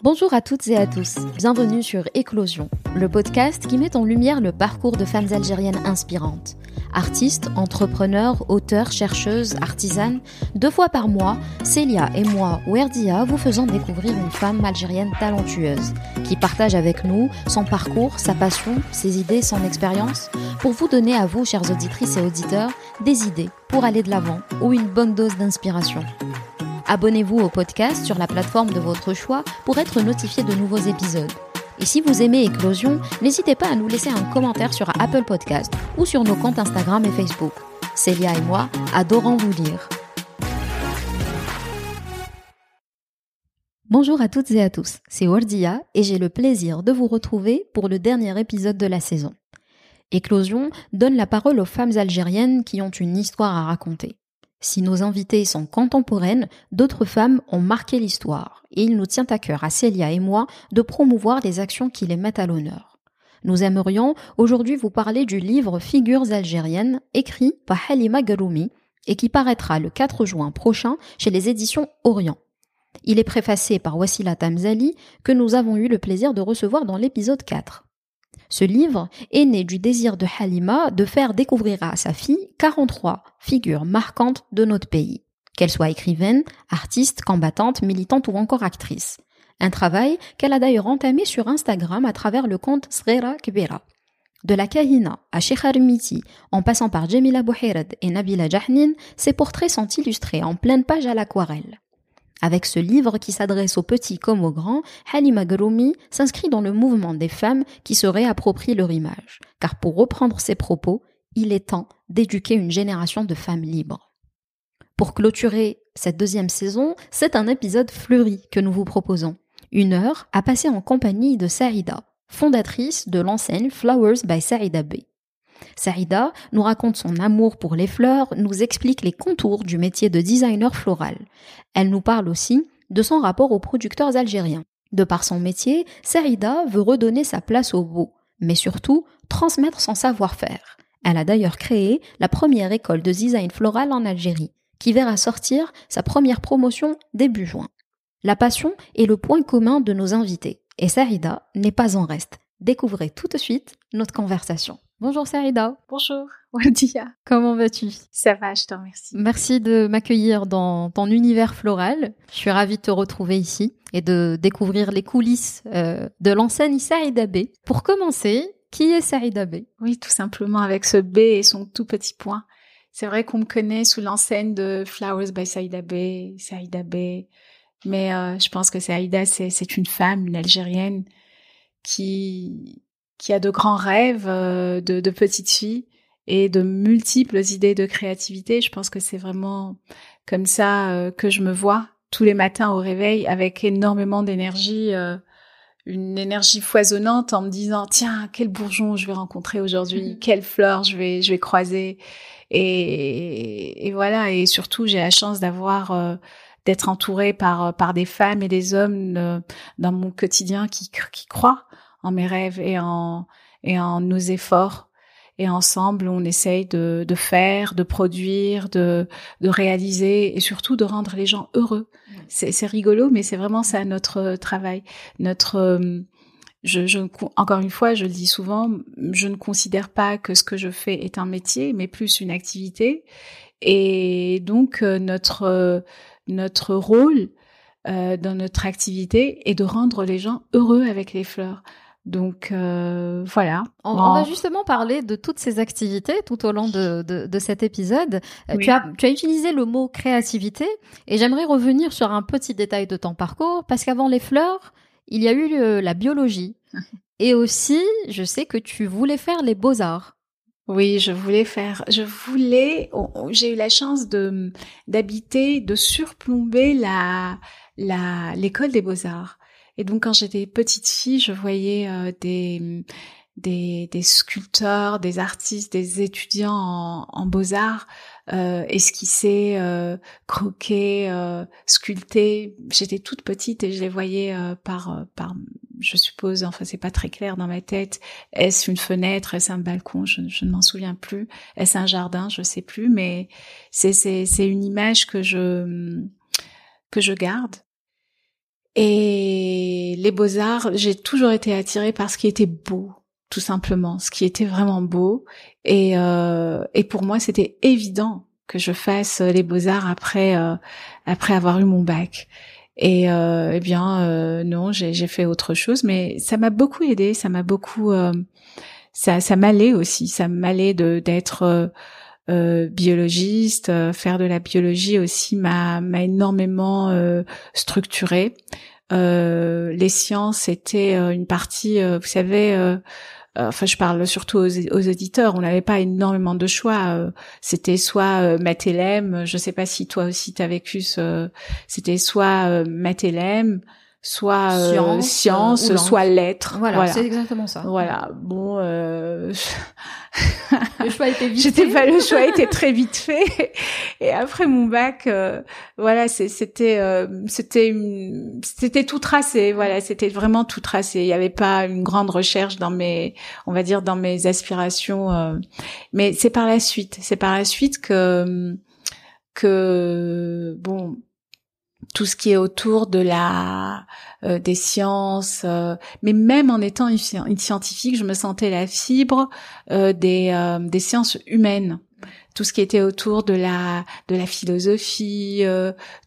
Bonjour 0.00 0.32
à 0.32 0.40
toutes 0.40 0.68
et 0.68 0.76
à 0.76 0.86
tous, 0.86 1.16
bienvenue 1.36 1.82
sur 1.82 2.04
Éclosion, 2.14 2.70
le 2.94 3.08
podcast 3.08 3.66
qui 3.66 3.76
met 3.76 3.96
en 3.96 4.04
lumière 4.04 4.40
le 4.40 4.52
parcours 4.52 4.92
de 4.92 5.04
femmes 5.04 5.32
algériennes 5.32 5.84
inspirantes. 5.84 6.56
Artistes, 6.94 7.50
entrepreneurs, 7.56 8.48
auteurs, 8.48 8.92
chercheuses, 8.92 9.56
artisanes, 9.56 10.20
deux 10.54 10.70
fois 10.70 10.88
par 10.88 11.08
mois, 11.08 11.36
Célia 11.64 12.10
et 12.14 12.22
moi, 12.22 12.60
Werdia, 12.68 13.24
vous 13.24 13.38
faisons 13.38 13.66
découvrir 13.66 14.12
une 14.12 14.30
femme 14.30 14.64
algérienne 14.64 15.10
talentueuse 15.18 15.92
qui 16.22 16.36
partage 16.36 16.76
avec 16.76 17.02
nous 17.02 17.28
son 17.48 17.64
parcours, 17.64 18.20
sa 18.20 18.34
passion, 18.34 18.76
ses 18.92 19.18
idées, 19.18 19.42
son 19.42 19.64
expérience, 19.64 20.30
pour 20.60 20.70
vous 20.70 20.86
donner 20.86 21.16
à 21.16 21.26
vous, 21.26 21.44
chères 21.44 21.68
auditrices 21.68 22.16
et 22.18 22.22
auditeurs, 22.22 22.70
des 23.04 23.26
idées 23.26 23.50
pour 23.66 23.84
aller 23.84 24.04
de 24.04 24.10
l'avant 24.10 24.42
ou 24.62 24.72
une 24.72 24.86
bonne 24.86 25.16
dose 25.16 25.36
d'inspiration. 25.36 26.04
Abonnez-vous 26.90 27.38
au 27.40 27.50
podcast 27.50 28.06
sur 28.06 28.16
la 28.16 28.26
plateforme 28.26 28.70
de 28.70 28.80
votre 28.80 29.12
choix 29.12 29.44
pour 29.66 29.76
être 29.76 30.00
notifié 30.00 30.42
de 30.42 30.54
nouveaux 30.54 30.78
épisodes. 30.78 31.30
Et 31.78 31.84
si 31.84 32.00
vous 32.00 32.22
aimez 32.22 32.44
Éclosion, 32.44 32.98
n'hésitez 33.20 33.54
pas 33.54 33.68
à 33.68 33.76
nous 33.76 33.88
laisser 33.88 34.08
un 34.08 34.24
commentaire 34.32 34.72
sur 34.72 34.88
Apple 34.98 35.24
Podcast 35.24 35.70
ou 35.98 36.06
sur 36.06 36.24
nos 36.24 36.34
comptes 36.34 36.58
Instagram 36.58 37.04
et 37.04 37.10
Facebook. 37.10 37.52
Célia 37.94 38.32
et 38.34 38.40
moi 38.40 38.70
adorons 38.94 39.36
vous 39.36 39.62
lire. 39.62 39.86
Bonjour 43.90 44.22
à 44.22 44.28
toutes 44.28 44.50
et 44.50 44.62
à 44.62 44.70
tous, 44.70 45.00
c'est 45.08 45.26
Wardia 45.26 45.82
et 45.94 46.02
j'ai 46.02 46.18
le 46.18 46.30
plaisir 46.30 46.82
de 46.82 46.92
vous 46.92 47.06
retrouver 47.06 47.66
pour 47.74 47.90
le 47.90 47.98
dernier 47.98 48.38
épisode 48.40 48.78
de 48.78 48.86
la 48.86 49.00
saison. 49.00 49.34
Éclosion 50.10 50.70
donne 50.94 51.16
la 51.16 51.26
parole 51.26 51.60
aux 51.60 51.66
femmes 51.66 51.98
algériennes 51.98 52.64
qui 52.64 52.80
ont 52.80 52.90
une 52.90 53.18
histoire 53.18 53.54
à 53.54 53.64
raconter. 53.64 54.16
Si 54.60 54.82
nos 54.82 55.02
invités 55.02 55.44
sont 55.44 55.66
contemporaines, 55.66 56.48
d'autres 56.72 57.04
femmes 57.04 57.40
ont 57.48 57.60
marqué 57.60 58.00
l'histoire, 58.00 58.64
et 58.72 58.82
il 58.82 58.96
nous 58.96 59.06
tient 59.06 59.26
à 59.30 59.38
cœur, 59.38 59.62
à 59.62 59.70
Célia 59.70 60.10
et 60.10 60.18
moi, 60.18 60.46
de 60.72 60.82
promouvoir 60.82 61.40
les 61.44 61.60
actions 61.60 61.90
qui 61.90 62.06
les 62.06 62.16
mettent 62.16 62.40
à 62.40 62.46
l'honneur. 62.46 62.98
Nous 63.44 63.62
aimerions 63.62 64.16
aujourd'hui 64.36 64.74
vous 64.74 64.90
parler 64.90 65.24
du 65.24 65.38
livre 65.38 65.78
Figures 65.78 66.32
algériennes, 66.32 67.00
écrit 67.14 67.54
par 67.66 67.78
Halima 67.88 68.22
Garoumi, 68.22 68.70
et 69.06 69.16
qui 69.16 69.28
paraîtra 69.28 69.78
le 69.78 69.90
4 69.90 70.26
juin 70.26 70.50
prochain 70.50 70.96
chez 71.18 71.30
les 71.30 71.48
éditions 71.48 71.88
Orient. 72.04 72.36
Il 73.04 73.18
est 73.18 73.24
préfacé 73.24 73.78
par 73.78 73.96
Wassila 73.96 74.34
Tamzali, 74.34 74.96
que 75.22 75.32
nous 75.32 75.54
avons 75.54 75.76
eu 75.76 75.88
le 75.88 75.98
plaisir 75.98 76.34
de 76.34 76.40
recevoir 76.40 76.84
dans 76.84 76.96
l'épisode 76.96 77.42
4. 77.42 77.87
Ce 78.48 78.64
livre 78.64 79.08
est 79.30 79.44
né 79.44 79.64
du 79.64 79.78
désir 79.78 80.16
de 80.16 80.26
Halima 80.38 80.90
de 80.90 81.04
faire 81.04 81.34
découvrir 81.34 81.78
à 81.82 81.96
sa 81.96 82.12
fille 82.12 82.48
43 82.58 83.22
figures 83.38 83.84
marquantes 83.84 84.44
de 84.52 84.64
notre 84.64 84.88
pays, 84.88 85.22
qu'elles 85.56 85.70
soient 85.70 85.90
écrivaines, 85.90 86.44
artistes, 86.70 87.22
combattantes, 87.22 87.82
militantes 87.82 88.28
ou 88.28 88.36
encore 88.36 88.62
actrices. 88.62 89.18
Un 89.60 89.70
travail 89.70 90.18
qu'elle 90.38 90.52
a 90.52 90.60
d'ailleurs 90.60 90.86
entamé 90.86 91.24
sur 91.24 91.48
Instagram 91.48 92.04
à 92.04 92.12
travers 92.12 92.46
le 92.46 92.58
compte 92.58 92.86
Srera 92.90 93.34
Kbera. 93.36 93.82
De 94.44 94.54
la 94.54 94.68
Kahina 94.68 95.18
à 95.32 95.40
Sheikh 95.40 95.64
Miti, 95.80 96.22
en 96.52 96.62
passant 96.62 96.88
par 96.88 97.10
Jamila 97.10 97.42
Bouhired 97.42 97.96
et 98.00 98.10
Nabila 98.10 98.48
Jahnin, 98.48 98.92
ces 99.16 99.32
portraits 99.32 99.70
sont 99.70 99.88
illustrés 99.88 100.44
en 100.44 100.54
pleine 100.54 100.84
page 100.84 101.06
à 101.06 101.14
l'aquarelle. 101.14 101.80
Avec 102.40 102.66
ce 102.66 102.78
livre 102.78 103.18
qui 103.18 103.32
s'adresse 103.32 103.78
aux 103.78 103.82
petits 103.82 104.18
comme 104.18 104.44
aux 104.44 104.52
grands, 104.52 104.82
Halima 105.12 105.44
Garoumi 105.44 105.94
s'inscrit 106.10 106.48
dans 106.48 106.60
le 106.60 106.72
mouvement 106.72 107.14
des 107.14 107.28
femmes 107.28 107.64
qui 107.84 107.94
se 107.94 108.06
réapproprient 108.06 108.74
leur 108.74 108.92
image. 108.92 109.40
Car 109.60 109.76
pour 109.80 109.96
reprendre 109.96 110.40
ses 110.40 110.54
propos, 110.54 111.02
il 111.34 111.52
est 111.52 111.68
temps 111.68 111.88
d'éduquer 112.08 112.54
une 112.54 112.70
génération 112.70 113.24
de 113.24 113.34
femmes 113.34 113.62
libres. 113.62 114.12
Pour 114.96 115.14
clôturer 115.14 115.78
cette 115.94 116.16
deuxième 116.16 116.48
saison, 116.48 116.94
c'est 117.10 117.36
un 117.36 117.46
épisode 117.46 117.90
fleuri 117.90 118.42
que 118.50 118.60
nous 118.60 118.72
vous 118.72 118.84
proposons. 118.84 119.36
Une 119.70 119.92
heure 119.92 120.28
à 120.32 120.42
passer 120.42 120.68
en 120.68 120.80
compagnie 120.80 121.36
de 121.36 121.46
Saïda, 121.46 122.04
fondatrice 122.28 123.08
de 123.08 123.20
l'enseigne 123.20 123.70
Flowers 123.70 124.22
by 124.24 124.40
Saïda 124.40 124.82
B. 124.82 124.94
Saïda 125.76 126.32
nous 126.52 126.62
raconte 126.62 126.96
son 126.96 127.16
amour 127.16 127.56
pour 127.56 127.74
les 127.74 127.86
fleurs, 127.86 128.28
nous 128.36 128.62
explique 128.62 129.02
les 129.02 129.12
contours 129.12 129.64
du 129.64 129.78
métier 129.78 130.10
de 130.10 130.20
designer 130.20 130.74
floral. 130.74 131.16
Elle 131.74 131.90
nous 131.90 132.00
parle 132.00 132.28
aussi 132.28 132.66
de 132.90 133.02
son 133.02 133.20
rapport 133.20 133.52
aux 133.52 133.60
producteurs 133.60 134.16
algériens. 134.16 134.64
De 134.92 135.04
par 135.04 135.24
son 135.24 135.38
métier, 135.38 135.86
Saïda 136.02 136.64
veut 136.68 136.80
redonner 136.80 137.24
sa 137.24 137.40
place 137.40 137.74
au 137.74 137.84
beau, 137.84 138.14
mais 138.40 138.54
surtout 138.54 139.04
transmettre 139.28 139.80
son 139.80 139.94
savoir-faire. 139.94 140.78
Elle 141.04 141.16
a 141.16 141.24
d'ailleurs 141.24 141.58
créé 141.58 142.00
la 142.20 142.28
première 142.28 142.72
école 142.72 143.02
de 143.02 143.12
design 143.12 143.50
floral 143.50 143.92
en 143.92 144.04
Algérie, 144.04 144.52
qui 144.78 144.92
verra 144.92 145.16
sortir 145.16 145.72
sa 145.88 146.02
première 146.02 146.40
promotion 146.40 146.96
début 147.14 147.46
juin. 147.46 147.68
La 148.22 148.36
passion 148.36 148.72
est 148.96 149.06
le 149.06 149.16
point 149.16 149.42
commun 149.42 149.80
de 149.80 149.92
nos 149.92 150.14
invités, 150.14 150.62
et 150.78 150.88
Saïda 150.88 151.48
n'est 151.54 151.72
pas 151.72 151.96
en 151.96 152.04
reste. 152.04 152.38
Découvrez 152.60 153.10
tout 153.10 153.28
de 153.28 153.38
suite 153.38 153.76
notre 153.92 154.12
conversation. 154.12 154.78
Bonjour 155.00 155.28
Sarida. 155.28 155.76
Bonjour 155.88 156.26
Wadia. 156.52 157.06
Comment 157.24 157.54
vas-tu? 157.54 157.86
Ça 158.10 158.34
va, 158.34 158.54
je 158.54 158.64
te 158.64 158.74
remercie. 158.74 159.14
Merci 159.16 159.60
de 159.60 159.86
m'accueillir 159.86 160.46
dans 160.46 160.90
ton 160.90 161.06
univers 161.06 161.54
floral. 161.54 162.14
Je 162.32 162.36
suis 162.36 162.50
ravie 162.50 162.78
de 162.78 162.82
te 162.82 162.90
retrouver 162.90 163.38
ici 163.38 163.76
et 163.92 164.00
de 164.00 164.36
découvrir 164.42 164.90
les 164.90 165.04
coulisses 165.04 165.62
euh, 165.66 166.08
de 166.18 166.32
l'enseigne 166.32 166.80
Saïda 166.80 167.28
B. 167.28 167.46
Pour 167.64 167.84
commencer, 167.84 168.50
qui 168.72 168.90
est 168.90 169.00
Saïda 169.00 169.46
B? 169.46 169.66
Oui, 169.80 169.98
tout 169.98 170.10
simplement 170.10 170.58
avec 170.58 170.84
ce 170.84 170.96
B 170.96 171.18
et 171.18 171.42
son 171.44 171.64
tout 171.64 171.84
petit 171.84 172.14
point. 172.14 172.42
C'est 172.90 173.06
vrai 173.06 173.22
qu'on 173.22 173.38
me 173.38 173.44
connaît 173.44 173.84
sous 173.84 174.00
l'enseigne 174.00 174.52
de 174.52 174.82
Flowers 174.84 175.30
by 175.30 175.46
Saïda 175.46 175.80
B, 175.80 176.36
Saïda 176.38 176.82
B. 176.82 177.26
Mais 177.84 178.12
euh, 178.12 178.36
je 178.40 178.48
pense 178.48 178.68
que 178.68 178.80
Saïda, 178.80 179.26
c'est 179.26 179.76
une 179.76 179.86
femme, 179.86 180.26
une 180.26 180.34
Algérienne 180.34 181.04
qui 181.84 182.82
qui 183.18 183.32
a 183.32 183.40
de 183.40 183.50
grands 183.50 183.76
rêves 183.76 184.26
euh, 184.26 184.80
de, 184.80 185.00
de 185.00 185.10
petite 185.10 185.50
fille 185.50 185.86
et 186.26 186.48
de 186.48 186.62
multiples 186.62 187.38
idées 187.38 187.74
de 187.74 187.84
créativité. 187.84 188.60
Je 188.60 188.70
pense 188.70 188.90
que 188.90 189.00
c'est 189.00 189.18
vraiment 189.18 189.76
comme 190.26 190.46
ça 190.46 190.90
euh, 190.90 191.10
que 191.10 191.28
je 191.28 191.42
me 191.42 191.52
vois 191.52 191.88
tous 192.10 192.24
les 192.24 192.34
matins 192.34 192.70
au 192.70 192.78
réveil 192.78 193.26
avec 193.26 193.64
énormément 193.64 194.22
d'énergie, 194.22 194.94
euh, 194.94 195.16
une 195.84 196.16
énergie 196.16 196.60
foisonnante 196.60 197.32
en 197.32 197.42
me 197.42 197.50
disant 197.50 197.86
tiens 197.86 198.28
quel 198.32 198.48
bourgeon 198.48 198.96
je 198.96 199.06
vais 199.06 199.12
rencontrer 199.12 199.60
aujourd'hui, 199.60 200.12
mmh. 200.12 200.18
quelle 200.18 200.42
fleur 200.42 200.84
je 200.84 200.96
vais 200.96 201.22
je 201.22 201.30
vais 201.30 201.38
croiser 201.38 201.98
et, 202.50 203.86
et 203.86 203.92
voilà 203.92 204.30
et 204.30 204.46
surtout 204.46 204.86
j'ai 204.86 204.98
la 204.98 205.10
chance 205.10 205.40
d'avoir 205.40 206.18
d'être 206.64 206.88
entourée 206.88 207.34
par 207.34 207.74
par 207.74 207.92
des 207.92 208.06
femmes 208.06 208.42
et 208.42 208.48
des 208.48 208.74
hommes 208.74 209.42
dans 209.78 209.92
mon 209.92 210.10
quotidien 210.10 210.66
qui 210.66 210.90
qui 211.12 211.26
croient 211.26 211.67
en 212.02 212.12
mes 212.12 212.26
rêves 212.26 212.60
et 212.60 212.78
en, 212.78 213.26
et 213.62 213.78
en 213.78 214.00
nos 214.00 214.18
efforts. 214.18 214.88
Et 215.40 215.48
ensemble, 215.48 216.08
on 216.08 216.24
essaye 216.24 216.66
de, 216.66 217.04
de 217.06 217.14
faire, 217.14 217.74
de 217.74 217.84
produire, 217.84 218.68
de, 218.68 219.06
de 219.40 219.48
réaliser 219.48 220.36
et 220.36 220.40
surtout 220.40 220.74
de 220.74 220.84
rendre 220.84 221.14
les 221.14 221.26
gens 221.26 221.48
heureux. 221.54 221.88
C'est 222.26 222.66
rigolo, 222.66 223.08
mais 223.10 223.22
c'est 223.22 223.36
vraiment 223.36 223.62
ça 223.62 223.84
notre 223.84 224.34
travail. 224.34 224.82
Notre, 225.20 225.54
euh, 225.56 226.00
je, 226.64 226.88
je, 226.88 226.98
encore 227.36 227.60
une 227.60 227.70
fois, 227.70 227.94
je 227.94 228.04
le 228.04 228.10
dis 228.10 228.26
souvent, 228.26 228.68
je 229.12 229.28
ne 229.28 229.36
considère 229.36 229.90
pas 229.90 230.18
que 230.18 230.34
ce 230.34 230.42
que 230.42 230.56
je 230.56 230.70
fais 230.70 231.04
est 231.04 231.18
un 231.18 231.26
métier, 231.26 231.72
mais 231.72 231.86
plus 231.86 232.20
une 232.20 232.32
activité. 232.32 233.04
Et 233.60 234.40
donc 234.40 234.82
euh, 234.82 234.98
notre 234.98 235.44
euh, 235.44 235.80
notre 236.26 236.74
rôle 236.74 237.30
dans 237.86 238.36
notre 238.36 238.66
activité 238.66 239.48
est 239.48 239.54
de 239.54 239.64
rendre 239.64 240.04
les 240.04 240.18
gens 240.18 240.42
heureux 240.52 240.82
avec 240.82 241.14
les 241.14 241.24
fleurs. 241.24 241.62
Donc 242.08 242.52
euh, 242.52 243.22
voilà. 243.26 243.64
On, 243.84 243.94
va 243.94 244.24
justement 244.24 244.64
parler 244.64 245.02
de 245.02 245.14
toutes 245.14 245.38
ces 245.38 245.58
activités 245.58 246.14
tout 246.24 246.46
au 246.46 246.52
long 246.52 246.66
de, 246.66 247.02
de, 247.02 247.38
cet 247.38 247.62
épisode. 247.62 248.20
Euh, 248.50 248.56
tu, 248.56 248.70
as, 248.70 248.82
tu 248.96 249.04
as 249.04 249.10
utilisé 249.10 249.52
le 249.52 249.66
mot 249.66 249.88
créativité 249.88 250.66
et 251.06 251.18
j'aimerais 251.18 251.44
revenir 251.44 251.92
sur 251.92 252.10
un 252.10 252.22
petit 252.22 252.54
détail 252.54 252.86
de 252.86 252.96
ton 252.96 253.14
parcours 253.14 253.64
parce 253.64 253.84
qu'avant 253.84 254.08
les 254.08 254.20
fleurs, 254.20 254.72
il 255.08 255.22
y 255.22 255.28
a 255.28 255.32
eu 255.32 255.82
la 255.82 255.92
biologie 255.92 256.56
et 257.18 257.34
aussi 257.34 257.82
je 258.08 258.24
sais 258.24 258.46
que 258.46 258.56
tu 258.56 258.86
voulais 258.86 259.18
faire 259.18 259.42
les 259.42 259.54
beaux-arts. 259.54 260.16
Oui, 260.66 260.98
je 260.98 261.12
voulais 261.12 261.44
faire, 261.44 261.84
je 261.90 262.02
voulais, 262.02 262.90
j'ai 263.30 263.52
eu 263.52 263.56
la 263.56 263.68
chance 263.68 264.08
de 264.08 264.50
d'habiter, 264.86 265.60
de 265.60 265.74
surplomber 265.74 266.72
la 266.72 267.38
la 267.76 268.34
l'école 268.34 268.70
des 268.70 268.82
beaux-arts. 268.82 269.38
Et 269.78 269.84
donc 269.84 270.02
quand 270.02 270.12
j'étais 270.12 270.46
petite 270.46 270.88
fille, 270.88 271.20
je 271.20 271.32
voyais 271.32 271.88
euh, 271.88 272.12
des, 272.20 272.84
des, 273.36 273.88
des 273.90 274.02
sculpteurs, 274.02 274.98
des 275.00 275.18
artistes, 275.18 275.72
des 275.72 276.02
étudiants 276.02 276.52
en, 276.52 277.06
en 277.08 277.26
beaux-arts 277.26 277.86
euh, 278.32 278.64
esquisser, 278.68 279.54
euh, 279.56 279.96
croquer, 280.26 281.08
euh, 281.10 281.46
sculpter. 281.64 282.56
J'étais 282.70 282.98
toute 282.98 283.22
petite 283.22 283.62
et 283.64 283.72
je 283.72 283.80
les 283.80 283.88
voyais 283.88 284.34
euh, 284.34 284.54
par, 284.56 285.06
par, 285.14 285.34
je 285.80 285.96
suppose, 285.96 286.42
enfin 286.42 286.64
c'est 286.64 286.76
pas 286.76 286.90
très 286.90 287.08
clair 287.08 287.36
dans 287.36 287.46
ma 287.46 287.60
tête. 287.60 288.00
Est-ce 288.32 288.70
une 288.70 288.76
fenêtre, 288.76 289.34
est-ce 289.34 289.52
un 289.52 289.58
balcon? 289.58 290.04
Je, 290.04 290.22
je 290.28 290.44
ne 290.44 290.50
m'en 290.50 290.60
souviens 290.60 290.96
plus. 290.96 291.28
Est-ce 291.56 291.78
un 291.78 291.86
jardin? 291.86 292.28
Je 292.28 292.42
sais 292.42 292.62
plus, 292.62 292.90
mais 292.90 293.28
c'est 293.70 293.92
c'est 293.92 294.26
c'est 294.26 294.48
une 294.48 294.64
image 294.64 295.06
que 295.06 295.22
je 295.22 296.02
que 296.90 297.00
je 297.00 297.12
garde 297.12 297.56
Et 298.80 299.96
les 299.98 300.12
beaux-arts, 300.12 300.70
j'ai 300.74 300.94
toujours 300.94 301.32
été 301.32 301.52
attirée 301.52 301.92
par 301.92 302.10
ce 302.10 302.16
qui 302.16 302.28
était 302.28 302.46
beau, 302.46 302.92
tout 303.28 303.40
simplement, 303.40 303.98
ce 303.98 304.08
qui 304.08 304.24
était 304.24 304.44
vraiment 304.44 304.80
beau. 304.82 305.24
Et, 305.64 305.98
euh, 305.98 306.62
et 306.74 306.84
pour 306.84 307.02
moi, 307.02 307.18
c'était 307.18 307.58
évident 307.62 308.28
que 308.46 308.60
je 308.60 308.70
fasse 308.70 309.20
les 309.20 309.42
beaux-arts 309.42 309.90
après, 309.90 310.36
euh, 310.36 310.54
après 311.06 311.34
avoir 311.34 311.58
eu 311.58 311.64
mon 311.64 311.82
bac. 311.82 312.28
Et 312.76 313.10
euh, 313.10 313.50
eh 313.52 313.58
bien, 313.58 314.02
euh, 314.02 314.44
non, 314.44 314.70
j'ai 314.70 315.08
fait 315.08 315.26
autre 315.26 315.54
chose, 315.54 315.82
mais 315.82 316.16
ça 316.20 316.36
m'a 316.36 316.50
beaucoup 316.50 316.84
aidé, 316.84 317.14
ça 317.14 317.28
m'a 317.28 317.42
beaucoup, 317.42 317.90
euh, 317.90 318.12
ça, 318.92 319.20
ça 319.20 319.34
m'allait 319.34 319.72
aussi, 319.72 320.06
ça 320.06 320.28
m'allait 320.28 320.72
d'être 320.72 321.72
euh, 322.28 322.68
biologiste, 322.68 323.72
faire 323.92 324.18
de 324.18 324.24
la 324.24 324.38
biologie 324.38 324.98
aussi 324.98 325.36
m'a 325.36 325.80
m'a 325.80 326.02
énormément 326.02 326.92
structuré. 327.54 328.34
les 328.90 329.88
sciences 329.88 330.38
c'était 330.38 330.94
une 330.94 331.26
partie, 331.26 331.82
vous 331.82 332.06
savez 332.06 332.78
enfin 333.38 333.66
je 333.66 333.76
parle 333.76 334.06
surtout 334.06 334.38
aux, 334.38 334.48
aux 334.48 334.88
auditeurs, 334.88 335.34
on 335.36 335.40
n'avait 335.40 335.60
pas 335.60 335.80
énormément 335.80 336.34
de 336.34 336.46
choix. 336.46 336.88
Euh, 336.88 337.10
c'était 337.40 337.76
soit 337.76 338.22
euh, 338.22 338.38
Matélème, 338.38 339.24
je 339.24 339.38
sais 339.38 339.52
pas 339.52 339.66
si 339.66 339.86
toi 339.86 340.04
aussi 340.04 340.34
tu 340.34 340.42
as 340.42 340.48
vécu 340.48 340.80
ce, 340.80 341.30
c'était 341.66 341.98
soit 341.98 342.48
euh, 342.48 342.64
Matélème, 342.68 343.60
soit 344.00 344.52
euh, 344.52 345.00
science, 345.00 345.74
soit 345.76 346.04
lettres. 346.04 346.56
Voilà, 346.58 346.86
c'est 346.86 347.04
exactement 347.04 347.46
ça. 347.46 347.62
Voilà. 347.66 348.10
Bon, 348.14 348.58
euh... 348.58 349.32
le 350.80 350.90
choix 350.90 351.08
était 351.08 351.28
vite 351.28 351.42
J'étais 351.42 351.66
pas 351.66 351.84
le 351.84 352.00
choix 352.00 352.24
était 352.24 352.46
très 352.46 352.70
vite 352.72 352.96
fait. 352.96 353.52
Et 354.00 354.12
après 354.12 354.46
mon 354.46 354.66
bac, 354.66 355.06
euh, 355.06 355.42
voilà, 355.76 356.06
c'était 356.08 356.78
euh, 356.78 357.08
c'était 357.26 357.74
c'était 358.44 358.84
tout 358.84 359.00
tracé. 359.00 359.52
Voilà, 359.52 359.80
c'était 359.80 360.08
vraiment 360.08 360.44
tout 360.44 360.60
tracé. 360.60 361.00
Il 361.00 361.06
y 361.06 361.12
avait 361.12 361.28
pas 361.28 361.66
une 361.66 361.82
grande 361.82 362.10
recherche 362.10 362.56
dans 362.56 362.70
mes, 362.70 363.14
on 363.46 363.52
va 363.52 363.64
dire, 363.64 363.82
dans 363.82 363.96
mes 363.96 364.26
aspirations. 364.26 365.40
mais 365.92 366.12
c'est 366.12 366.30
par 366.30 366.46
la 366.46 366.60
suite, 366.60 366.98
c'est 367.00 367.16
par 367.16 367.36
la 367.36 367.44
suite 367.44 367.80
que 367.80 368.56
que 369.34 370.56
bon 370.60 370.98
tout 371.94 372.06
ce 372.06 372.16
qui 372.16 372.30
est 372.30 372.36
autour 372.36 372.86
de 372.86 372.98
la 372.98 373.86
euh, 374.24 374.38
des 374.38 374.54
sciences, 374.54 375.42
euh, 375.44 375.76
mais 376.02 376.12
même 376.12 376.50
en 376.50 376.60
étant 376.60 376.88
une, 376.88 376.98
scientifique, 376.98 377.96
je 377.96 378.04
me 378.04 378.14
sentais 378.14 378.50
la 378.50 378.66
fibre 378.66 379.28
euh, 379.70 379.92
des 379.92 380.58
des 380.60 380.80
sciences 380.80 381.18
humaines. 381.26 381.80
Tout 382.34 382.44
ce 382.44 382.52
qui 382.52 382.60
était 382.60 382.82
autour 382.82 383.24
de 383.24 383.34
la 383.34 383.84
de 384.06 384.14
la 384.14 384.26
philosophie, 384.26 385.42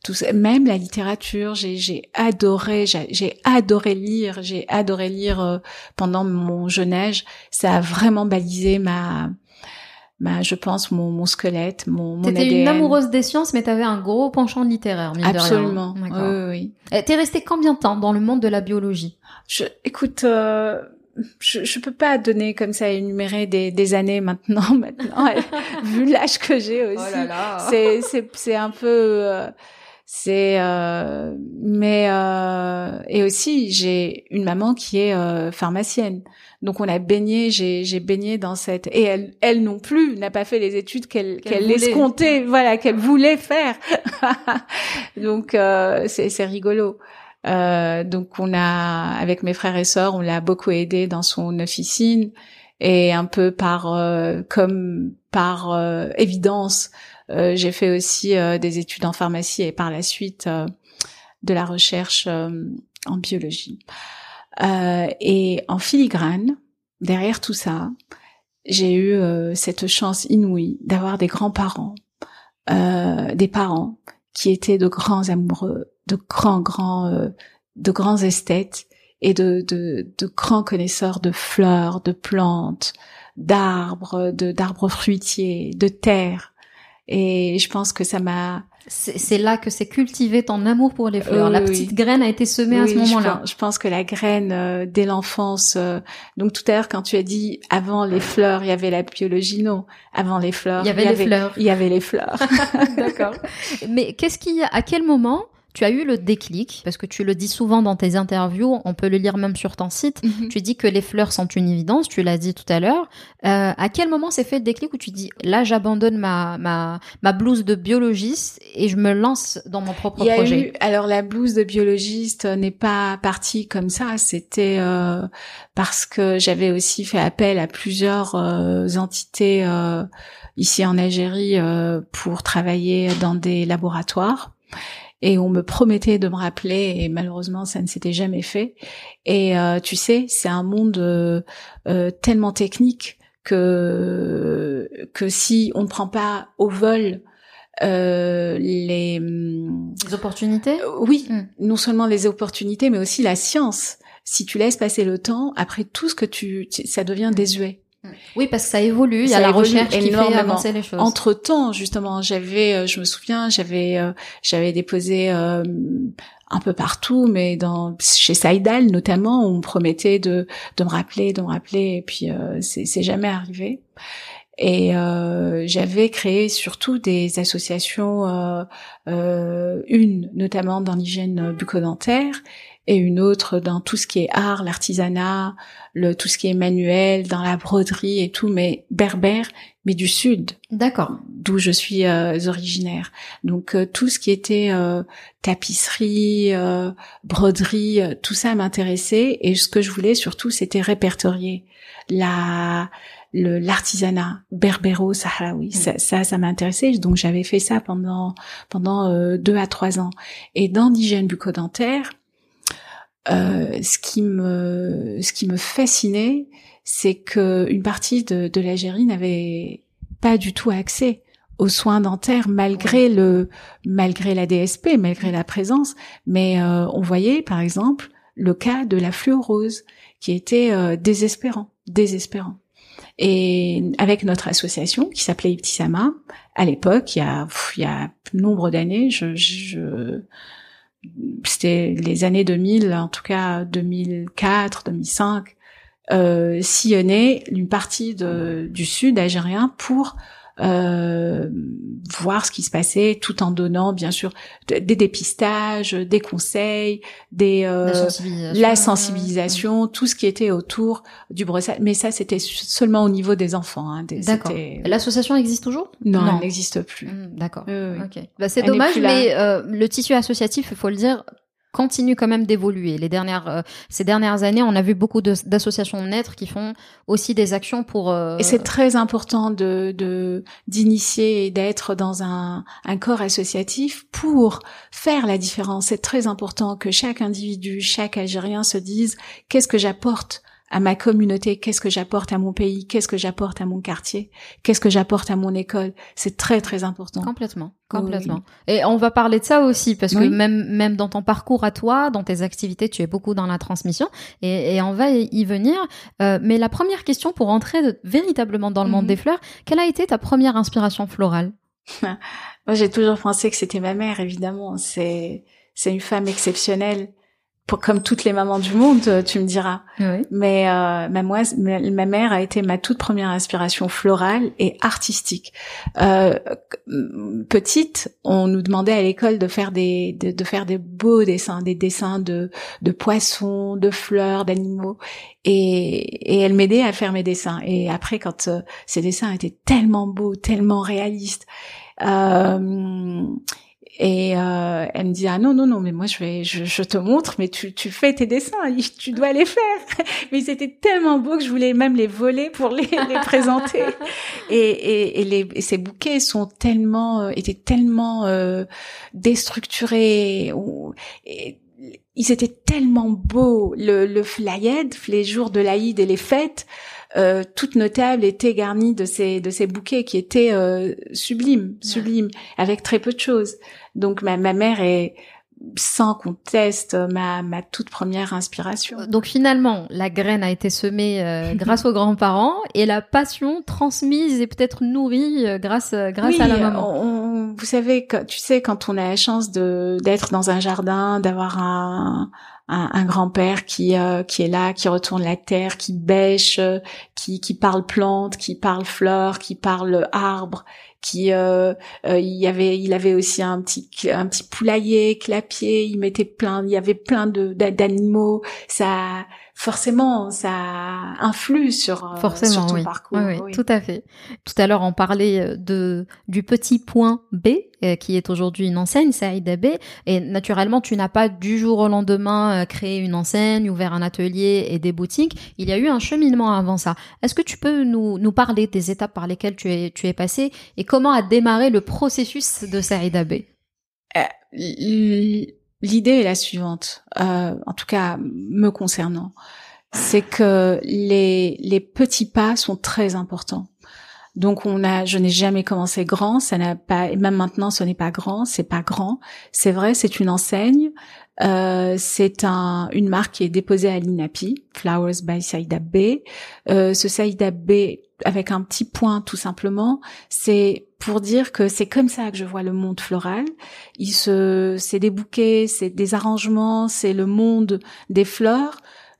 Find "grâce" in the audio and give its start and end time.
381.55-381.85, 385.59-385.93, 385.93-386.39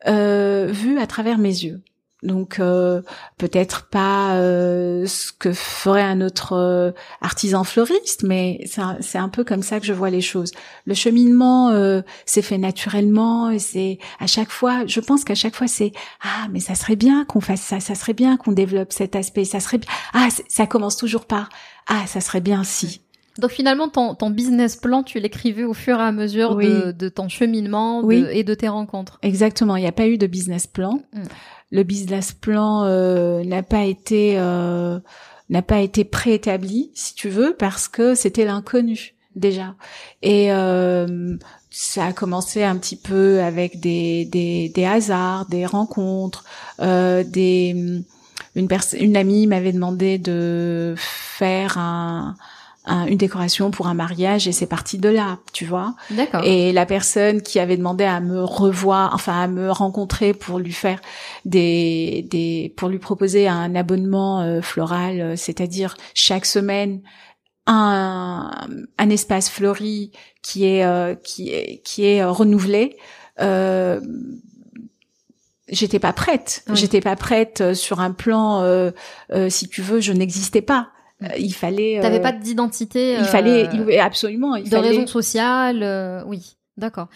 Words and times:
euh, 0.08 0.70
vu 0.72 1.00
à 1.00 1.08
travers 1.08 1.38
mes 1.38 1.63
yeux. 1.63 1.81
Donc 2.24 2.60
euh, 2.60 3.01
peut-être 3.38 3.88
pas 3.88 4.36
euh, 4.36 5.08
ce 5.08 5.32
que 5.32 5.54
ferait 5.54 6.04
un 6.04 6.22
autre 6.22 6.54
euh, 6.54 6.92
artisan 7.20 7.63
fleuriste, 7.63 8.22
mais 8.24 8.63
c'est 8.68 9.18
un, 9.18 9.30
peu 9.30 9.44
comme 9.44 9.63
ça 9.63 9.80
que 9.80 9.88
je 9.88 9.94
vois 9.94 10.12
les 10.12 10.22
choses. 10.22 10.51
Le 10.86 10.94
cheminement 10.94 11.70
euh, 11.70 12.01
s'est 12.28 12.44
fait 12.44 12.60
naturellement 12.60 13.50
et 13.50 13.58
c'est 13.58 13.98
à 14.20 14.28
chaque 14.28 14.51
fois, 14.51 14.86
je 14.86 15.00
pense 15.00 15.24
qu'à 15.24 15.34
chaque 15.34 15.56
fois 15.56 15.68
c'est 15.68 15.94
ah 16.22 16.48
mais 16.51 16.60
ça 16.60 16.75
serait 16.75 16.96
bien 16.96 17.25
qu'on 17.25 17.42
fasse 17.42 17.62
ça, 17.62 17.80
ça 17.80 17.96
serait 17.96 18.13
bien 18.13 18.38
qu'on 18.38 18.51
développe 18.51 18.94
cet 18.94 19.16
aspect, 19.16 19.46
ça 19.46 19.60
serait 19.60 19.80
ah 20.13 20.28
ça 20.48 20.68
commence 20.68 20.98
toujours 20.98 21.25
par 21.25 21.50
ah 21.88 22.06
ça 22.06 22.22
serait 22.22 22.42
bien 22.42 22.63
si. 22.63 23.01
Donc 23.40 23.51
finalement, 23.51 23.88
ton, 23.88 24.13
ton 24.13 24.30
business 24.30 24.75
plan, 24.75 25.04
tu 25.04 25.18
l'écrivais 25.20 25.63
au 25.63 25.74
fur 25.74 25.98
et 26.00 26.04
à 26.04 26.12
mesure 26.12 26.58
de, 26.58 26.92
de, 26.92 27.08
ton 27.08 27.30
cheminement 27.30 28.08
et 28.12 28.44
de 28.44 28.54
tes 28.54 28.68
rencontres. 28.68 29.20
Exactement, 29.22 29.78
il 29.78 29.82
n'y 29.82 29.88
a 29.88 29.94
pas 29.94 30.08
eu 30.08 30.18
de 30.18 30.28
business 30.28 30.68
plan. 30.68 31.00
Mm 31.13 31.24
le 31.72 31.84
business 31.84 32.34
plan 32.34 32.84
euh, 32.84 33.44
n'a 33.44 33.63
pas 33.63 33.84
été 33.84 34.36
euh, 34.38 35.00
n'a 35.50 35.62
pas 35.62 35.80
été 35.80 36.04
préétabli, 36.06 36.92
si 36.94 37.16
tu 37.16 37.30
veux, 37.30 37.56
parce 37.58 37.88
que 37.88 38.16
c'était 38.16 38.46
l'inconnu. 38.46 39.16
déjà. 39.36 39.75
Et 40.22 40.51
euh, 40.51 41.38
ça 41.70 42.08
a 42.08 42.13
commencé 42.13 42.63
un 42.63 42.78
petit 42.78 42.96
peu 42.98 43.42
avec 43.42 43.80
des, 43.80 44.25
des, 44.25 44.70
des 44.70 44.86
hasards, 44.86 45.46
des 45.48 45.66
rencontres, 45.66 46.44
euh, 46.82 47.24
des 47.24 48.04
une 48.56 48.68
une 49.00 49.18
amie 49.18 49.48
m'avait 49.48 49.72
demandé 49.72 50.18
de 50.18 50.94
faire 50.98 51.78
un, 51.78 52.36
une 52.88 53.18
décoration 53.18 53.70
pour 53.70 53.88
un 53.88 53.94
mariage 53.94 54.48
et 54.48 54.52
c'est 54.52 54.66
parti 54.66 54.98
de 54.98 55.08
là, 55.08 55.38
tu 55.54 55.66
vois. 55.66 55.94
D'accord. 56.10 56.44
Et 56.44 56.72
la 56.72 56.86
personne 56.88 57.42
qui 57.42 57.60
avait 57.60 57.78
demandé 57.78 58.04
à 58.04 58.20
me 58.20 58.44
revoir, 58.44 59.14
enfin 59.14 59.40
à 59.40 59.48
me 59.48 59.70
rencontrer 59.70 60.34
pour 60.34 60.58
lui 60.58 60.74
faire 60.74 61.00
des, 61.46 62.26
des 62.30 62.74
pour 62.78 62.90
lui 62.90 62.98
proposer 62.98 63.48
un 63.48 63.76
abonnement 63.76 64.42
euh, 64.42 64.62
floral, 64.62 65.22
euh, 65.22 65.36
c'est-à-dire 65.36 65.96
chaque 66.16 66.46
semaine 66.46 67.02
un, 67.68 68.52
un 68.98 69.10
espace 69.10 69.50
fleuri 69.50 70.12
qui 70.42 70.66
est 70.66 70.84
euh, 70.84 71.16
qui 71.16 71.50
est 71.50 71.82
qui 71.84 72.06
est 72.06 72.24
renouvelé. 72.24 72.98
Euh, 73.40 74.02
j'étais 75.70 76.00
pas 76.00 76.14
prête. 76.14 76.64
J'étais 76.74 77.02
pas 77.02 77.16
prête 77.16 77.74
sur 77.74 78.00
un 78.00 78.12
plan, 78.12 78.62
euh, 78.64 78.92
si 79.50 79.70
tu 79.70 79.82
veux, 79.82 80.02
je 80.02 80.14
n'existais 80.14 80.62
pas. 80.62 80.90
Il 81.38 81.54
fallait. 81.54 82.00
T'avais 82.01 82.22
pas 82.22 82.32
d'identité. 82.32 83.16
Il 83.20 83.25
fallait, 83.25 83.70
il, 83.74 84.00
absolument. 84.00 84.56
Il 84.56 84.66
de 84.66 84.70
fallait... 84.70 84.90
raison 84.90 85.08
sociale, 85.08 86.24
oui, 86.28 86.58
d'accord. 86.78 87.08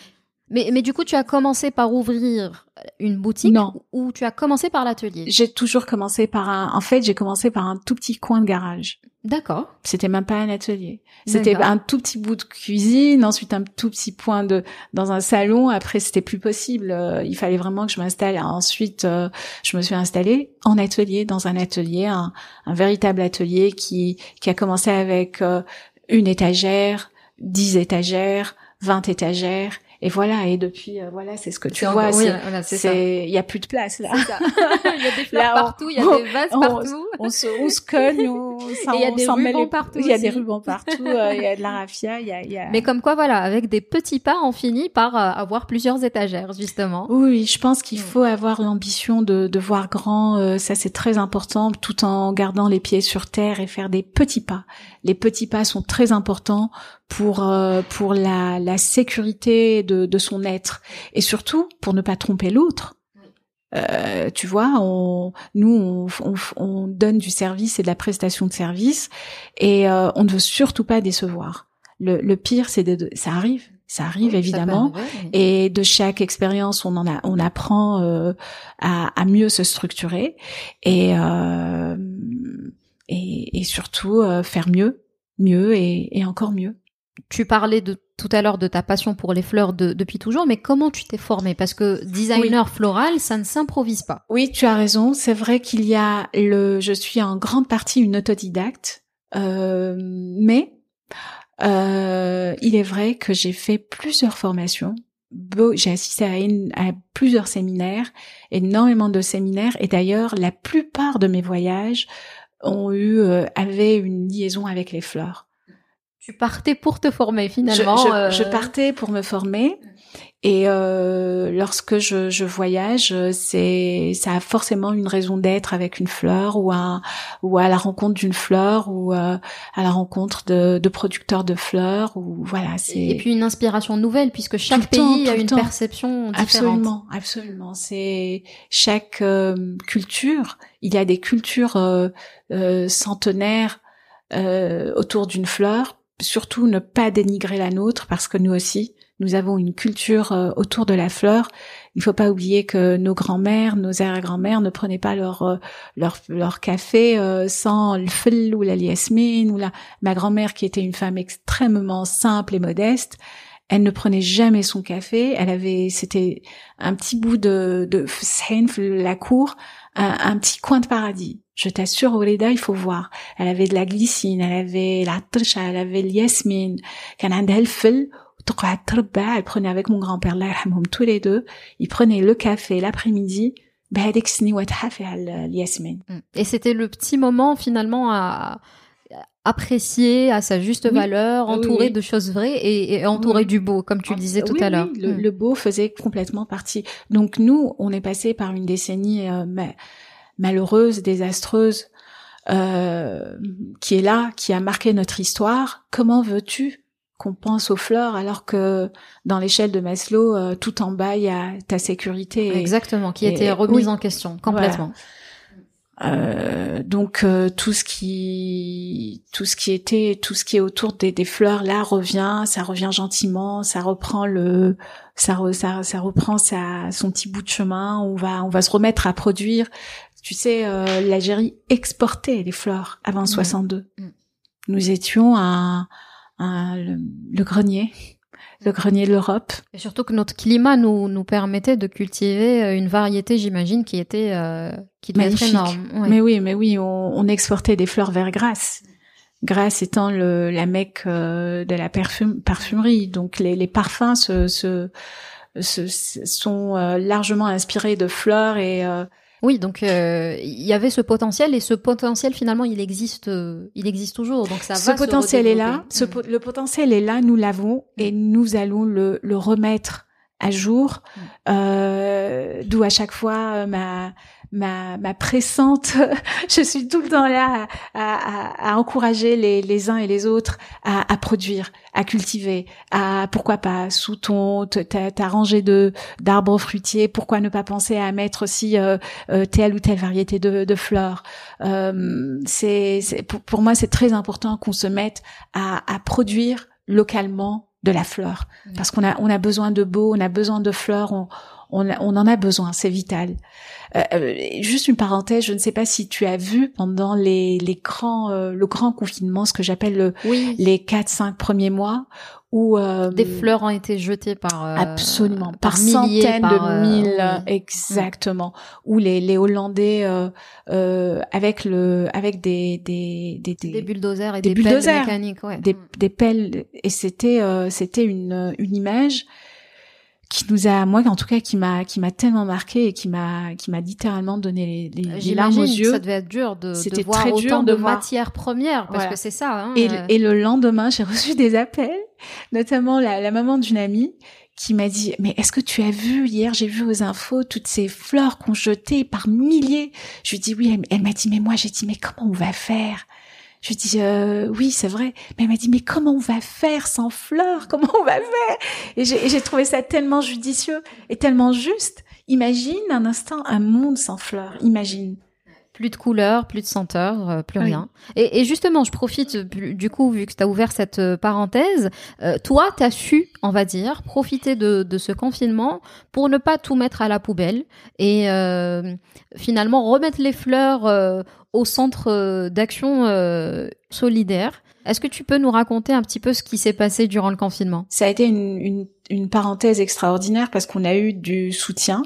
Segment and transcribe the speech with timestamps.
[0.50, 2.68] Mais, mais du coup, tu as commencé par ouvrir
[3.00, 3.82] une boutique non.
[3.92, 5.26] ou tu as commencé par l'atelier?
[5.28, 6.72] J'ai toujours commencé par un.
[6.74, 9.00] En fait, j'ai commencé par un tout petit coin de garage.
[9.24, 9.68] D'accord.
[9.82, 11.02] C'était même pas un atelier.
[11.26, 15.20] C'était un tout petit bout de cuisine, ensuite un tout petit point de dans un
[15.20, 15.70] salon.
[15.70, 16.92] Après, c'était plus possible.
[16.92, 18.38] Euh, il fallait vraiment que je m'installe.
[18.38, 19.30] Ensuite, euh,
[19.64, 22.34] je me suis installée en atelier, dans un atelier, un,
[22.68, 25.64] un véritable atelier qui qui a commencé avec euh,
[26.08, 27.10] une étagère,
[27.40, 32.12] dix étagères, vingt étagères et voilà, et depuis, euh, voilà, c'est ce que tu vois.
[32.14, 34.12] Oui, voilà, c'est il y a plus de place là.
[34.14, 37.08] il y a des fleurs partout, il y a des vases partout.
[37.18, 38.60] On, se, on se cogne, on,
[38.94, 39.98] il y a des rubans partout.
[39.98, 42.32] Il y a des rubans partout, euh, il y a de la raffia, il y
[42.32, 42.70] a, il y a.
[42.70, 46.54] Mais comme quoi, voilà, avec des petits pas, on finit par euh, avoir plusieurs étagères,
[46.54, 47.08] justement.
[47.10, 50.60] Oui, je pense qu'il faut avoir l'ambition de, de voir grand.
[50.60, 54.42] ça, c'est très important, tout en gardant les pieds sur terre et faire des petits
[54.42, 54.66] pas.
[55.04, 56.70] Les petits pas sont très importants
[57.08, 60.82] pour euh, pour la, la sécurité de, de son être
[61.14, 62.96] et surtout pour ne pas tromper l'autre.
[63.76, 68.54] Euh, tu vois, on, nous, on, on, donne du service et de la prestation de
[68.54, 69.10] service,
[69.58, 71.68] et euh, on ne veut surtout pas décevoir.
[72.00, 74.94] Le, le pire, c'est de, ça arrive, ça arrive évidemment,
[75.34, 78.34] et de chaque expérience, on en a, on apprend euh,
[78.80, 80.38] à, à, mieux se structurer
[80.84, 81.98] et euh,
[83.10, 85.04] et, et, surtout faire mieux,
[85.38, 86.76] mieux et, et encore mieux
[87.30, 90.58] tu parlais de tout à l'heure de ta passion pour les fleurs depuis toujours, mais
[90.58, 91.54] comment tu t'es formée?
[91.54, 94.26] Parce que designer floral, ça ne s'improvise pas.
[94.30, 95.14] Oui, tu as raison.
[95.14, 96.80] C'est vrai qu'il y a le.
[96.80, 99.04] Je suis en grande partie une autodidacte,
[99.36, 100.74] euh, mais
[101.64, 104.96] euh, il est vrai que j'ai fait plusieurs formations.
[105.74, 108.12] J'ai assisté à, à, plusieurs séminaires,
[108.52, 112.08] énormément de séminaires, et d'ailleurs la plupart de mes voyages
[112.62, 115.48] ont eu euh, avaient une liaison avec les fleurs.
[116.26, 117.98] Tu partais pour te former finalement.
[118.32, 118.50] Je, euh.
[118.50, 119.80] partais pour me former.
[120.42, 126.08] Et euh, lorsque je, je voyage, c'est ça a forcément une raison d'être avec une
[126.08, 127.04] fleur ou à
[127.44, 129.38] ou à la rencontre d'une fleur ou euh,
[129.76, 132.80] à la rencontre de, de, producteurs de fleurs ou voilà.
[132.80, 136.42] C'est et puis une inspiration nouvelle puisque chaque pays a une perception différente.
[136.42, 137.74] Absolument, absolument.
[137.76, 139.24] C'est chaque
[139.86, 140.58] culture.
[140.82, 141.78] Il y a des cultures
[142.88, 143.80] centenaires
[144.34, 149.58] autour d'une fleur surtout ne pas dénigrer la nôtre parce que nous aussi, nous avons
[149.58, 151.48] une culture euh, autour de la fleur.
[151.96, 155.56] Il faut pas oublier que nos grands-mères, nos arrière-grands-mères ne prenaient pas leur euh,
[155.96, 160.66] leur, leur café euh, sans le fil ou la liasmine ou la ma grand-mère qui
[160.66, 163.18] était une femme extrêmement simple et modeste.
[163.68, 165.34] Elle ne prenait jamais son café.
[165.36, 166.44] Elle avait, c'était
[166.78, 168.06] un petit bout de, de
[169.02, 169.56] la cour,
[169.96, 171.42] un petit coin de paradis.
[171.56, 173.10] Je t'assure, Oleda, il faut voir.
[173.38, 176.04] Elle avait de la glycine, elle avait la trsha, elle avait.
[177.20, 177.34] Quand elle
[179.38, 180.36] elle prenait avec mon grand-père,
[180.92, 181.46] tous les deux,
[181.80, 183.56] ils prenaient le café l'après-midi,
[186.10, 186.18] mm.
[186.36, 188.60] et c'était le petit moment finalement à
[189.46, 194.14] apprécier à sa juste valeur, entouré de choses vraies et, entouré du beau, comme tu
[194.14, 194.90] le disais tout à l'heure.
[195.00, 195.22] Le, mm.
[195.22, 196.84] le, beau faisait complètement partie.
[197.12, 199.46] Donc nous, on est passé par une décennie euh,
[200.40, 201.86] malheureuse, désastreuse,
[202.50, 203.36] euh,
[203.80, 206.82] qui est là, qui a marqué notre histoire, comment veux-tu
[207.18, 208.90] qu'on pense aux fleurs alors que
[209.26, 212.58] dans l'échelle de Maslow, euh, tout en bas, il y a ta sécurité.
[212.58, 214.92] Exactement, qui était remise en question complètement.
[216.04, 220.92] Euh, donc euh, tout ce qui tout ce qui était tout ce qui est autour
[220.92, 224.76] des, des, fleurs là revient ça revient gentiment ça reprend le
[225.16, 228.72] ça ça, ça reprend sa son petit bout de chemin on va on va se
[228.72, 229.68] remettre à produire
[230.26, 233.86] tu sais, euh, l'Algérie exportait les fleurs avant 62.
[234.00, 234.08] Mm.
[234.70, 235.88] Nous étions un,
[236.40, 237.94] le, grenier,
[238.66, 239.54] le grenier de l'Europe.
[239.74, 244.00] Et surtout que notre climat nous, nous permettait de cultiver euh, une variété, j'imagine, qui
[244.00, 245.88] était euh, qui devait être énorme.
[246.08, 248.84] Mais oui, mais oui, on, exportait des fleurs vers Grasse.
[249.44, 254.90] Grace étant le, la mecque euh, de la parfumerie, donc les, les parfums se, se,
[255.60, 255.88] se
[256.26, 258.84] sont euh, largement inspirés de fleurs et
[259.46, 263.30] oui, donc il y avait ce potentiel et ce potentiel finalement il existe,
[263.76, 264.48] il existe toujours.
[264.48, 266.24] Donc ça ce potentiel est là, ce, mm.
[266.28, 270.08] le potentiel est là, nous l'avons et nous allons le, le remettre
[270.40, 271.02] à jour.
[271.16, 271.22] Mm.
[271.50, 274.14] Euh, D'où à chaque fois ma
[274.52, 275.94] ma, ma pressante.
[276.50, 280.58] je suis tout le temps là à, à, encourager les, les, uns et les autres
[280.84, 286.58] à, à, produire, à cultiver, à pourquoi pas sous ton ta, ta rangée de d'arbres
[286.58, 288.98] fruitiers, pourquoi ne pas penser à mettre aussi euh,
[289.30, 291.24] euh, telle ou telle variété de, de fleurs.
[291.62, 297.70] Euh, c'est pour, pour moi c'est très important qu'on se mette à, à produire localement
[297.84, 300.72] de la fleur parce qu'on a on a besoin de beau, on a besoin de
[300.72, 301.28] fleurs, on
[301.70, 303.36] on, on en a besoin, c'est vital.
[303.96, 307.58] Euh, euh, juste une parenthèse, je ne sais pas si tu as vu pendant les,
[307.60, 310.14] les grands, euh, le grand confinement, ce que j'appelle le,
[310.58, 312.06] les quatre cinq premiers mois,
[312.52, 312.78] où
[313.14, 315.52] des fleurs ont été jetées par absolument.
[315.52, 318.54] par, par centaines de mille, exactement,
[318.86, 320.06] où les, les Hollandais
[320.66, 325.58] avec le avec des des des, des, bulldozers et des, bulldozers, pelles mécaniques, ouais.
[325.58, 326.66] des, des pelles.
[326.82, 329.26] Et c'était c'était une une image
[330.30, 333.08] qui nous a moi en tout cas qui m'a qui m'a tellement marqué et qui
[333.08, 335.92] m'a qui m'a littéralement donné les, les, larmes aux yeux.
[335.92, 339.32] Ça devait être dur de, de voir très autant de, matières premières parce que c'est
[339.32, 339.66] ça.
[339.66, 340.06] Hein, et, euh.
[340.10, 341.90] et, le lendemain, j'ai reçu des appels,
[342.52, 344.14] notamment la, la maman d'une amie
[344.56, 347.68] qui m'a dit mais est-ce que tu as vu hier j'ai vu aux infos toutes
[347.68, 349.92] ces fleurs qu'on jetait par milliers?
[350.24, 352.34] Je lui dis oui elle, elle m'a dit mais moi j'ai dit mais comment on
[352.34, 353.06] va faire?
[353.68, 355.14] Je dis euh, oui, c'est vrai.
[355.38, 357.68] Mais elle m'a dit mais comment on va faire sans fleurs?
[357.70, 358.58] Comment on va faire?
[358.96, 362.04] Et j'ai trouvé ça tellement judicieux et tellement juste.
[362.28, 364.56] Imagine un instant un monde sans fleurs.
[364.62, 365.18] Imagine.
[365.76, 367.90] Plus de couleurs, plus de senteurs, euh, plus rien.
[368.16, 371.90] Et, et, justement, je profite du coup, vu que tu as ouvert cette euh, parenthèse,
[372.22, 375.82] euh, toi, tu as su, on va dire, profiter de, de, ce confinement
[376.14, 377.66] pour ne pas tout mettre à la poubelle
[378.00, 378.28] et
[379.36, 384.64] finalement remettre les fleurs au centre d'action solidaire.
[384.86, 387.36] Est-ce que tu peux nous raconter un petit peu ce qui s'est passé durant le
[387.36, 387.86] confinement?
[387.90, 392.04] Ça a été une, une, une parenthèse extraordinaire parce qu'on a eu du soutien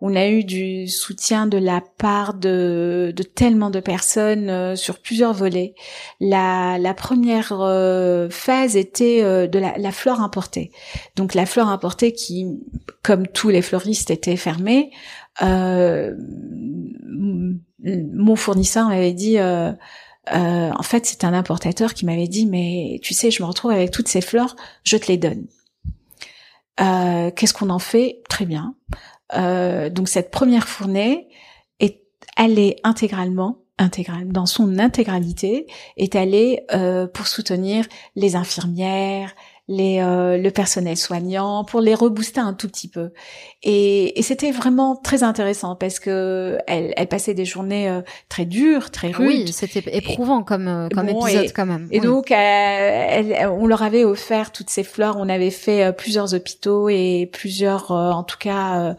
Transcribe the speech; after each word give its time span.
on 0.00 0.14
a 0.14 0.28
eu 0.28 0.44
du 0.44 0.88
soutien 0.88 1.46
de 1.46 1.56
la 1.56 1.80
part 1.80 2.34
de, 2.34 3.14
tellement 3.34 3.70
de 3.70 3.80
personnes 3.80 4.50
euh, 4.50 4.76
sur 4.76 4.98
plusieurs 4.98 5.32
volets. 5.32 5.74
La, 6.20 6.94
première 6.94 7.52
euh, 7.52 8.28
phase 8.30 8.76
était 8.76 9.22
euh, 9.22 9.46
de 9.46 9.58
la, 9.58 9.78
la, 9.78 9.92
fleur 9.92 10.20
importée. 10.20 10.70
Donc 11.16 11.34
la 11.34 11.46
fleur 11.46 11.68
importée 11.68 12.12
qui, 12.12 12.46
comme 13.02 13.26
tous 13.26 13.48
les 13.48 13.62
fleuristes, 13.62 14.10
était 14.10 14.36
fermée. 14.36 14.90
mon 15.40 15.96
fournisseur 18.36 18.88
m'avait 18.88 19.14
dit... 19.14 19.38
en 19.40 20.82
fait, 20.82 21.06
c'est 21.06 21.24
un 21.24 21.32
importateur 21.32 21.94
qui 21.94 22.04
m'avait 22.04 22.28
dit, 22.28 22.46
mais 22.46 23.00
tu 23.02 23.14
sais, 23.14 23.30
je 23.30 23.42
me 23.42 23.48
retrouve 23.48 23.70
avec 23.70 23.90
toutes 23.92 24.08
ces 24.08 24.20
fleurs, 24.20 24.56
je 24.84 24.98
te 24.98 25.06
les 25.08 25.16
donne. 25.16 25.46
Qu'est-ce 26.76 27.54
qu'on 27.54 27.70
en 27.70 27.78
fait? 27.78 28.22
Très 28.28 28.44
bien. 28.44 28.74
Euh, 29.34 29.90
donc 29.90 30.08
cette 30.08 30.30
première 30.30 30.68
fournée 30.68 31.28
est 31.80 32.02
allée 32.36 32.76
intégralement 32.84 33.58
intégrale, 33.78 34.28
dans 34.28 34.46
son 34.46 34.78
intégralité, 34.78 35.66
est 35.96 36.14
allée 36.14 36.64
euh, 36.72 37.06
pour 37.06 37.26
soutenir 37.26 37.86
les 38.14 38.34
infirmières, 38.36 39.34
les, 39.68 40.00
euh, 40.00 40.38
le 40.38 40.50
personnel 40.50 40.96
soignant 40.96 41.64
pour 41.64 41.80
les 41.80 41.94
rebooster 41.94 42.40
un 42.40 42.54
tout 42.54 42.68
petit 42.68 42.88
peu. 42.88 43.10
Et, 43.62 44.18
et 44.18 44.22
c'était 44.22 44.52
vraiment 44.52 44.94
très 44.94 45.24
intéressant 45.24 45.74
parce 45.74 45.98
que 45.98 46.58
elle, 46.68 46.94
elle 46.96 47.08
passait 47.08 47.34
des 47.34 47.44
journées 47.44 47.88
euh, 47.88 48.02
très 48.28 48.44
dures, 48.44 48.90
très 48.90 49.10
rudes. 49.10 49.26
Oui, 49.26 49.52
c'était 49.52 49.96
éprouvant 49.96 50.44
comme 50.44 50.68
euh, 50.68 50.88
comme 50.88 51.08
épisode 51.08 51.52
quand 51.52 51.66
même. 51.66 51.88
Et 51.90 52.00
donc, 52.00 52.30
elle, 52.30 53.48
on 53.48 53.66
leur 53.66 53.82
avait 53.82 54.04
offert 54.04 54.52
toutes 54.52 54.70
ces 54.70 54.84
fleurs. 54.84 55.16
On 55.18 55.28
avait 55.28 55.50
fait 55.50 55.92
plusieurs 55.96 56.34
hôpitaux 56.34 56.88
et 56.88 57.28
plusieurs, 57.32 57.90
en 57.90 58.22
tout 58.22 58.38
cas, 58.38 58.94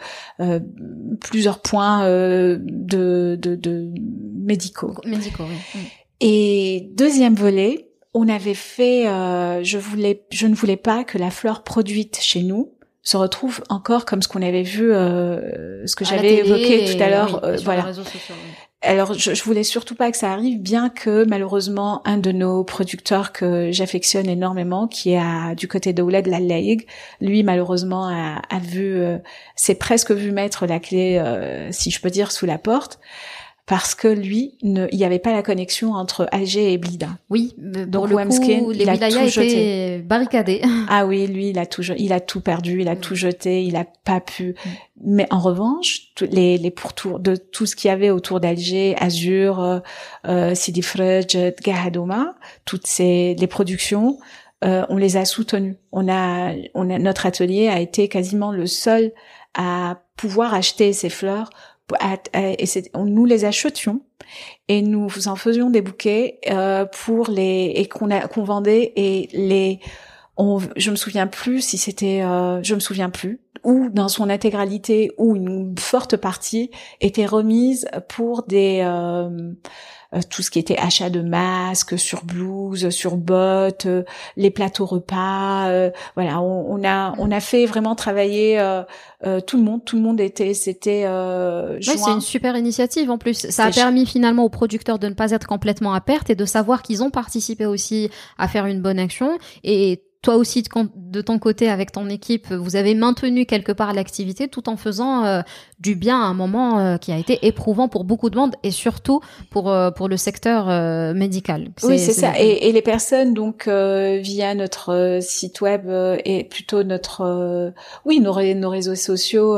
plusieurs 1.22 1.62
points 1.62 2.04
de, 2.08 3.38
de, 3.40 3.56
de 3.56 3.90
médicaux. 4.36 4.96
Médicaux, 5.06 5.46
oui. 5.48 5.80
Et 6.20 6.90
deuxième 6.96 7.36
volet, 7.36 7.87
on 8.18 8.28
avait 8.28 8.56
fait, 8.56 9.08
euh, 9.08 9.64
je 9.64 9.78
voulais, 9.78 10.24
je 10.32 10.48
ne 10.48 10.56
voulais 10.56 10.76
pas 10.76 11.04
que 11.04 11.20
la 11.20 11.30
fleur 11.30 11.64
produite 11.64 12.20
chez 12.20 12.42
nous 12.42 12.74
se 13.04 13.16
retrouve 13.16 13.64
encore 13.70 14.06
comme 14.06 14.22
ce 14.22 14.28
qu'on 14.28 14.42
avait 14.42 14.64
vu, 14.64 14.92
euh, 14.92 15.86
ce 15.86 15.96
que 15.96 16.04
j'avais 16.04 16.38
évoqué 16.38 16.86
tout 16.86 17.02
à 17.02 17.10
l'heure. 17.10 17.44
Euh, 17.46 17.58
voilà. 17.64 17.86
Alors, 18.82 19.14
je, 19.14 19.34
je 19.34 19.44
voulais 19.44 19.64
surtout 19.64 19.96
pas 19.96 20.12
que 20.12 20.18
ça 20.18 20.32
arrive, 20.32 20.62
bien 20.62 20.90
que 20.90 21.26
malheureusement 21.26 22.02
un 22.06 22.18
de 22.18 22.32
nos 22.32 22.64
producteurs 22.64 23.34
que 23.34 23.72
j'affectionne 23.72 24.28
énormément, 24.28 24.88
qui 24.88 25.12
est 25.12 25.20
à, 25.20 25.56
du 25.56 25.68
côté 25.68 25.94
de 25.94 26.02
Ouled 26.02 26.28
La 26.28 26.40
Laïg, 26.40 26.88
lui 27.22 27.44
malheureusement 27.44 28.08
a, 28.08 28.42
a 28.50 28.60
vu, 28.60 29.00
s'est 29.56 29.76
presque 29.76 30.12
vu 30.12 30.32
mettre 30.32 30.66
la 30.66 30.80
clé, 30.80 31.22
si 31.72 31.92
je 31.92 32.02
peux 32.02 32.10
dire, 32.10 32.32
sous 32.32 32.46
la 32.46 32.58
porte 32.58 33.00
parce 33.68 33.96
que 33.96 34.08
lui, 34.08 34.58
ne, 34.64 34.88
il 34.94 34.98
n'y 34.98 35.04
avait 35.04 35.20
pas 35.20 35.34
la 35.34 35.44
connexion 35.44 35.92
entre 35.92 36.26
Alger 36.32 36.72
et 36.72 36.78
Blida. 36.78 37.10
Oui, 37.30 37.54
donc 37.58 38.10
le 38.10 38.16
coup, 38.16 38.72
les 38.72 38.84
il 38.84 38.90
a 38.90 38.98
tout 38.98 39.28
jeté. 39.28 40.00
barricadés. 40.00 40.62
Ah 40.90 41.06
oui, 41.06 41.28
lui, 41.28 41.50
il 41.50 41.60
a 41.60 41.66
tout, 41.66 41.82
il 41.98 42.14
a 42.14 42.22
tout 42.22 42.40
perdu, 42.40 42.80
il 42.80 42.88
a 42.88 42.96
tout 42.96 43.14
jeté, 43.16 43.66
il 43.66 43.76
a 43.76 43.86
pas 44.06 44.22
pu. 44.22 44.56
Mais 45.04 45.28
en 45.32 45.40
revanche, 45.40 46.14
les, 46.22 46.58
les 46.58 46.72
pourtours 46.72 47.20
de 47.20 47.36
tout 47.36 47.66
ce 47.66 47.76
qu'il 47.76 47.90
y 47.90 47.92
avait 47.92 48.10
autour 48.10 48.40
d'Alger, 48.40 48.96
Azur, 49.00 49.60
euh, 49.60 49.80
euh 50.28 50.56
Sidi 50.56 50.82
Frej, 50.82 51.54
Gahadouma, 51.62 52.36
toutes 52.64 52.88
ces 52.88 53.36
les 53.38 53.48
productions, 53.48 54.18
euh, 54.64 54.86
on 54.88 54.96
les 54.96 55.18
a 55.18 55.26
soutenues. 55.26 55.76
On 55.92 56.08
a, 56.08 56.54
on 56.74 56.90
a, 56.90 57.00
notre 57.00 57.26
atelier 57.26 57.68
a 57.68 57.82
été 57.82 58.08
quasiment 58.08 58.54
le 58.54 58.66
seul 58.66 59.12
à 59.56 60.00
pouvoir 60.16 60.54
acheter 60.54 60.94
ces 60.94 61.10
fleurs 61.10 61.50
et 62.60 62.66
nous 63.06 63.26
les 63.26 63.46
achetions 63.46 64.02
et 64.68 64.82
nous 64.82 65.10
en 65.28 65.36
faisions 65.36 65.70
des 65.70 65.82
bouquets 65.82 66.40
euh, 66.50 66.86
pour 66.86 67.30
les 67.30 67.74
et 67.76 67.88
qu'on 67.88 68.10
qu'on 68.28 68.44
vendait 68.44 68.94
et 68.96 69.30
les 69.32 69.80
on, 70.38 70.60
je 70.76 70.92
me 70.92 70.96
souviens 70.96 71.28
plus 71.28 71.62
si 71.62 71.78
c'était 71.78 72.22
euh, 72.22 72.62
je 72.64 72.76
me 72.76 72.80
souviens 72.80 73.10
plus 73.10 73.40
ou 73.64 73.90
dans 73.90 74.08
son 74.08 74.30
intégralité 74.30 75.12
ou 75.18 75.36
une 75.36 75.76
forte 75.78 76.16
partie 76.16 76.72
était 77.02 77.26
remise 77.26 77.88
pour 78.08 78.44
des 78.44 78.84
euh, 80.16 80.22
tout 80.30 80.42
ce 80.42 80.50
qui 80.50 80.58
était 80.58 80.78
achat 80.78 81.10
de 81.10 81.22
masques 81.22 82.00
sur 82.00 82.24
blouse, 82.24 82.90
sur 82.92 83.18
bottes, 83.18 83.88
euh, 83.88 84.04
les 84.38 84.52
plateaux 84.52 84.86
repas. 84.86 85.68
Euh, 85.68 85.92
voilà, 86.16 86.40
on, 86.40 86.82
a 86.86 87.14
on 87.18 87.30
a 87.30 87.40
fait 87.42 87.66
vraiment 87.66 87.94
travailler 87.94 88.58
tout 89.46 89.58
le 89.58 89.64
monde. 89.64 89.84
Tout 89.84 89.98
le 89.98 90.02
monde 90.02 90.22
était 90.22 90.54
c'était. 90.54 91.06
Ouais, 91.06 91.80
c'est 91.82 92.12
une 92.12 92.22
super 92.22 92.56
initiative 92.56 93.12
en 93.12 93.18
plus. 93.18 93.50
Ça 93.50 93.66
a 93.66 93.72
permis 93.72 94.06
finalement 94.06 94.46
aux 94.46 94.50
producteurs 94.50 95.00
de 95.00 95.08
ne 95.08 95.14
pas 95.14 95.32
être 95.32 95.48
complètement 95.48 95.94
à 95.94 96.00
perte 96.00 96.30
et 96.30 96.36
de 96.36 96.46
savoir 96.46 96.84
qu'ils 96.84 97.04
ont 97.04 97.12
participé 97.12 97.66
aussi 97.66 98.10
à 98.38 98.48
faire 98.48 98.66
une 98.66 98.82
bonne 98.82 99.00
action 99.00 99.38
et 99.64 100.04
toi 100.28 100.36
aussi 100.36 100.62
de, 100.62 101.22
ton 101.22 101.40
côté 101.40 101.70
avec 101.70 101.94
ton 101.94 102.10
équipe, 102.10 102.52
vous 102.52 102.76
avez 102.76 102.96
maintenu 102.96 103.46
quelque 103.46 103.72
part 103.72 103.94
l'activité 103.94 104.50
tout 104.50 104.68
en 104.68 104.76
faisant 104.76 105.24
euh, 105.24 105.40
du 105.80 105.96
bien 105.96 106.20
à 106.20 106.26
un 106.26 106.34
moment 106.34 106.80
euh, 106.80 106.98
qui 106.98 107.12
a 107.12 107.18
été 107.18 107.46
éprouvant 107.46 107.88
pour 107.88 108.04
beaucoup 108.04 108.30
de 108.30 108.38
monde 108.38 108.56
et 108.64 108.72
surtout 108.72 109.22
pour 109.50 109.70
euh, 109.70 109.92
pour 109.92 110.08
le 110.08 110.18
secteur 110.18 110.68
médical. 111.14 111.70
Oui, 111.84 112.00
c'est 112.00 112.14
ça. 112.14 112.34
Et, 112.40 112.68
et, 112.68 112.72
les 112.72 112.82
personnes 112.82 113.34
donc 113.34 113.68
via 113.68 114.56
notre 114.56 115.20
site 115.22 115.62
web 115.62 115.90
et 116.26 116.44
plutôt 116.44 116.84
notre 116.84 117.74
oui 118.06 118.20
nos, 118.20 118.34
nos 118.56 118.70
réseaux 118.70 118.96
sociaux 118.96 119.58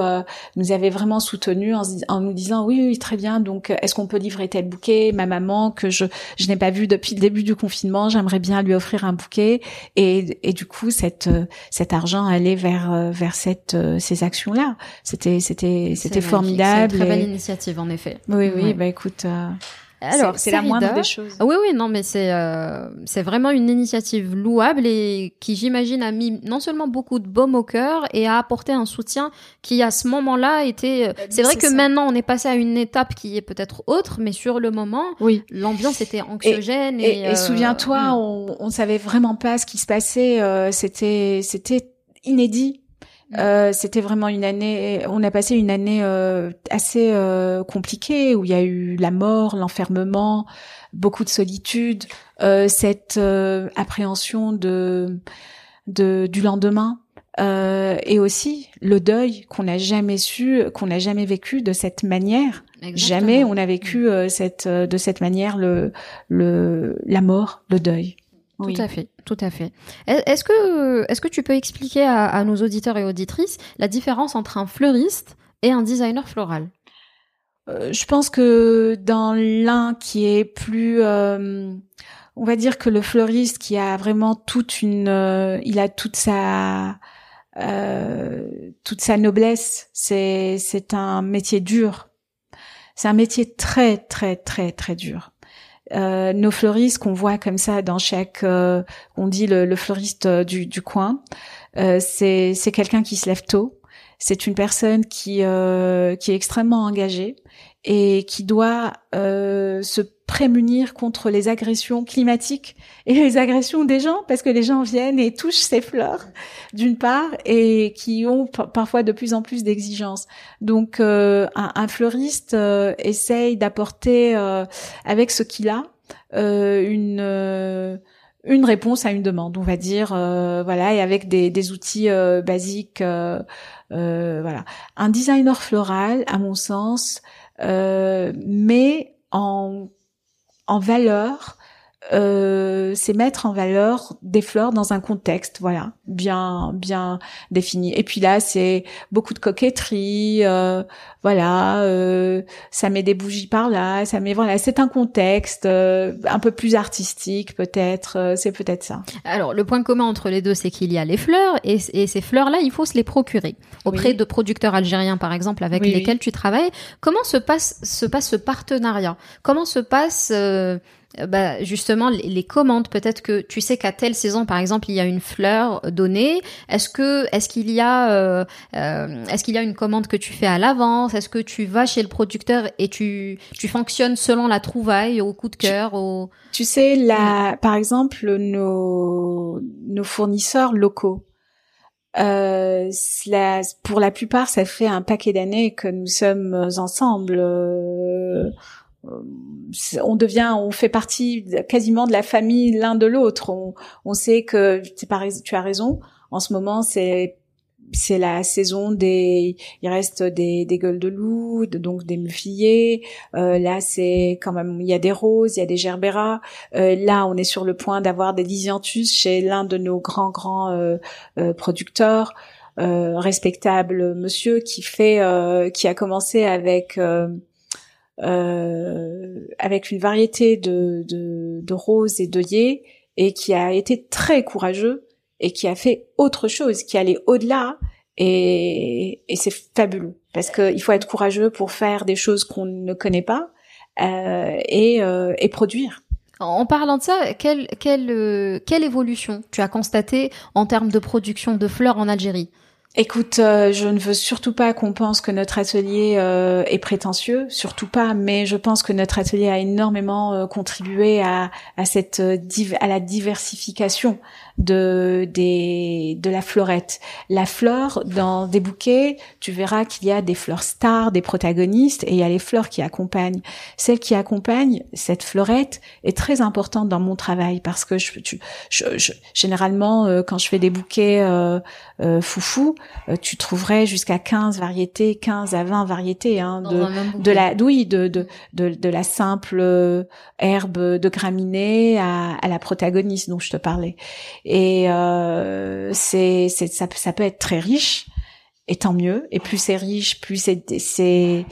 nous 0.55 0.71
avaient 0.71 0.89
vraiment 0.89 1.19
soutenus 1.19 1.75
en, 1.75 1.83
en, 2.07 2.21
nous 2.21 2.33
disant 2.33 2.65
oui, 2.65 2.87
oui 2.89 2.99
très 2.99 3.17
bien 3.17 3.39
donc 3.39 3.71
est-ce 3.81 3.95
qu'on 3.95 4.07
peut 4.07 4.17
livrer 4.17 4.47
tel 4.47 4.67
bouquet? 4.67 5.11
Ma 5.13 5.25
maman 5.25 5.71
que 5.71 5.89
je 5.89 6.05
je 6.37 6.47
n'ai 6.47 6.55
pas 6.55 6.71
vue 6.71 6.87
depuis 6.87 7.15
le 7.15 7.21
début 7.21 7.43
du 7.43 7.55
confinement 7.55 8.09
j'aimerais 8.09 8.39
bien 8.39 8.61
lui 8.61 8.73
offrir 8.73 9.05
un 9.05 9.13
bouquet 9.13 9.61
et, 9.95 10.39
et 10.43 10.53
du 10.53 10.65
coup 10.65 10.91
cette 10.91 11.27
euh, 11.27 11.45
cet 11.71 11.93
argent 11.93 12.25
allait 12.25 12.55
vers 12.55 12.91
euh, 12.91 13.11
vers 13.11 13.35
cette 13.35 13.73
euh, 13.73 13.99
ces 13.99 14.23
actions 14.23 14.53
là 14.53 14.75
c'était 15.03 15.39
c'était 15.39 15.95
c'était 16.09 16.21
formidable 16.21 16.91
c'est 16.91 16.97
une 16.97 17.05
très 17.05 17.09
belle 17.09 17.27
initiative 17.27 17.79
en 17.79 17.89
effet 17.89 18.17
oui 18.27 18.51
oui 18.55 18.73
bah 18.73 18.85
écoute 18.85 19.25
alors, 20.01 20.39
c'est 20.39 20.51
la 20.51 20.61
moindre 20.61 20.93
des 20.93 21.03
choses. 21.03 21.35
Oui, 21.41 21.55
oui, 21.61 21.73
non, 21.73 21.89
mais 21.89 22.03
c'est 22.03 22.31
c'est 23.05 23.21
vraiment 23.21 23.49
une 23.49 23.69
initiative 23.69 24.35
louable 24.35 24.85
et 24.85 25.33
qui, 25.39 25.55
j'imagine, 25.55 26.03
a 26.03 26.11
mis 26.11 26.39
non 26.43 26.59
seulement 26.59 26.87
beaucoup 26.87 27.19
de 27.19 27.27
baume 27.27 27.55
au 27.55 27.63
cœur 27.63 28.05
et 28.13 28.27
a 28.27 28.37
apporté 28.37 28.71
un 28.71 28.85
soutien 28.85 29.31
qui, 29.61 29.81
à 29.83 29.91
ce 29.91 30.07
moment-là, 30.07 30.63
était. 30.63 31.13
c'est 31.29 31.43
vrai 31.43 31.55
que 31.55 31.73
maintenant, 31.73 32.07
on 32.07 32.15
est 32.15 32.21
passé 32.21 32.47
à 32.47 32.55
une 32.55 32.77
étape 32.77 33.15
qui 33.15 33.35
est 33.37 33.41
peut-être 33.41 33.83
autre, 33.87 34.17
mais 34.19 34.31
sur 34.31 34.59
le 34.59 34.71
moment, 34.71 35.05
oui, 35.19 35.43
l'ambiance 35.49 36.01
était 36.01 36.21
anxiogène. 36.21 36.99
Et, 36.99 37.23
et, 37.23 37.35
souviens-toi, 37.35 38.11
hmm. 38.11 38.17
on, 38.17 38.55
on 38.59 38.69
savait 38.69 38.97
vraiment 38.97 39.35
pas 39.35 39.57
ce 39.57 39.65
qui 39.65 39.77
se 39.77 39.85
passait. 39.85 40.39
c'était 40.71 41.41
c'était 41.43 41.91
inédit 42.23 42.81
euh, 43.37 43.71
c'était 43.73 44.01
vraiment 44.01 44.27
une 44.27 44.43
année. 44.43 45.03
On 45.07 45.23
a 45.23 45.31
passé 45.31 45.55
une 45.55 45.69
année 45.69 46.03
euh, 46.03 46.51
assez 46.71 47.11
euh, 47.13 47.63
compliquée 47.63 48.35
où 48.35 48.43
il 48.43 48.51
y 48.51 48.55
a 48.55 48.61
eu 48.61 48.95
la 48.95 49.11
mort, 49.11 49.55
l'enfermement, 49.55 50.47
beaucoup 50.93 51.23
de 51.23 51.29
solitude, 51.29 52.05
cette 52.39 53.19
appréhension 53.75 54.53
de, 54.53 55.19
de 55.87 56.27
du 56.31 56.41
lendemain. 56.41 56.99
et 57.37 58.19
aussi 58.19 58.69
le 58.81 58.99
deuil 58.99 59.45
qu'on 59.45 59.63
n'a 59.63 59.77
jamais 59.77 60.17
su, 60.17 60.63
qu'on 60.73 60.87
n'a 60.87 60.99
jamais 60.99 61.25
vécu 61.25 61.61
de 61.61 61.73
cette 61.73 62.03
manière. 62.03 62.63
Jamais 62.95 63.43
on 63.43 63.57
a 63.57 63.65
vécu 63.65 64.07
cette 64.29 64.67
de 64.67 64.97
cette 64.97 65.21
manière 65.21 65.57
le 65.57 65.91
le 66.29 66.97
la 67.05 67.21
mort, 67.21 67.63
le 67.69 67.79
deuil. 67.79 68.15
Tout 68.61 68.73
à 68.77 68.87
fait, 68.87 69.07
tout 69.35 69.45
à 69.45 69.51
fait. 69.51 69.71
Est-ce 70.07 70.43
que, 70.43 71.05
est-ce 71.07 71.21
que 71.21 71.27
tu 71.27 71.43
peux 71.43 71.53
expliquer 71.53 72.03
à, 72.03 72.43
nos 72.43 72.55
auditeurs 72.55 72.97
et 72.97 73.03
auditrices 73.03 73.57
la 73.77 73.87
différence 73.87 74.33
entre 74.33 74.57
un 74.57 74.65
fleuriste 74.65 75.37
et 75.61 75.71
un 75.71 75.83
designer 75.83 76.27
floral? 76.27 76.69
Euh, 77.69 77.93
Je 77.93 78.05
pense 78.05 78.31
que 78.31 78.95
dans 78.95 79.33
l'un 79.35 79.93
qui 79.93 80.25
est 80.25 80.45
plus, 80.45 81.03
euh, 81.03 81.71
on 82.35 82.43
va 82.43 82.55
dire 82.55 82.79
que 82.79 82.89
le 82.89 83.01
fleuriste 83.01 83.59
qui 83.59 83.77
a 83.77 83.97
vraiment 83.97 84.33
toute 84.33 84.81
une, 84.81 85.07
euh, 85.07 85.59
il 85.63 85.77
a 85.77 85.89
toute 85.89 86.15
sa, 86.15 86.97
toute 88.83 89.01
sa 89.01 89.17
noblesse. 89.17 89.89
C'est, 89.93 90.57
c'est 90.57 90.95
un 90.95 91.21
métier 91.21 91.59
dur. 91.59 92.09
C'est 92.95 93.07
un 93.07 93.13
métier 93.13 93.53
très, 93.53 93.97
très, 93.97 94.37
très, 94.37 94.71
très 94.71 94.95
dur. 94.95 95.33
Euh, 95.93 96.33
nos 96.33 96.51
fleuristes 96.51 96.99
qu'on 96.99 97.13
voit 97.13 97.37
comme 97.37 97.57
ça 97.57 97.81
dans 97.81 97.97
chaque, 97.97 98.43
euh, 98.43 98.83
on 99.17 99.27
dit 99.27 99.47
le, 99.47 99.75
fleuriste 99.75 100.27
euh, 100.27 100.43
du, 100.43 100.65
du 100.65 100.81
coin, 100.81 101.21
c'est 101.75 102.53
c'est 102.55 102.71
quelqu'un 102.71 103.03
qui 103.03 103.15
se 103.15 103.27
lève 103.27 103.43
tôt. 103.43 103.79
C'est 104.17 104.47
une 104.47 104.53
personne 104.53 105.05
qui 105.05 105.37
qui 105.37 106.31
est 106.31 106.35
extrêmement 106.35 106.83
engagée 106.85 107.37
et 107.85 108.25
qui 108.27 108.43
doit 108.43 108.93
se 109.13 110.01
prémunir 110.29 110.93
contre 110.93 111.31
les 111.31 111.47
agressions 111.47 112.03
climatiques 112.05 112.75
et 113.07 113.15
les 113.15 113.37
agressions 113.37 113.83
des 113.83 113.99
gens 113.99 114.19
parce 114.27 114.43
que 114.43 114.51
les 114.51 114.61
gens 114.61 114.83
viennent 114.83 115.17
et 115.17 115.33
touchent 115.33 115.55
ces 115.55 115.81
fleurs 115.81 116.27
d'une 116.71 116.97
part 116.97 117.31
et 117.45 117.93
qui 117.93 118.27
ont 118.27 118.45
parfois 118.45 119.01
de 119.01 119.11
plus 119.11 119.33
en 119.33 119.41
plus 119.41 119.63
d'exigences. 119.63 120.27
Donc 120.61 120.99
euh, 120.99 121.47
un, 121.55 121.87
fleuriste 121.87 122.53
euh, 122.53 122.93
essaye 122.99 123.57
d'apporter 123.57 124.35
euh, 124.35 124.65
avec 125.03 125.31
ce 125.31 125.41
qu'il 125.41 125.67
a 125.67 125.85
une 126.31 127.99
une 128.45 128.65
réponse 128.65 129.05
à 129.05 129.11
une 129.11 129.23
demande, 129.23 129.57
on 129.57 129.63
va 129.63 129.77
dire, 129.77 130.09
voilà, 130.09 130.93
et 130.93 131.01
avec 131.01 131.27
des, 131.27 131.49
des 131.49 131.71
outils 131.71 132.07
basiques, 132.45 133.01
voilà. 133.89 134.65
Un 134.95 135.09
designer 135.09 135.61
floral, 135.61 136.23
à 136.27 136.37
mon 136.37 136.53
sens, 136.55 137.21
met 137.59 139.15
en 139.31 139.89
en 140.69 140.79
valeur, 140.79 141.57
euh, 142.11 142.93
c'est 142.95 143.13
mettre 143.13 143.45
en 143.45 143.53
valeur 143.53 144.13
des 144.21 144.41
fleurs 144.41 144.71
dans 144.71 144.93
un 144.93 144.99
contexte, 144.99 145.57
voilà, 145.59 145.93
bien 146.07 146.71
bien 146.73 147.19
défini. 147.51 147.93
Et 147.93 148.03
puis 148.03 148.21
là, 148.21 148.39
c'est 148.39 148.83
beaucoup 149.11 149.33
de 149.33 149.39
coquetterie, 149.39 150.41
euh, 150.43 150.83
voilà, 151.23 151.81
euh, 151.81 152.41
ça 152.71 152.89
met 152.89 153.03
des 153.03 153.13
bougies 153.13 153.47
par 153.47 153.69
là, 153.69 154.05
ça 154.05 154.19
met 154.19 154.33
voilà, 154.33 154.57
c'est 154.57 154.79
un 154.79 154.87
contexte 154.87 155.65
euh, 155.65 156.13
un 156.25 156.39
peu 156.39 156.51
plus 156.51 156.75
artistique 156.75 157.55
peut-être, 157.55 158.17
euh, 158.17 158.35
c'est 158.35 158.51
peut-être 158.51 158.83
ça. 158.83 159.01
Alors 159.23 159.53
le 159.53 159.63
point 159.63 159.83
commun 159.83 160.05
entre 160.05 160.29
les 160.29 160.41
deux, 160.41 160.53
c'est 160.53 160.71
qu'il 160.71 160.91
y 160.93 160.97
a 160.97 161.05
les 161.05 161.17
fleurs 161.17 161.57
et, 161.63 161.77
et 161.93 162.07
ces 162.07 162.21
fleurs-là, 162.21 162.59
il 162.61 162.71
faut 162.71 162.85
se 162.85 162.93
les 162.93 163.03
procurer 163.03 163.55
auprès 163.85 164.13
de 164.13 164.23
producteurs 164.23 164.75
algériens, 164.75 165.17
par 165.17 165.33
exemple, 165.33 165.63
avec 165.63 165.85
lesquels 165.85 166.19
tu 166.19 166.31
travailles. 166.31 166.69
Comment 166.99 167.23
se 167.23 167.37
passe 167.37 167.79
se 167.83 168.05
passe 168.05 168.29
ce 168.29 168.35
partenariat? 168.35 169.17
Comment 169.41 169.65
se 169.65 169.79
passe 169.79 170.31
euh, 170.33 170.79
bah, 171.17 171.63
justement 171.63 172.09
les, 172.09 172.43
commandes 172.43 172.87
peut-être 172.87 173.21
que 173.21 173.41
tu 173.41 173.61
sais 173.61 173.77
qu'à 173.77 173.91
telle 173.91 174.13
saison 174.13 174.45
par 174.45 174.57
exemple 174.57 174.91
il 174.91 174.93
y 174.93 174.99
a 174.99 175.05
une 175.05 175.19
fleur 175.19 175.81
donnée 175.91 176.41
est-ce 176.69 176.87
que 176.87 177.25
est-ce 177.35 177.49
qu'il 177.49 177.71
y 177.71 177.81
a 177.81 178.11
euh, 178.11 178.45
euh, 178.75 179.25
est-ce 179.25 179.43
qu'il 179.43 179.55
y 179.55 179.57
a 179.57 179.63
une 179.63 179.73
commande 179.73 180.05
que 180.05 180.17
tu 180.17 180.33
fais 180.33 180.45
à 180.45 180.59
l'avance? 180.59 181.15
Est-ce 181.15 181.27
que 181.27 181.39
tu 181.39 181.65
vas 181.65 181.87
chez 181.87 182.03
le 182.03 182.09
producteur 182.09 182.69
et 182.77 182.89
tu 182.89 183.39
tu 183.53 183.67
fonctionnes 183.67 184.15
selon 184.15 184.47
la 184.47 184.59
trouvaille 184.59 185.19
au 185.19 185.33
coup 185.33 185.49
de 185.49 185.55
cœur 185.55 185.95
au 185.95 186.29
tu 186.51 186.63
sais 186.63 186.95
la 186.95 187.57
par 187.59 187.73
exemple 187.73 188.37
nos 188.37 189.59
nos 189.87 190.03
fournisseurs 190.03 190.73
locaux 190.73 191.25
euh, 192.17 192.89
pour 193.83 193.99
la 193.99 194.11
plupart, 194.11 194.49
ça 194.49 194.65
fait 194.65 194.87
un 194.87 195.01
paquet 195.01 195.31
d'années 195.31 195.75
que 195.75 195.87
nous 195.87 196.07
sommes 196.07 196.53
ensemble. 196.77 197.37
Euh, 197.37 198.45
euh, 198.45 198.51
on 199.03 200.15
devient, 200.15 200.53
on 200.57 200.71
fait 200.71 200.89
partie 200.89 201.45
quasiment 201.67 202.05
de 202.05 202.11
la 202.11 202.23
famille 202.23 202.77
l'un 202.77 202.95
de 202.95 203.05
l'autre. 203.05 203.49
On, 203.49 203.73
on 204.05 204.13
sait 204.13 204.43
que 204.43 204.81
tu 204.95 205.55
as 205.55 205.61
raison. 205.61 205.99
En 206.31 206.39
ce 206.39 206.53
moment, 206.53 206.81
c'est 206.81 207.39
c'est 207.91 208.17
la 208.17 208.43
saison 208.43 208.91
des, 208.91 209.55
il 209.81 209.89
reste 209.89 210.23
des, 210.23 210.65
des 210.65 210.77
gueules 210.77 210.99
de 210.99 211.07
loup, 211.07 211.65
donc 211.65 212.03
des 212.03 212.17
mufliers. 212.17 213.03
Euh, 213.35 213.57
là, 213.57 213.81
c'est 213.81 214.37
quand 214.41 214.51
même, 214.51 214.79
il 214.81 214.87
y 214.87 214.93
a 214.93 214.99
des 214.99 215.11
roses, 215.11 215.57
il 215.57 215.59
y 215.59 215.63
a 215.63 215.65
des 215.65 215.77
gerberas. 215.77 216.41
Euh, 216.75 216.95
là, 216.95 217.25
on 217.25 217.35
est 217.35 217.43
sur 217.43 217.65
le 217.65 217.75
point 217.75 218.01
d'avoir 218.01 218.33
des 218.33 218.43
lisianthus 218.43 219.05
chez 219.05 219.41
l'un 219.41 219.63
de 219.63 219.77
nos 219.77 219.99
grands 219.99 220.31
grands 220.31 220.71
euh, 220.71 220.97
producteurs. 221.57 222.33
respectable 222.77 224.15
monsieur 224.15 224.59
qui 224.59 224.81
fait 224.81 225.19
qui 225.73 225.87
a 225.87 225.93
commencé 225.93 226.45
avec 226.45 226.97
euh, 228.21 229.47
avec 229.57 229.91
une 229.91 229.99
variété 229.99 230.57
de, 230.57 231.03
de, 231.07 231.59
de 231.61 231.73
roses 231.73 232.19
et 232.19 232.27
d'œillets 232.27 232.83
et 233.17 233.33
qui 233.33 233.53
a 233.53 233.71
été 233.73 234.05
très 234.09 234.43
courageux 234.43 235.07
et 235.39 235.51
qui 235.51 235.67
a 235.67 235.75
fait 235.75 236.07
autre 236.17 236.47
chose, 236.47 236.83
qui 236.83 236.97
allait 236.97 237.17
au-delà 237.27 237.77
et, 238.17 239.21
et 239.27 239.35
c'est 239.35 239.53
fabuleux 239.75 240.15
parce 240.33 240.49
qu'il 240.49 240.81
faut 240.81 240.91
être 240.91 241.07
courageux 241.07 241.49
pour 241.49 241.71
faire 241.71 242.05
des 242.05 242.15
choses 242.15 242.43
qu'on 242.43 242.65
ne 242.65 242.93
connaît 242.93 243.21
pas 243.21 243.49
euh, 244.01 244.57
et, 244.67 245.01
euh, 245.01 245.33
et 245.37 245.49
produire. 245.49 246.03
En 246.39 246.65
parlant 246.65 246.97
de 246.97 247.03
ça, 247.03 247.33
quelle, 247.33 247.67
quelle, 247.79 248.61
quelle 248.65 248.83
évolution 248.83 249.41
tu 249.51 249.61
as 249.61 249.67
constaté 249.67 250.31
en 250.55 250.65
termes 250.65 250.89
de 250.89 250.99
production 250.99 251.55
de 251.57 251.67
fleurs 251.67 251.97
en 251.97 252.07
Algérie? 252.07 252.49
Écoute, 252.95 253.37
euh, 253.37 253.71
je 253.71 253.87
ne 253.87 253.99
veux 253.99 254.15
surtout 254.15 254.51
pas 254.51 254.73
qu'on 254.73 254.93
pense 254.93 255.21
que 255.21 255.29
notre 255.29 255.59
atelier 255.59 256.15
euh, 256.17 256.63
est 256.65 256.79
prétentieux, 256.79 257.45
surtout 257.47 257.85
pas, 257.85 258.15
mais 258.15 258.47
je 258.47 258.57
pense 258.57 258.81
que 258.81 258.91
notre 258.93 259.19
atelier 259.19 259.47
a 259.47 259.59
énormément 259.59 260.33
euh, 260.33 260.47
contribué 260.47 261.21
à, 261.21 261.51
à 261.77 261.85
cette 261.85 262.19
à 262.19 262.87
la 262.87 262.99
diversification 262.99 264.17
de 264.59 265.27
des 265.33 266.17
de 266.19 266.29
la 266.29 266.41
florette. 266.41 266.99
La 267.29 267.45
fleur 267.45 268.03
dans 268.05 268.45
des 268.45 268.59
bouquets, 268.59 269.17
tu 269.39 269.51
verras 269.51 269.85
qu'il 269.85 270.07
y 270.07 270.11
a 270.11 270.21
des 270.21 270.35
fleurs 270.35 270.63
stars, 270.63 271.11
des 271.11 271.21
protagonistes 271.21 272.03
et 272.03 272.11
il 272.11 272.17
y 272.17 272.23
a 272.23 272.29
les 272.29 272.39
fleurs 272.39 272.69
qui 272.69 272.81
accompagnent. 272.81 273.41
Celle 273.77 273.99
qui 273.99 274.15
accompagne 274.15 274.83
cette 274.93 275.23
fleurette 275.23 275.81
est 276.03 276.15
très 276.15 276.41
importante 276.41 276.89
dans 276.89 276.99
mon 276.99 277.15
travail 277.15 277.61
parce 277.61 277.85
que 277.85 277.97
je, 277.97 278.11
je, 278.69 279.13
généralement 279.33 280.23
quand 280.27 280.37
je 280.37 280.49
fais 280.49 280.59
des 280.59 280.69
bouquets 280.69 281.21
euh, 281.21 281.59
foufou, 282.21 282.75
tu 283.21 283.37
trouverais 283.37 283.85
jusqu'à 283.85 284.19
15 284.19 284.59
variétés, 284.59 285.15
15 285.15 285.55
à 285.55 285.63
20 285.63 285.85
variétés 285.85 286.41
hein, 286.41 286.61
de 286.61 287.21
de 287.21 287.31
la 287.31 287.53
oui 287.61 287.85
de 287.85 288.07
de 288.07 288.27
de, 288.53 288.69
de 288.69 288.89
la 288.89 289.03
simple 289.03 290.05
herbe 290.37 290.77
de 290.77 291.09
graminée 291.09 291.97
à, 291.97 292.35
à 292.41 292.47
la 292.47 292.59
protagoniste 292.59 293.29
dont 293.29 293.39
je 293.39 293.49
te 293.49 293.57
parlais. 293.57 293.95
Et 294.45 294.48
euh, 294.49 295.91
c'est, 295.93 296.49
ça, 296.49 296.87
ça 296.93 297.13
peut 297.13 297.23
être 297.23 297.39
très 297.39 297.59
riche, 297.59 298.07
et 298.67 298.75
tant 298.75 298.93
mieux. 298.93 299.27
Et 299.31 299.39
plus 299.39 299.57
c'est 299.57 299.77
riche, 299.77 300.21
plus 300.21 300.37
c'est, 300.37 300.63
c'est 300.79 301.45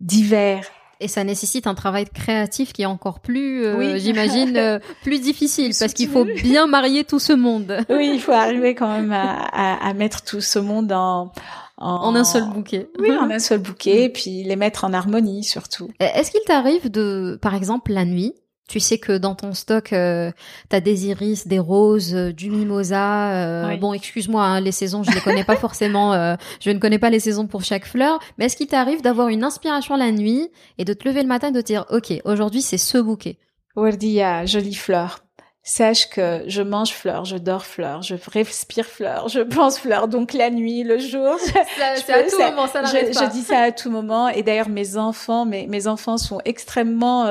divers. 0.00 0.64
Et 0.98 1.08
ça 1.08 1.24
nécessite 1.24 1.66
un 1.66 1.74
travail 1.74 2.06
créatif 2.06 2.72
qui 2.72 2.82
est 2.82 2.86
encore 2.86 3.20
plus, 3.20 3.64
euh, 3.64 3.96
j'imagine, 3.98 4.56
euh, 4.56 4.78
plus 5.02 5.20
difficile 5.20 5.72
parce 5.78 5.92
qu'il 5.92 6.08
faut 6.08 6.24
bien 6.24 6.66
marier 6.66 7.04
tout 7.04 7.18
ce 7.18 7.34
monde. 7.34 7.78
Oui, 7.90 8.10
il 8.14 8.20
faut 8.20 8.32
arriver 8.32 8.74
quand 8.74 8.90
même 8.90 9.12
à, 9.12 9.44
à, 9.52 9.88
à 9.88 9.92
mettre 9.92 10.22
tout 10.24 10.40
ce 10.40 10.58
monde 10.58 10.92
en, 10.92 11.32
en... 11.76 11.86
en, 11.86 12.14
un 12.16 12.24
seul 12.24 12.44
bouquet. 12.48 12.88
Oui, 12.98 13.10
en 13.14 13.30
un 13.30 13.38
seul 13.38 13.58
bouquet, 13.58 14.04
et 14.04 14.08
puis 14.08 14.42
les 14.42 14.56
mettre 14.56 14.84
en 14.84 14.92
harmonie 14.92 15.44
surtout. 15.44 15.90
Est-ce 16.00 16.30
qu'il 16.30 16.40
t'arrive 16.46 16.90
de, 16.90 17.38
par 17.42 17.54
exemple, 17.54 17.92
la 17.92 18.04
nuit, 18.06 18.32
tu 18.68 18.80
sais 18.80 18.98
que 18.98 19.16
dans 19.16 19.34
ton 19.34 19.54
stock, 19.54 19.92
euh, 19.92 20.32
tu 20.70 20.76
as 20.76 20.80
des 20.80 21.06
iris, 21.06 21.46
des 21.46 21.60
roses, 21.60 22.14
euh, 22.14 22.32
du 22.32 22.50
mimosa. 22.50 23.32
Euh, 23.32 23.76
bon, 23.76 23.92
excuse-moi, 23.92 24.42
hein, 24.42 24.60
les 24.60 24.72
saisons, 24.72 25.04
je 25.04 25.12
les 25.12 25.20
connais 25.20 25.44
pas 25.44 25.56
forcément. 25.56 26.14
Euh, 26.14 26.34
je 26.60 26.70
ne 26.70 26.78
connais 26.78 26.98
pas 26.98 27.10
les 27.10 27.20
saisons 27.20 27.46
pour 27.46 27.62
chaque 27.62 27.86
fleur. 27.86 28.18
Mais 28.38 28.46
est-ce 28.46 28.56
qu'il 28.56 28.66
t'arrive 28.66 29.02
d'avoir 29.02 29.28
une 29.28 29.44
inspiration 29.44 29.96
la 29.96 30.10
nuit 30.10 30.50
et 30.78 30.84
de 30.84 30.92
te 30.92 31.08
lever 31.08 31.22
le 31.22 31.28
matin 31.28 31.48
et 31.48 31.52
de 31.52 31.60
te 31.60 31.66
dire, 31.66 31.84
OK, 31.90 32.12
aujourd'hui, 32.24 32.60
c'est 32.62 32.78
ce 32.78 32.98
bouquet? 32.98 33.38
Wardia, 33.76 34.46
jolie 34.46 34.74
fleur. 34.74 35.20
Sache 35.62 36.08
que 36.08 36.44
je 36.46 36.62
mange 36.62 36.90
fleurs, 36.90 37.24
je 37.24 37.36
dors 37.36 37.66
fleurs, 37.66 38.00
je 38.00 38.14
respire 38.32 38.86
fleurs, 38.86 39.28
je 39.28 39.40
pense 39.40 39.80
fleurs. 39.80 40.06
Donc 40.06 40.32
la 40.32 40.50
nuit, 40.50 40.84
le 40.84 40.98
jour, 40.98 41.36
c'est 41.40 42.12
à 42.12 42.22
tout 42.22 42.38
moment, 42.38 42.68
ça 42.68 42.84
je, 42.84 43.12
je, 43.12 43.30
dis 43.32 43.42
ça 43.42 43.62
à 43.62 43.72
tout 43.72 43.90
moment. 43.90 44.28
Et 44.28 44.44
d'ailleurs, 44.44 44.68
mes 44.68 44.96
enfants, 44.96 45.44
mes, 45.44 45.66
mes 45.66 45.88
enfants 45.88 46.18
sont 46.18 46.40
extrêmement 46.44 47.26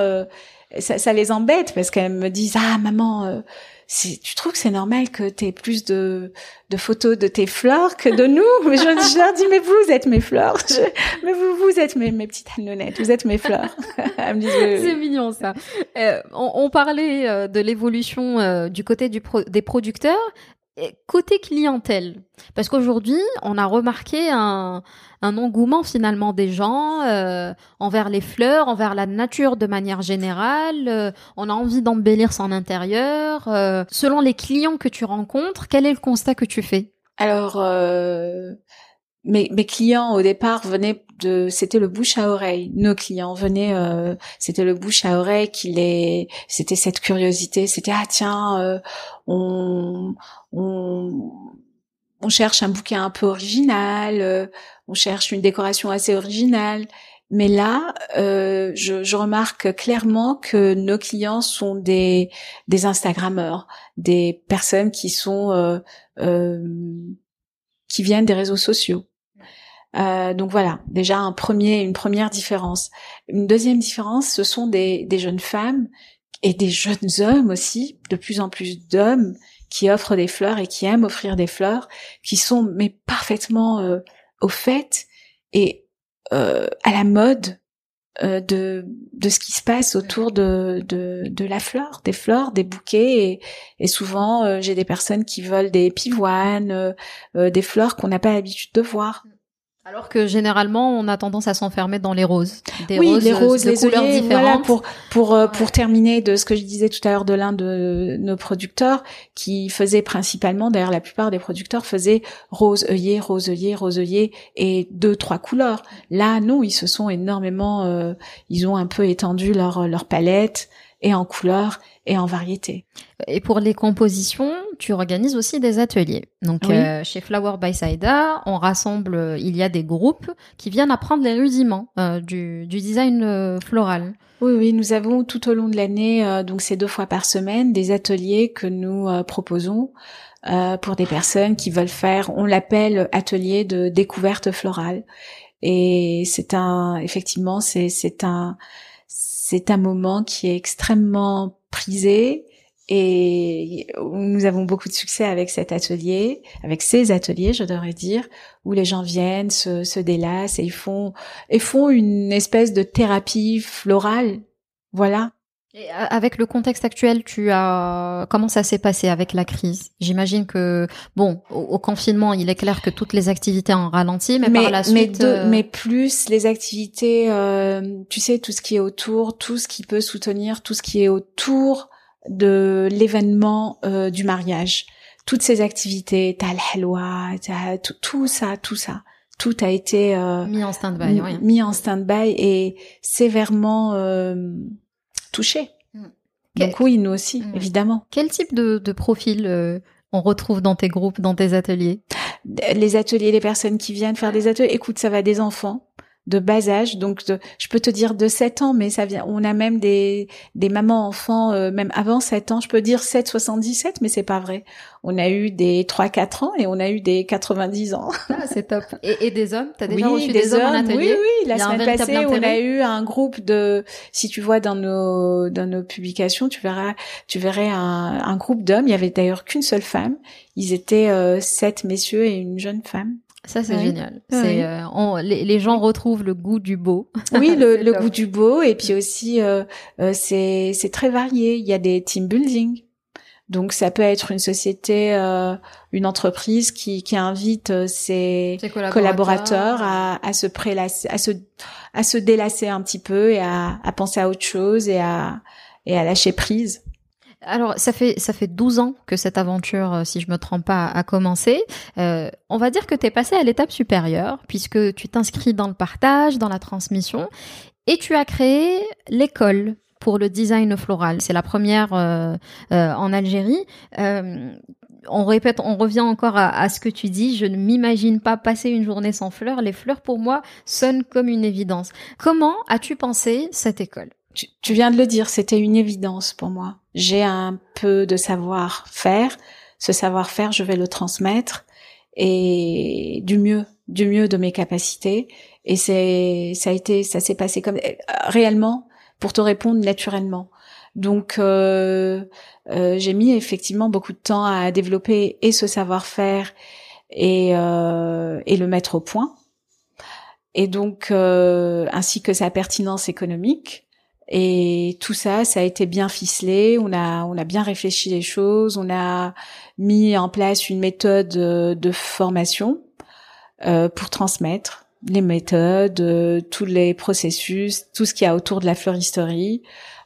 ça, 0.80 0.97
ça, 0.97 1.13
les 1.13 1.32
embête 1.32 1.73
parce 1.73 1.91
qu'elles 1.91 2.12
me 2.12 2.30
disent 2.30 2.58
ah 2.58 2.78
maman 2.78 3.25
euh, 3.25 3.41
tu 3.88 4.36
trouves 4.36 4.54
que 4.54 4.58
c'est 4.58 4.71
normal 4.71 5.10
que 5.10 5.30
tu 5.30 5.45
aies 5.45 5.51
plus 5.51 5.86
de, 5.86 6.34
de 6.69 6.78
photos 6.78 7.17
de 7.17 7.28
tes 7.28 7.45
fleurs 7.45 7.97
que 7.97 8.10
de 8.10 8.25
nous? 8.25 8.43
Je, 8.63 8.78
je, 8.78 9.17
leur 9.17 9.34
dis 9.34 9.45
mais 9.49 9.60
vous 9.60 9.91
êtes 9.91 10.08
mes 10.08 10.19
fleurs. 10.19 10.58
Mais 11.23 11.34
vous 11.34 11.56
vous 11.58 11.80
êtes 11.80 11.95
mes, 11.95 12.12
mes 12.12 12.28
petites 12.28 12.47
hanonettes 12.58 12.99
vous 12.99 13.12
êtes 13.12 13.25
mes 13.25 13.38
fleurs. 13.38 13.75
C'est 14.17 14.95
mignon 14.95 15.32
ça. 15.32 15.54
Euh, 15.97 16.21
on, 16.34 16.51
on, 16.56 16.69
parlait 16.69 17.30
euh, 17.30 17.47
de 17.47 17.60
l'évolution 17.60 18.39
euh, 18.39 18.69
du 18.69 18.84
côté 18.84 19.10
du 19.10 19.21
des 19.47 19.62
producteurs. 19.62 20.15
Côté 21.08 21.39
clientèle, 21.39 22.21
parce 22.54 22.67
qu'aujourd'hui, 22.67 23.21
on 23.43 23.58
a 23.58 23.65
remarqué 23.65 24.28
un, 24.30 24.84
engouement 25.38 25.83
finalement 25.83 26.33
des 26.33 26.51
gens 26.51 27.01
euh, 27.03 27.53
envers 27.79 28.09
les 28.09 28.21
fleurs, 28.21 28.67
envers 28.67 28.95
la 28.95 29.05
nature 29.05 29.57
de 29.57 29.67
manière 29.67 30.01
générale. 30.01 30.88
Euh, 30.88 31.11
on 31.38 31.49
a 31.49 31.53
envie 31.53 31.81
d'embellir 31.81 32.33
son 32.33 32.51
intérieur. 32.51 33.47
Euh, 33.47 33.83
selon 33.89 34.21
les 34.21 34.33
clients 34.33 34.77
que 34.77 34.89
tu 34.89 35.05
rencontres, 35.05 35.67
quel 35.67 35.85
est 35.85 35.93
le 35.93 35.99
constat 35.99 36.35
que 36.35 36.45
tu 36.45 36.61
fais? 36.61 36.93
Alors, 37.17 37.63
mes, 39.23 39.65
clients 39.65 40.13
au 40.13 40.21
départ 40.21 40.67
venaient 40.67 41.05
de 41.19 41.47
c'était 41.49 41.79
le 41.79 41.88
bouche 41.88 42.17
à 42.17 42.29
oreille 42.29 42.73
nos 42.75 42.93
clients 42.93 43.33
venaient 43.33 43.73
c'était 44.38 44.65
le 44.65 44.73
bouche 44.73 45.05
à 45.05 45.17
oreille 45.17 45.49
qui 45.49 45.71
les 45.71 46.27
c'était 46.49 46.75
cette 46.75 46.99
curiosité 46.99 47.67
c'était 47.67 47.93
ah 47.95 48.03
tiens 48.05 48.81
on 49.25 50.13
on 52.21 52.30
cherche 52.30 52.63
un 52.63 52.69
bouquet 52.69 52.95
un 52.95 53.10
peu 53.10 53.25
original 53.25 54.21
euh, 54.21 54.47
on 54.88 54.93
cherche 54.93 55.32
une 55.32 55.41
décoration 55.41 55.89
assez 55.89 56.15
originale 56.15 56.88
mais 57.30 57.47
là 57.47 57.93
euh, 58.17 58.71
je, 58.75 59.04
je, 59.04 59.15
remarque 59.15 59.75
clairement 59.75 60.36
que 60.36 60.73
nos 60.73 60.97
clients 60.97 61.41
sont 61.41 61.75
des 61.75 62.30
des 62.67 62.86
instagrammeurs 62.86 63.67
des 63.97 64.43
personnes 64.47 64.91
qui 64.91 65.10
sont 65.10 65.82
qui 67.88 68.04
viennent 68.04 68.25
des 68.25 68.34
réseaux 68.34 68.58
sociaux 68.58 69.06
euh, 69.95 70.34
donc 70.34 70.51
voilà, 70.51 70.80
déjà 70.88 71.19
un 71.19 71.32
premier, 71.32 71.82
une 71.82 71.93
première 71.93 72.30
différence. 72.30 72.91
Une 73.28 73.47
deuxième 73.47 73.80
différence, 73.80 74.30
ce 74.30 74.43
sont 74.43 74.67
des, 74.67 75.06
des 75.06 75.19
jeunes 75.19 75.39
femmes 75.39 75.88
et 76.43 76.54
des 76.54 76.69
jeunes 76.69 77.10
hommes 77.19 77.49
aussi, 77.49 77.99
de 78.10 78.17
plus 78.17 78.39
en 78.39 78.49
plus 78.49 78.88
d'hommes 78.88 79.36
qui 79.75 79.89
offrent 79.89 80.15
des 80.15 80.29
fleurs 80.29 80.57
et 80.57 80.67
qui 80.67 80.85
aiment 80.85 81.03
offrir 81.03 81.35
des 81.35 81.47
fleurs, 81.47 81.89
qui 82.23 82.38
sont 82.38 82.63
mais 82.63 82.97
parfaitement 83.05 83.81
euh, 83.81 83.99
au 84.39 84.47
fait 84.47 85.05
et 85.51 85.85
euh, 86.31 86.67
à 86.83 86.91
la 86.91 87.03
mode 87.03 87.59
euh, 88.23 88.39
de, 88.39 88.85
de 89.11 89.27
ce 89.27 89.38
qui 89.38 89.51
se 89.51 89.61
passe 89.61 89.97
autour 89.97 90.31
de, 90.31 90.81
de, 90.88 91.23
de 91.27 91.43
la 91.43 91.59
fleur, 91.59 91.99
des 92.05 92.13
fleurs, 92.13 92.53
des 92.53 92.63
bouquets. 92.63 93.17
Et, 93.17 93.39
et 93.79 93.88
souvent, 93.88 94.45
euh, 94.45 94.61
j'ai 94.61 94.75
des 94.75 94.85
personnes 94.85 95.25
qui 95.25 95.41
veulent 95.41 95.71
des 95.71 95.91
pivoines, 95.91 96.95
des 97.33 97.61
fleurs 97.61 97.97
qu'on 97.97 98.07
n'a 98.07 98.19
pas 98.19 98.31
l'habitude 98.31 98.71
de 98.73 98.81
voir. 98.81 99.25
Alors 99.88 100.10
que 100.10 100.26
généralement, 100.26 100.98
on 100.98 101.08
a 101.08 101.15
tendance 101.15 101.48
à 101.48 101.54
s'enfermer 101.54 102.00
dans 102.00 102.13
les 102.13 102.24
roses. 102.24 102.63
Des 102.88 102.98
oui, 102.98 103.19
les 103.21 103.34
roses, 103.34 103.65
les 103.65 103.76
couleurs 103.76 104.04
différentes. 104.04 104.41
Voilà, 104.41 104.58
pour 104.58 104.82
pour 105.12 105.36
euh, 105.36 105.45
pour 105.45 105.71
terminer 105.71 106.21
de 106.21 106.36
ce 106.36 106.43
que 106.43 106.56
je 106.56 106.63
disais 106.63 106.89
tout 106.89 107.08
à 107.08 107.12
l'heure 107.12 107.24
de 107.24 107.36
l'un 107.36 107.54
de 107.54 108.17
nos 108.19 108.36
producteurs, 108.36 109.04
qui 109.36 109.69
faisait 109.69 110.02
principalement, 110.02 110.71
d'ailleurs 110.71 110.89
la 110.89 111.02
plupart 111.02 111.30
des 111.30 111.38
producteurs 111.38 111.86
faisaient 111.86 112.24
rose 112.50 112.84
œillet, 112.89 113.19
rose 113.19 113.48
œillet, 113.48 113.76
rose 113.76 114.00
œillet 114.00 114.32
et 114.56 114.88
deux 114.89 115.15
trois 115.15 115.38
couleurs. 115.38 115.84
Là, 116.10 116.39
non, 116.39 116.63
ils 116.63 116.71
se 116.71 116.88
sont 116.88 117.08
énormément, 117.12 117.84
euh, 117.84 118.15
ils 118.50 118.67
ont 118.67 118.78
un 118.78 118.88
peu 118.88 119.08
étendu 119.08 119.54
leur 119.54 119.88
leur 119.88 120.06
palette 120.06 120.67
et 121.01 121.13
en 121.13 121.25
couleurs 121.25 121.79
et 122.05 122.17
en 122.17 122.25
variété. 122.25 122.86
Et 123.27 123.39
pour 123.39 123.60
les 123.60 123.73
compositions, 123.73 124.51
tu 124.79 124.93
organises 124.93 125.36
aussi 125.36 125.60
des 125.60 125.79
ateliers. 125.79 126.25
Donc 126.41 126.69
euh, 126.69 127.03
chez 127.03 127.21
Flower 127.21 127.58
by 127.60 127.73
Saida, 127.73 128.41
on 128.45 128.58
rassemble, 128.58 129.36
il 129.39 129.55
y 129.55 129.63
a 129.63 129.69
des 129.69 129.84
groupes 129.84 130.31
qui 130.58 130.69
viennent 130.69 130.91
apprendre 130.91 131.23
les 131.23 131.34
rudiments 131.34 131.89
euh, 131.99 132.19
du, 132.19 132.65
du, 132.67 132.79
design 132.79 133.23
euh, 133.23 133.60
floral. 133.60 134.13
Oui, 134.41 134.53
oui, 134.53 134.73
nous 134.73 134.93
avons 134.93 135.23
tout 135.23 135.49
au 135.49 135.53
long 135.53 135.69
de 135.69 135.77
l'année, 135.77 136.43
donc 136.45 136.62
c'est 136.62 136.75
deux 136.75 136.88
fois 136.88 137.08
par 137.08 137.23
semaine, 137.23 137.71
des 137.71 137.91
ateliers 137.91 138.51
que 138.51 138.67
nous 138.67 139.08
proposons 139.23 139.93
pour 140.81 140.97
des 140.97 141.05
personnes 141.05 141.55
qui 141.55 141.71
veulent 141.71 141.88
faire, 141.88 142.29
on 142.36 142.45
l'appelle 142.45 143.08
atelier 143.13 143.63
de 143.63 143.88
découverte 143.88 144.51
florale. 144.51 145.03
Et 145.62 146.23
c'est 146.25 146.53
un, 146.53 146.97
effectivement, 146.97 147.62
c'est 147.62 147.88
c'est 147.88 148.25
un 148.25 148.58
c'est 149.47 149.69
un 149.69 149.77
moment 149.77 150.23
qui 150.23 150.47
est 150.47 150.55
extrêmement 150.55 151.60
prisé 151.69 152.47
et 152.89 153.86
nous 154.01 154.45
avons 154.45 154.65
beaucoup 154.65 154.89
de 154.89 154.93
succès 154.93 155.23
avec 155.23 155.51
cet 155.51 155.71
atelier, 155.71 156.41
avec 156.63 156.81
ces 156.81 157.12
ateliers, 157.12 157.53
je 157.53 157.63
devrais 157.63 157.93
dire, 157.93 158.27
où 158.63 158.73
les 158.73 158.86
gens 158.86 159.03
viennent, 159.03 159.51
se, 159.51 159.84
se 159.84 159.99
délassent 159.99 160.58
et 160.58 160.63
ils 160.63 160.71
font, 160.71 161.13
et 161.51 161.60
font 161.60 161.91
une 161.91 162.31
espèce 162.31 162.73
de 162.73 162.81
thérapie 162.81 163.60
florale. 163.60 164.41
Voilà. 164.93 165.31
Et 165.77 165.91
euh, 165.91 166.05
avec 166.09 166.38
le 166.38 166.45
contexte 166.45 166.85
actuel, 166.85 167.25
tu 167.25 167.51
as 167.51 168.27
comment 168.29 168.47
ça 168.47 168.63
s'est 168.63 168.77
passé 168.77 169.09
avec 169.09 169.33
la 169.33 169.43
crise? 169.43 169.91
J'imagine 169.99 170.45
que 170.45 170.88
bon, 171.17 171.41
au, 171.49 171.77
confinement, 171.79 172.31
il 172.31 172.49
est 172.49 172.55
clair 172.55 172.81
que 172.81 172.89
toutes 172.89 173.11
les 173.11 173.27
activités 173.27 173.73
ont 173.73 173.89
ralenti, 173.89 174.39
mais, 174.39 174.49
par 174.49 174.71
la 174.71 174.83
suite, 174.83 175.19
mais, 175.19 175.25
euh, 175.25 175.49
mais 175.49 175.63
plus 175.63 176.29
les 176.29 176.45
activités, 176.45 177.29
euh, 177.29 177.81
tu 178.09 178.21
sais, 178.21 178.39
tout 178.39 178.53
ce 178.53 178.61
qui 178.61 178.77
est 178.77 178.79
autour, 178.79 179.38
tout 179.38 179.57
ce 179.57 179.67
qui 179.67 179.83
peut 179.83 179.99
soutenir, 179.99 180.63
tout 180.63 180.73
ce 180.73 180.81
qui 180.81 181.03
est 181.03 181.09
autour 181.09 181.89
de 182.29 182.88
l'événement 182.89 183.82
du 184.11 184.23
mariage, 184.23 184.86
toutes 185.26 185.41
ces 185.41 185.59
activités, 185.59 186.38
t'as 186.39 186.53
le 186.53 186.59
halwa, 186.73 187.38
t'as 187.45 187.78
tout, 187.80 187.95
tout 188.01 188.28
ça, 188.28 188.55
tout 188.55 188.78
ça. 188.78 189.03
Tout 189.38 189.57
a 189.59 189.67
été 189.67 190.15
mis 190.47 190.63
en 190.63 190.71
stand-by, 190.71 191.21
mis 191.41 191.61
en 191.61 191.73
stand-by 191.73 192.34
et 192.38 192.78
sévèrement 193.01 193.93
Mm. 195.93 196.05
Donc 196.55 196.79
oui, 196.79 196.97
nous 196.97 197.11
aussi, 197.11 197.41
mm. 197.41 197.55
évidemment. 197.55 198.05
Quel 198.11 198.29
type 198.29 198.53
de, 198.53 198.77
de 198.77 198.91
profil 198.91 199.45
euh, 199.47 199.79
on 200.11 200.21
retrouve 200.21 200.61
dans 200.61 200.75
tes 200.75 200.88
groupes, 200.88 201.21
dans 201.21 201.36
tes 201.36 201.53
ateliers? 201.53 202.01
Les 202.75 202.95
ateliers, 202.95 203.31
les 203.31 203.39
personnes 203.39 203.77
qui 203.77 203.93
viennent 203.93 204.15
faire 204.15 204.31
des 204.31 204.47
ateliers. 204.47 204.73
Écoute, 204.73 204.99
ça 204.99 205.09
va 205.09 205.21
des 205.21 205.39
enfants 205.39 205.88
de 206.28 206.39
bas 206.39 206.69
âge, 206.69 206.97
donc 206.97 207.21
je 207.28 207.67
peux 207.67 207.80
te 207.80 207.89
dire 207.89 208.15
de 208.15 208.28
7 208.28 208.63
ans, 208.63 208.73
mais 208.73 208.89
ça 208.89 209.05
vient. 209.05 209.23
On 209.28 209.43
a 209.43 209.53
même 209.53 209.80
des 209.80 210.28
des 210.55 210.69
mamans 210.69 211.07
enfants 211.07 211.51
euh, 211.51 211.71
même 211.71 211.91
avant 211.93 212.19
7 212.19 212.51
ans. 212.51 212.61
Je 212.61 212.67
peux 212.67 212.82
dire 212.82 213.01
7 213.01 213.28
77, 213.28 214.01
mais 214.01 214.09
c'est 214.09 214.23
pas 214.23 214.39
vrai. 214.39 214.63
On 215.03 215.19
a 215.19 215.30
eu 215.30 215.51
des 215.51 215.86
3 215.86 216.09
4 216.09 216.43
ans 216.43 216.51
et 216.57 216.65
on 216.65 216.80
a 216.80 216.89
eu 216.89 216.99
des 216.99 217.26
90 217.26 217.93
ans. 217.93 218.09
Ah, 218.30 218.47
c'est 218.51 218.67
top. 218.67 218.84
Et, 219.03 219.28
et, 219.28 219.32
des 219.32 219.53
hommes, 219.53 219.69
t'as 219.78 219.88
déjà 219.88 220.07
reçu 220.07 220.32
des, 220.32 220.53
hommes, 220.53 220.61
en 220.63 220.73
atelier? 220.73 220.97
Oui, 220.97 221.17
oui. 221.43 221.47
La 221.47 221.57
semaine 221.57 221.97
passée, 221.97 222.26
on 222.26 222.43
a 222.43 222.57
eu 222.57 222.82
un 222.82 223.03
groupe 223.03 223.39
de. 223.39 223.86
Si 224.11 224.28
tu 224.28 224.41
vois 224.41 224.59
dans 224.59 224.76
nos 224.76 225.49
dans 225.49 225.69
nos 225.69 225.84
publications, 225.84 226.49
tu 226.49 226.59
verras, 226.61 226.95
tu 227.28 227.38
verrais 227.38 227.69
un, 227.69 228.21
un 228.23 228.36
groupe 228.38 228.63
d'hommes. 228.63 228.88
Il 228.88 228.91
y 228.91 228.95
avait 228.95 229.11
d'ailleurs 229.11 229.45
qu'une 229.45 229.61
seule 229.61 229.84
femme. 229.84 230.15
Ils 230.55 230.73
étaient 230.73 231.09
euh, 231.09 231.39
sept 231.39 231.84
messieurs 231.84 232.26
et 232.26 232.36
une 232.36 232.59
jeune 232.59 232.82
femme. 232.84 233.17
Ça 233.48 233.64
c'est 233.64 233.80
génial. 233.80 234.22
C'est 234.30 234.64
euh, 234.64 235.22
les, 235.22 235.60
gens 235.60 235.80
retrouvent 235.80 236.24
le 236.24 236.34
goût 236.34 236.60
du 236.60 236.78
beau. 236.78 237.12
Oui, 237.34 237.56
le, 237.56 237.78
le 237.78 237.93
goût 237.93 238.10
du 238.10 238.28
beau 238.28 238.62
et 238.62 238.76
puis 238.76 238.93
aussi 238.93 239.41
euh, 239.41 239.64
euh, 240.00 240.12
c'est 240.14 240.72
c'est 240.74 240.89
très 240.89 241.10
varié. 241.10 241.56
Il 241.56 241.66
y 241.66 241.74
a 241.74 241.78
des 241.78 242.04
team 242.04 242.28
building. 242.28 242.82
Donc 243.48 243.74
ça 243.74 243.91
peut 243.91 244.02
être 244.02 244.32
une 244.32 244.39
société, 244.39 245.14
une 245.91 246.06
entreprise 246.08 246.72
qui, 246.72 247.04
qui 247.04 247.16
invite 247.16 247.86
ses, 247.86 248.58
collaborateurs, 248.91 249.84
à, 249.84 250.20
à, 250.28 250.34
se 250.34 250.48
prélasser, 250.48 251.08
à 251.10 251.20
se 251.20 251.30
à 251.93 252.02
se 252.02 252.18
délasser 252.18 252.70
un 252.70 252.82
petit 252.82 252.98
peu 252.98 253.34
et 253.34 253.39
à, 253.39 253.80
à 253.84 253.91
penser 253.91 254.20
à 254.20 254.30
autre 254.30 254.41
chose 254.41 254.89
et 254.89 255.00
à 255.00 255.41
et 255.86 255.96
à 255.96 256.04
lâcher 256.04 256.32
prise. 256.32 256.82
Alors, 257.46 257.76
ça 257.78 257.93
fait 257.93 258.20
ça 258.20 258.34
fait 258.34 258.48
12 258.48 258.80
ans 258.80 258.96
que 259.06 259.16
cette 259.16 259.38
aventure, 259.38 259.93
euh, 259.93 260.04
si 260.04 260.20
je 260.20 260.30
me 260.30 260.38
trompe 260.38 260.66
pas, 260.66 260.88
a 260.88 261.04
commencé. 261.04 261.64
Euh, 261.98 262.30
on 262.50 262.58
va 262.58 262.72
dire 262.72 262.88
que 262.88 262.96
tu 262.96 263.06
es 263.06 263.12
passé 263.12 263.36
à 263.36 263.43
l'étape 263.43 263.72
supérieure, 263.72 264.39
puisque 264.48 264.96
tu 264.96 265.08
t'inscris 265.08 265.54
dans 265.54 265.68
le 265.68 265.74
partage, 265.74 266.38
dans 266.38 266.50
la 266.50 266.60
transmission, 266.60 267.30
et 267.88 267.98
tu 267.98 268.16
as 268.16 268.26
créé 268.26 268.80
l'école 269.10 269.76
pour 270.00 270.18
le 270.18 270.30
design 270.30 270.76
floral. 270.76 271.22
C'est 271.22 271.34
la 271.34 271.43
première 271.43 271.93
euh, 271.93 272.36
en 272.72 273.14
Algérie. 273.14 273.66
on 273.98 275.26
répète, 275.26 275.60
on 275.64 275.78
revient 275.78 276.02
encore 276.02 276.38
à, 276.38 276.68
ce 276.70 276.80
que 276.80 276.89
tu 276.89 277.10
dis. 277.10 277.38
Je 277.38 277.46
ne 277.46 277.58
m'imagine 277.58 278.20
pas 278.20 278.38
passer 278.38 278.70
une 278.70 278.84
journée 278.84 279.12
sans 279.12 279.30
fleurs. 279.30 279.62
Les 279.62 279.72
fleurs, 279.72 280.02
pour 280.02 280.20
moi, 280.20 280.41
sonnent 280.66 281.04
comme 281.04 281.28
une 281.28 281.46
évidence. 281.46 281.91
Comment 282.18 282.56
as-tu 282.68 282.96
pensé 282.96 283.48
cette 283.52 283.82
école? 283.82 284.10
Tu, 284.36 284.73
viens 284.73 284.91
de 284.91 284.97
le 284.97 285.07
dire, 285.07 285.29
c'était 285.29 285.59
une 285.59 285.75
évidence 285.75 286.33
pour 286.33 286.49
moi. 286.49 286.77
J'ai 286.93 287.23
un 287.23 287.59
peu 287.75 288.05
de 288.05 288.17
savoir-faire. 288.17 289.38
Ce 289.79 289.93
savoir-faire, 289.93 290.51
je 290.51 290.63
vais 290.63 290.75
le 290.75 290.88
transmettre 290.88 291.65
et 292.15 293.21
du 293.23 293.38
mieux, 293.38 293.65
du 293.88 294.07
mieux 294.07 294.27
de 294.27 294.38
mes 294.38 294.51
capacités. 294.51 295.27
Et 295.65 295.75
c'est, 295.75 296.53
ça 296.55 296.69
a 296.69 296.73
été, 296.73 297.03
ça 297.03 297.19
s'est 297.19 297.36
passé 297.36 297.61
comme 297.61 297.79
réellement 298.27 298.88
pour 299.19 299.33
te 299.33 299.41
répondre 299.41 299.83
naturellement. 299.83 300.49
Donc 300.95 301.36
euh, 301.39 302.23
euh, 302.69 302.97
j'ai 302.97 303.13
mis 303.13 303.33
effectivement 303.33 303.89
beaucoup 303.89 304.13
de 304.13 304.17
temps 304.17 304.45
à 304.45 304.71
développer 304.71 305.38
et 305.41 305.51
ce 305.51 305.67
savoir-faire 305.67 306.53
et, 307.09 307.55
euh, 307.55 308.41
et 308.45 308.57
le 308.57 308.67
mettre 308.67 308.95
au 308.95 309.01
point. 309.01 309.36
Et 310.53 310.67
donc 310.67 311.11
ainsi 311.11 312.21
que 312.21 312.33
sa 312.33 312.49
pertinence 312.49 313.09
économique. 313.09 313.84
Et 314.28 314.97
tout 315.01 315.13
ça, 315.13 315.45
ça 315.45 315.59
a 315.59 315.63
été 315.63 315.86
bien 315.86 316.09
ficelé. 316.09 316.78
On 316.80 316.91
a, 316.93 317.23
on 317.26 317.38
a 317.38 317.43
bien 317.43 317.63
réfléchi 317.63 318.09
les 318.09 318.21
choses. 318.21 318.78
On 318.78 318.89
a 318.89 319.34
mis 319.78 320.17
en 320.17 320.30
place 320.30 320.69
une 320.69 320.80
méthode 320.80 321.38
euh, 321.38 321.76
de 321.76 321.91
formation 321.91 322.82
euh, 323.65 323.88
pour 323.89 324.09
transmettre 324.09 324.86
les 325.07 325.21
méthodes, 325.21 326.01
euh, 326.01 326.41
tous 326.41 326.65
les 326.65 326.93
processus, 326.93 327.86
tout 327.93 328.05
ce 328.05 328.13
qu'il 328.13 328.26
y 328.26 328.28
a 328.28 328.36
autour 328.36 328.59
de 328.59 328.65
la 328.65 328.76
fleuristerie, 328.76 329.61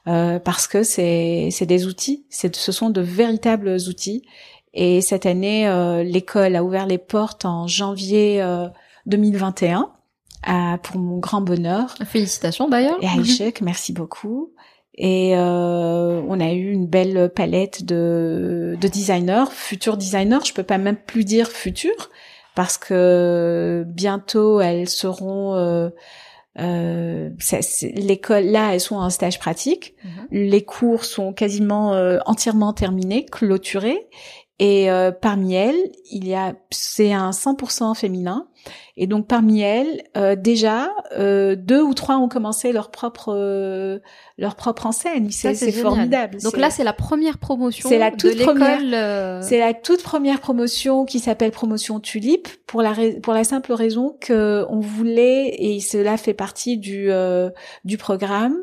euh, 0.07 0.39
parce 0.39 0.67
que 0.67 0.83
c'est, 0.83 1.49
c'est 1.51 1.65
des 1.65 1.87
outils. 1.87 2.25
C'est, 2.29 2.55
ce 2.55 2.71
sont 2.71 2.89
de 2.89 3.01
véritables 3.01 3.77
outils. 3.87 4.23
Et 4.73 5.01
cette 5.01 5.25
année, 5.25 5.67
euh, 5.67 6.03
l'école 6.03 6.55
a 6.55 6.63
ouvert 6.63 6.85
les 6.85 6.97
portes 6.97 7.45
en 7.45 7.67
janvier 7.67 8.43
2021 9.05 9.91
pour 10.43 10.97
mon 10.97 11.17
grand 11.17 11.41
bonheur. 11.41 11.95
Félicitations 12.05 12.69
d'ailleurs. 12.69 12.97
Et 13.01 13.07
Aïchek, 13.07 13.61
merci 13.61 13.93
beaucoup. 13.93 14.53
Et 14.95 15.37
euh, 15.37 16.21
on 16.27 16.39
a 16.41 16.51
eu 16.51 16.71
une 16.71 16.85
belle 16.85 17.31
palette 17.33 17.85
de, 17.85 18.77
de 18.79 18.87
designers, 18.87 19.45
futurs 19.49 19.95
designers. 19.95 20.39
Je 20.45 20.53
peux 20.53 20.63
pas 20.63 20.77
même 20.77 20.97
plus 20.97 21.23
dire 21.23 21.47
futurs 21.47 22.09
parce 22.55 22.77
que 22.77 23.85
bientôt 23.87 24.59
elles 24.59 24.89
seront. 24.89 25.55
Euh, 25.55 25.89
euh, 26.59 27.29
l'école 27.95 28.45
là, 28.45 28.73
elles 28.73 28.81
sont 28.81 28.97
en 28.97 29.09
stage 29.09 29.39
pratique. 29.39 29.95
Mhm. 30.03 30.27
Les 30.31 30.65
cours 30.65 31.05
sont 31.05 31.31
quasiment 31.31 31.93
euh, 31.93 32.19
entièrement 32.25 32.73
terminés, 32.73 33.25
clôturés. 33.25 34.09
Et 34.59 34.91
euh, 34.91 35.11
parmi 35.11 35.53
elles, 35.53 35.91
il 36.11 36.27
y 36.27 36.33
a, 36.33 36.55
c'est 36.69 37.13
un 37.13 37.29
100% 37.29 37.95
féminin. 37.95 38.48
Et 39.01 39.07
donc 39.07 39.27
parmi 39.27 39.61
elles, 39.61 40.03
euh, 40.17 40.35
déjà 40.35 40.89
euh, 41.17 41.55
deux 41.55 41.81
ou 41.81 41.93
trois 41.93 42.17
ont 42.17 42.27
commencé 42.27 42.73
leur 42.73 42.91
propre 42.91 43.33
euh, 43.33 43.99
leur 44.39 44.55
propre 44.55 44.85
enseigne. 44.85 45.29
C'est, 45.31 45.53
c'est, 45.53 45.71
formidable. 45.71 46.39
Donc 46.41 46.57
là, 46.57 46.69
c'est 46.69 46.83
la 46.83 46.93
première 46.93 47.37
promotion. 47.37 47.87
C'est 47.87 47.99
la 47.99 48.11
toute 48.11 48.37
de 48.37 48.43
première. 48.43 48.79
Euh, 48.81 49.41
c'est 49.43 49.59
la 49.59 49.73
toute 49.73 50.01
première 50.01 50.39
promotion 50.39 51.05
qui 51.05 51.19
s'appelle 51.19 51.51
promotion 51.51 51.99
Tulipe 51.99 52.47
pour 52.65 52.81
la 52.81 52.93
pour 53.21 53.33
la 53.33 53.43
simple 53.43 53.73
raison 53.73 54.15
que 54.19 54.65
on 54.69 54.79
voulait 54.79 55.55
et 55.59 55.79
cela 55.79 56.17
fait 56.17 56.33
partie 56.33 56.77
du 56.77 57.09
du 57.83 57.97
programme 57.97 58.55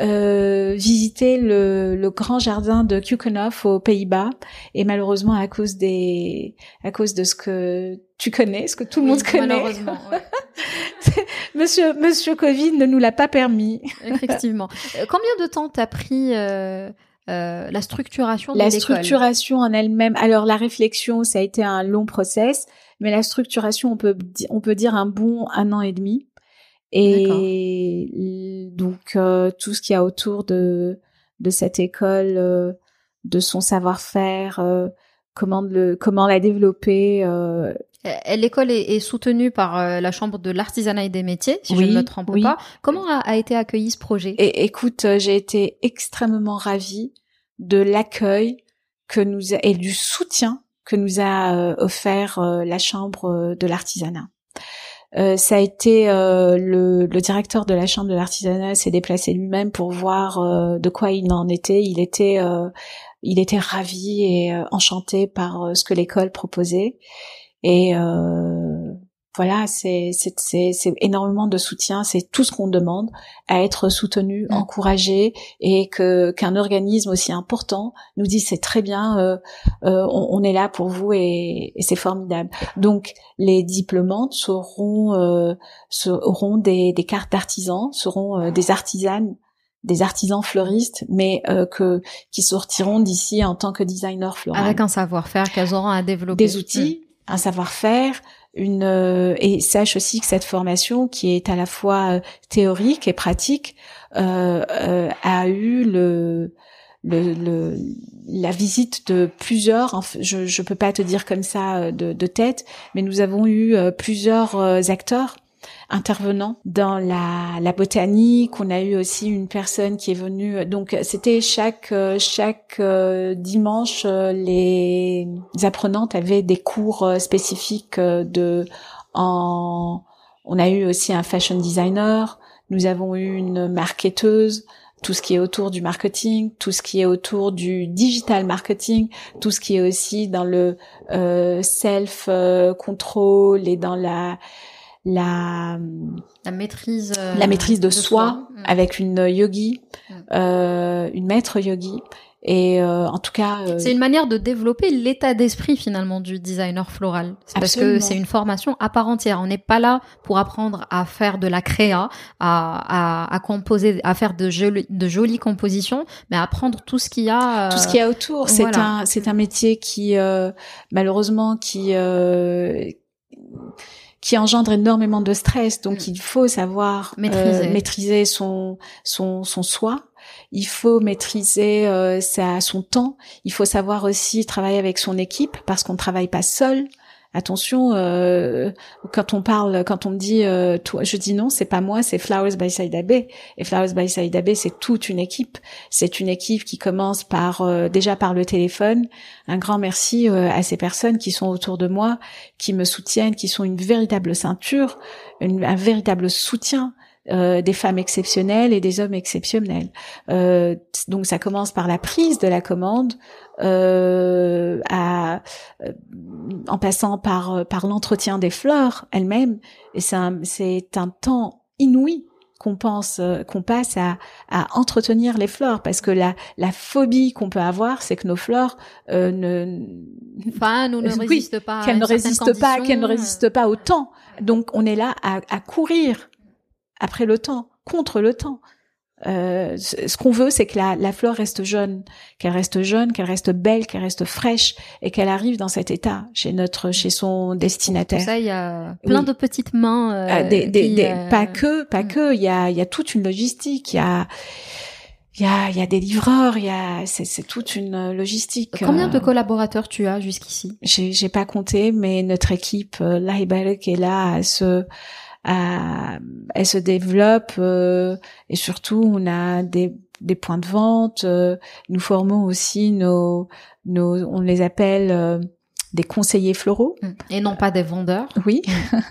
euh, 0.00 0.72
visiter 0.74 1.36
le, 1.36 1.96
le, 1.96 2.10
grand 2.10 2.38
jardin 2.38 2.82
de 2.82 2.98
Keukenhof 2.98 3.66
aux 3.66 3.78
Pays-Bas 3.78 4.30
et 4.72 4.84
malheureusement 4.84 5.34
à 5.34 5.46
cause 5.48 5.76
des 5.76 6.54
à 6.82 6.90
cause 6.90 7.12
de 7.12 7.24
ce 7.24 7.34
que 7.34 8.00
tu 8.16 8.30
connais, 8.30 8.68
ce 8.68 8.76
que 8.76 8.84
tout 8.84 9.00
le 9.02 9.08
monde 9.08 9.22
connaît. 9.22 9.48
Malheureusement. 9.48 9.98
monsieur 11.54 11.92
Monsieur 11.94 12.34
Covid 12.34 12.72
ne 12.72 12.86
nous 12.86 12.98
l'a 12.98 13.12
pas 13.12 13.28
permis. 13.28 13.80
Effectivement. 14.04 14.68
Euh, 14.96 15.06
combien 15.08 15.46
de 15.46 15.50
temps 15.50 15.68
t'as 15.68 15.86
pris 15.86 16.34
euh, 16.34 16.90
euh, 17.30 17.70
la 17.70 17.82
structuration 17.82 18.52
de 18.52 18.58
La 18.58 18.70
structuration 18.70 19.58
en 19.58 19.72
elle-même. 19.72 20.16
Alors 20.16 20.44
la 20.44 20.56
réflexion, 20.56 21.24
ça 21.24 21.38
a 21.38 21.42
été 21.42 21.62
un 21.62 21.82
long 21.82 22.06
process, 22.06 22.66
mais 23.00 23.10
la 23.10 23.22
structuration, 23.22 23.92
on 23.92 23.96
peut 23.96 24.16
on 24.50 24.60
peut 24.60 24.74
dire 24.74 24.94
un 24.94 25.06
bon 25.06 25.46
un 25.54 25.72
an 25.72 25.80
et 25.80 25.92
demi. 25.92 26.26
Et 26.92 28.68
donc 28.72 29.16
euh, 29.16 29.50
tout 29.58 29.72
ce 29.72 29.80
qu'il 29.80 29.94
y 29.94 29.96
a 29.96 30.04
autour 30.04 30.44
de 30.44 31.00
de 31.40 31.50
cette 31.50 31.78
école, 31.78 32.34
euh, 32.36 32.72
de 33.24 33.40
son 33.40 33.60
savoir-faire, 33.60 34.58
euh, 34.58 34.88
comment 35.34 35.62
le 35.62 35.96
comment 35.96 36.26
la 36.26 36.40
développer. 36.40 37.24
L'école 38.36 38.70
est, 38.70 38.96
est, 38.96 39.00
soutenue 39.00 39.50
par 39.50 40.00
la 40.00 40.10
Chambre 40.10 40.38
de 40.38 40.50
l'artisanat 40.50 41.04
et 41.04 41.08
des 41.08 41.22
métiers, 41.22 41.60
si 41.62 41.76
je 41.76 41.82
ne 41.82 41.92
me 41.92 42.02
trompe 42.02 42.32
pas. 42.42 42.58
Comment 42.82 43.06
a, 43.06 43.18
a, 43.18 43.36
été 43.36 43.54
accueilli 43.54 43.90
ce 43.92 43.98
projet? 43.98 44.30
Et, 44.38 44.64
Écoute, 44.64 45.06
j'ai 45.18 45.36
été 45.36 45.78
extrêmement 45.82 46.56
ravie 46.56 47.12
de 47.58 47.78
l'accueil 47.78 48.56
que 49.06 49.20
nous 49.20 49.54
a, 49.54 49.58
et 49.62 49.74
du 49.74 49.92
soutien 49.92 50.62
que 50.84 50.96
nous 50.96 51.20
a 51.20 51.76
offert 51.78 52.40
la 52.40 52.78
Chambre 52.78 53.54
de 53.58 53.66
l'artisanat. 53.68 54.26
Euh, 55.16 55.36
ça 55.36 55.56
a 55.56 55.58
été 55.58 56.08
euh, 56.08 56.56
le, 56.56 57.06
le, 57.06 57.20
directeur 57.20 57.66
de 57.66 57.74
la 57.74 57.86
chambre 57.86 58.08
de 58.08 58.14
l'artisanat 58.14 58.74
s'est 58.74 58.90
déplacé 58.90 59.34
lui-même 59.34 59.70
pour 59.70 59.90
voir 59.90 60.38
euh, 60.38 60.78
de 60.78 60.88
quoi 60.88 61.10
il 61.10 61.30
en 61.32 61.48
était. 61.48 61.82
Il 61.82 62.00
était 62.00 62.38
il 63.24 63.38
était 63.38 63.58
ravi 63.58 64.24
et 64.24 64.54
enchanté 64.72 65.26
par 65.26 65.76
ce 65.76 65.84
que 65.84 65.94
l'école 65.94 66.32
proposait. 66.32 66.98
Et 67.62 67.94
voilà, 69.34 69.64
c'est 69.66 70.12
énormément 71.00 71.46
de 71.46 71.56
soutien, 71.56 72.04
c'est 72.04 72.30
tout 72.30 72.44
ce 72.44 72.52
qu'on 72.52 72.68
demande 72.68 73.10
à 73.48 73.62
être 73.62 73.88
soutenu, 73.88 74.46
mm. 74.50 74.54
encouragé, 74.54 75.32
et 75.60 75.88
que 75.88 76.32
qu'un 76.32 76.54
organisme 76.54 77.10
aussi 77.10 77.32
important 77.32 77.94
nous 78.18 78.26
dise 78.26 78.46
c'est 78.46 78.60
très 78.60 78.82
bien, 78.82 79.18
euh, 79.18 79.38
euh, 79.84 80.06
on, 80.10 80.42
est 80.42 80.52
là 80.52 80.68
pour 80.68 80.88
vous 80.88 81.14
et, 81.14 81.72
et 81.74 81.82
c'est 81.82 81.96
formidable. 81.96 82.50
Donc 82.76 83.14
les 83.38 83.62
diplômantes 83.62 84.34
seront 84.34 85.14
euh, 85.14 85.54
auront 86.06 86.58
des, 86.58 86.92
des 86.92 87.04
cartes 87.04 87.32
d'artisans, 87.32 87.90
seront 87.92 88.38
euh, 88.38 88.50
des 88.50 88.70
artisanes 88.70 89.34
des 89.84 90.02
artisans 90.02 90.42
fleuristes, 90.42 91.04
mais 91.08 91.42
euh, 91.48 91.66
que 91.66 92.02
qui 92.30 92.42
sortiront 92.42 93.00
d'ici 93.00 93.44
en 93.44 93.54
tant 93.54 93.72
que 93.72 93.82
designer 93.82 94.36
floral. 94.36 94.64
Avec 94.64 94.80
un 94.80 94.88
savoir-faire 94.88 95.50
qu'elles 95.50 95.74
auront 95.74 95.88
à 95.88 96.02
développer. 96.02 96.44
Des 96.44 96.56
outils, 96.56 97.01
mm. 97.01 97.01
Un 97.28 97.36
savoir-faire, 97.36 98.20
une 98.54 98.82
euh, 98.82 99.34
et 99.38 99.60
sache 99.60 99.96
aussi 99.96 100.20
que 100.20 100.26
cette 100.26 100.44
formation 100.44 101.08
qui 101.08 101.34
est 101.34 101.48
à 101.48 101.56
la 101.56 101.66
fois 101.66 102.16
euh, 102.16 102.20
théorique 102.48 103.08
et 103.08 103.12
pratique 103.12 103.76
euh, 104.16 105.08
a 105.22 105.48
eu 105.48 105.84
le 105.84 106.54
le, 107.04 107.34
le, 107.34 107.76
la 108.28 108.52
visite 108.52 109.08
de 109.08 109.28
plusieurs, 109.40 110.00
je 110.20 110.46
je 110.46 110.62
peux 110.62 110.76
pas 110.76 110.92
te 110.92 111.02
dire 111.02 111.24
comme 111.24 111.42
ça 111.42 111.90
de, 111.90 112.12
de 112.12 112.26
tête, 112.28 112.64
mais 112.94 113.02
nous 113.02 113.20
avons 113.20 113.44
eu 113.44 113.74
plusieurs 113.98 114.54
acteurs 114.88 115.34
intervenants 115.90 116.56
dans 116.64 116.98
la, 116.98 117.60
la 117.60 117.72
botanique. 117.72 118.60
On 118.60 118.70
a 118.70 118.80
eu 118.80 118.96
aussi 118.96 119.28
une 119.28 119.48
personne 119.48 119.96
qui 119.96 120.12
est 120.12 120.14
venue. 120.14 120.64
Donc 120.66 120.96
c'était 121.02 121.40
chaque 121.40 121.92
chaque 122.18 122.80
dimanche 123.36 124.04
les 124.04 125.26
apprenantes 125.62 126.14
avaient 126.14 126.42
des 126.42 126.56
cours 126.56 127.14
spécifiques 127.18 127.98
de 127.98 128.64
en. 129.14 130.02
On 130.44 130.58
a 130.58 130.68
eu 130.68 130.86
aussi 130.86 131.12
un 131.12 131.22
fashion 131.22 131.58
designer. 131.58 132.40
Nous 132.70 132.86
avons 132.86 133.14
eu 133.14 133.36
une 133.36 133.68
marketeuse 133.68 134.64
tout 135.02 135.12
ce 135.12 135.20
qui 135.20 135.34
est 135.34 135.38
autour 135.38 135.70
du 135.70 135.82
marketing, 135.82 136.52
tout 136.58 136.72
ce 136.72 136.80
qui 136.80 137.00
est 137.00 137.04
autour 137.04 137.52
du 137.52 137.88
digital 137.88 138.46
marketing, 138.46 139.08
tout 139.40 139.50
ce 139.50 139.60
qui 139.60 139.76
est 139.76 139.80
aussi 139.80 140.28
dans 140.28 140.44
le 140.44 140.78
euh, 141.10 141.60
self 141.62 142.28
control 142.78 143.66
et 143.68 143.76
dans 143.76 143.96
la 143.96 144.38
la 145.04 145.78
la 146.44 146.50
maîtrise 146.50 147.12
euh, 147.18 147.34
la 147.34 147.46
maîtrise 147.46 147.80
de, 147.80 147.90
soi, 147.90 148.48
mm. 148.50 148.62
avec 148.64 148.98
une 148.98 149.26
yogi 149.28 149.80
mm. 150.08 150.14
euh, 150.32 151.10
une 151.12 151.26
maître 151.26 151.58
yogi. 151.58 152.00
Et 152.44 152.82
euh, 152.82 153.06
en 153.06 153.18
tout 153.18 153.30
cas 153.30 153.58
c'est 153.78 153.92
une 153.92 154.00
manière 154.00 154.26
de 154.26 154.36
développer 154.36 154.90
l'état 154.90 155.32
d'esprit 155.32 155.76
finalement 155.76 156.20
du 156.20 156.40
designer 156.40 156.90
floral. 156.90 157.36
Parce 157.54 157.76
que 157.76 158.00
c'est 158.00 158.16
une 158.16 158.26
formation 158.26 158.76
à 158.80 158.88
part 158.88 159.06
entière. 159.06 159.40
On 159.40 159.46
n'est 159.46 159.58
pas 159.58 159.78
là 159.78 160.00
pour 160.24 160.38
apprendre 160.38 160.84
à 160.90 161.04
faire 161.04 161.38
de 161.38 161.46
la 161.46 161.62
créa 161.62 162.08
à, 162.40 163.28
à, 163.30 163.32
à 163.32 163.38
composer 163.38 164.00
à 164.02 164.14
faire 164.14 164.34
de 164.34 164.50
jolies 164.50 164.86
de 164.90 165.06
jolies 165.06 165.38
compositions 165.38 166.04
mais 166.32 166.36
à 166.36 166.42
apprendre 166.42 166.80
tout 166.84 166.98
ce 166.98 167.08
qu'il 167.10 167.22
y 167.22 167.30
a 167.30 167.68
tout 167.68 167.78
ce 167.78 167.86
qu'il 167.86 167.98
y 167.98 168.02
a 168.02 168.08
autour. 168.08 168.48
C'est 168.48 168.76
un 168.76 169.06
c'est 169.06 169.28
un 169.28 169.34
métier 169.34 169.76
qui 169.76 170.16
malheureusement 170.90 171.56
qui 171.56 171.94
qui 174.22 174.38
engendre 174.38 174.72
énormément 174.72 175.20
de 175.20 175.34
stress. 175.34 175.82
Donc 175.82 175.98
mm. 175.98 176.10
il 176.10 176.20
faut 176.20 176.48
savoir 176.48 177.14
maîtriser, 177.18 177.68
euh, 177.68 177.72
maîtriser 177.72 178.24
son, 178.24 178.78
son 179.04 179.44
son 179.44 179.62
soi. 179.62 180.04
Il 180.52 180.64
faut 180.64 181.00
maîtriser 181.00 181.86
euh, 181.88 182.20
sa, 182.20 182.60
son 182.60 182.82
temps. 182.82 183.18
Il 183.44 183.52
faut 183.52 183.64
savoir 183.64 184.04
aussi 184.04 184.46
travailler 184.46 184.78
avec 184.78 184.98
son 184.98 185.18
équipe 185.18 185.58
parce 185.66 185.82
qu'on 185.82 185.94
ne 185.94 185.98
travaille 185.98 186.28
pas 186.28 186.42
seul 186.42 186.88
attention 187.34 187.92
euh, 187.94 188.70
quand 189.12 189.32
on 189.32 189.42
parle 189.42 189.84
quand 189.84 190.06
on 190.06 190.10
me 190.10 190.18
dit 190.18 190.44
euh, 190.44 190.76
toi 190.78 191.02
je 191.02 191.16
dis 191.16 191.34
non 191.34 191.48
c'est 191.48 191.64
pas 191.64 191.80
moi 191.80 192.02
c'est 192.02 192.18
Flowers 192.18 192.56
by 192.56 192.70
Saïda 192.70 193.02
Bay 193.02 193.28
et 193.56 193.64
Flowers 193.64 193.94
by 193.94 194.08
Saïda 194.08 194.42
Bay 194.42 194.54
c'est 194.54 194.78
toute 194.78 195.08
une 195.08 195.18
équipe. 195.18 195.58
C'est 195.90 196.20
une 196.20 196.28
équipe 196.28 196.64
qui 196.64 196.78
commence 196.78 197.24
par 197.24 197.62
euh, 197.62 197.88
déjà 197.88 198.16
par 198.16 198.34
le 198.34 198.44
téléphone. 198.44 199.06
Un 199.48 199.58
grand 199.58 199.78
merci 199.78 200.28
à 200.28 200.62
ces 200.62 200.76
personnes 200.76 201.18
qui 201.18 201.32
sont 201.32 201.48
autour 201.48 201.78
de 201.78 201.88
moi 201.88 202.18
qui 202.58 202.72
me 202.72 202.84
soutiennent 202.84 203.34
qui 203.34 203.48
sont 203.48 203.64
une 203.64 203.76
véritable 203.76 204.34
ceinture 204.34 204.98
un 205.40 205.74
véritable 205.74 206.30
soutien 206.30 206.94
euh, 207.30 207.62
des 207.62 207.72
femmes 207.72 207.98
exceptionnelles 207.98 208.72
et 208.72 208.80
des 208.80 208.98
hommes 208.98 209.14
exceptionnels. 209.14 209.90
Euh, 210.28 210.74
donc 211.06 211.24
ça 211.24 211.38
commence 211.38 211.70
par 211.70 211.86
la 211.86 211.96
prise 211.96 212.40
de 212.40 212.48
la 212.48 212.60
commande, 212.60 213.12
euh, 213.60 214.80
à, 214.90 215.40
en 216.66 216.78
passant 216.78 217.18
par 217.18 217.64
par 217.66 217.86
l'entretien 217.86 218.40
des 218.40 218.50
fleurs 218.50 219.06
elles-mêmes. 219.12 219.60
Et 219.94 220.00
c'est 220.00 220.16
un, 220.16 220.40
c'est 220.42 220.96
un 220.96 221.10
temps 221.10 221.62
inouï 221.78 222.26
qu'on 222.58 222.74
pense 222.74 223.20
qu'on 223.46 223.62
passe 223.62 223.96
à, 223.96 224.18
à 224.48 224.66
entretenir 224.76 225.38
les 225.38 225.46
fleurs 225.46 225.82
parce 225.82 226.00
que 226.00 226.10
la 226.10 226.34
la 226.58 226.72
phobie 226.72 227.32
qu'on 227.32 227.50
peut 227.50 227.60
avoir 227.60 228.02
c'est 228.02 228.16
que 228.16 228.26
nos 228.26 228.36
fleurs 228.36 228.76
euh, 229.10 229.30
ne 229.30 229.78
ne 231.00 231.18
résistent 231.20 231.60
pas 231.60 231.84
qu'elles 231.84 231.98
ne 231.98 232.06
résistent 232.06 232.58
pas 232.58 232.80
qu'elles 232.80 233.00
ne 233.00 233.06
résistent 233.06 233.48
pas 233.48 233.68
au 233.68 233.76
temps 233.76 234.10
donc 234.40 234.70
on 234.74 234.86
est 234.86 234.96
là 234.96 235.14
à, 235.22 235.40
à 235.50 235.60
courir 235.60 236.30
après 237.02 237.26
le 237.26 237.38
temps, 237.38 237.68
contre 237.84 238.20
le 238.20 238.32
temps. 238.32 238.60
Euh, 239.26 239.76
ce 239.76 240.16
qu'on 240.16 240.32
veut, 240.32 240.50
c'est 240.50 240.66
que 240.66 240.76
la, 240.76 240.96
la, 240.96 241.12
fleur 241.12 241.36
reste 241.36 241.62
jeune, 241.62 242.02
qu'elle 242.38 242.52
reste 242.52 242.82
jeune, 242.82 243.12
qu'elle 243.12 243.26
reste 243.26 243.50
belle, 243.50 243.86
qu'elle 243.86 244.02
reste 244.02 244.24
fraîche 244.24 244.74
et 245.00 245.12
qu'elle 245.12 245.28
arrive 245.28 245.56
dans 245.56 245.68
cet 245.68 245.92
état 245.92 246.26
chez 246.34 246.52
notre, 246.52 246.90
chez 246.90 247.10
son 247.10 247.54
destinataire. 247.54 248.18
Pour 248.18 248.26
ça, 248.26 248.38
il 248.38 248.46
y 248.46 248.50
a 248.50 248.96
plein 249.04 249.22
de 249.22 249.32
petites 249.32 249.74
mains. 249.74 250.12
Euh, 250.12 250.26
ah, 250.28 250.42
des, 250.42 250.66
des, 250.66 251.04
euh, 251.04 251.28
Pas 251.28 251.46
que, 251.46 251.84
pas 251.84 252.02
mm. 252.02 252.08
que. 252.08 252.34
Il 252.34 252.40
y 252.40 252.48
a, 252.48 252.70
il 252.70 252.76
y 252.76 252.80
a 252.80 252.86
toute 252.86 253.14
une 253.14 253.22
logistique. 253.22 253.92
Il 253.92 253.96
y 253.96 254.00
a, 254.00 254.26
il 255.38 255.42
y 255.42 255.46
a, 255.46 255.70
il 255.70 255.76
y 255.76 255.82
a 255.82 255.86
des 255.86 256.00
livreurs. 256.00 256.58
Il 256.58 256.64
y 256.64 256.70
a, 256.70 257.06
c'est, 257.06 257.24
c'est 257.24 257.44
toute 257.44 257.76
une 257.76 258.12
logistique. 258.12 258.74
Combien 258.80 259.06
de 259.06 259.20
collaborateurs 259.20 259.88
tu 259.88 260.08
as 260.08 260.18
jusqu'ici? 260.18 260.78
J'ai, 260.82 261.12
j'ai 261.12 261.28
pas 261.28 261.44
compté, 261.44 261.92
mais 261.92 262.24
notre 262.24 262.50
équipe, 262.50 262.96
euh, 263.00 263.20
est 263.20 263.96
là 263.96 264.34
à 264.34 264.42
se 264.42 264.84
elle 265.44 266.66
se 266.66 266.78
développe 266.78 267.52
euh, 267.58 268.16
et 268.48 268.56
surtout 268.56 269.02
on 269.04 269.26
a 269.26 269.62
des, 269.62 269.94
des 270.20 270.34
points 270.34 270.58
de 270.58 270.66
vente. 270.66 271.24
Euh, 271.24 271.56
nous 271.88 272.00
formons 272.00 272.44
aussi 272.44 272.92
nos, 272.92 273.48
nos 273.84 274.16
on 274.26 274.40
les 274.40 274.62
appelle 274.62 275.10
euh, 275.10 275.40
des 275.92 276.04
conseillers 276.04 276.54
floraux. 276.54 276.96
Et 277.30 277.40
non 277.40 277.56
pas 277.56 277.70
des 277.70 277.82
vendeurs. 277.82 278.28
Oui. 278.46 278.62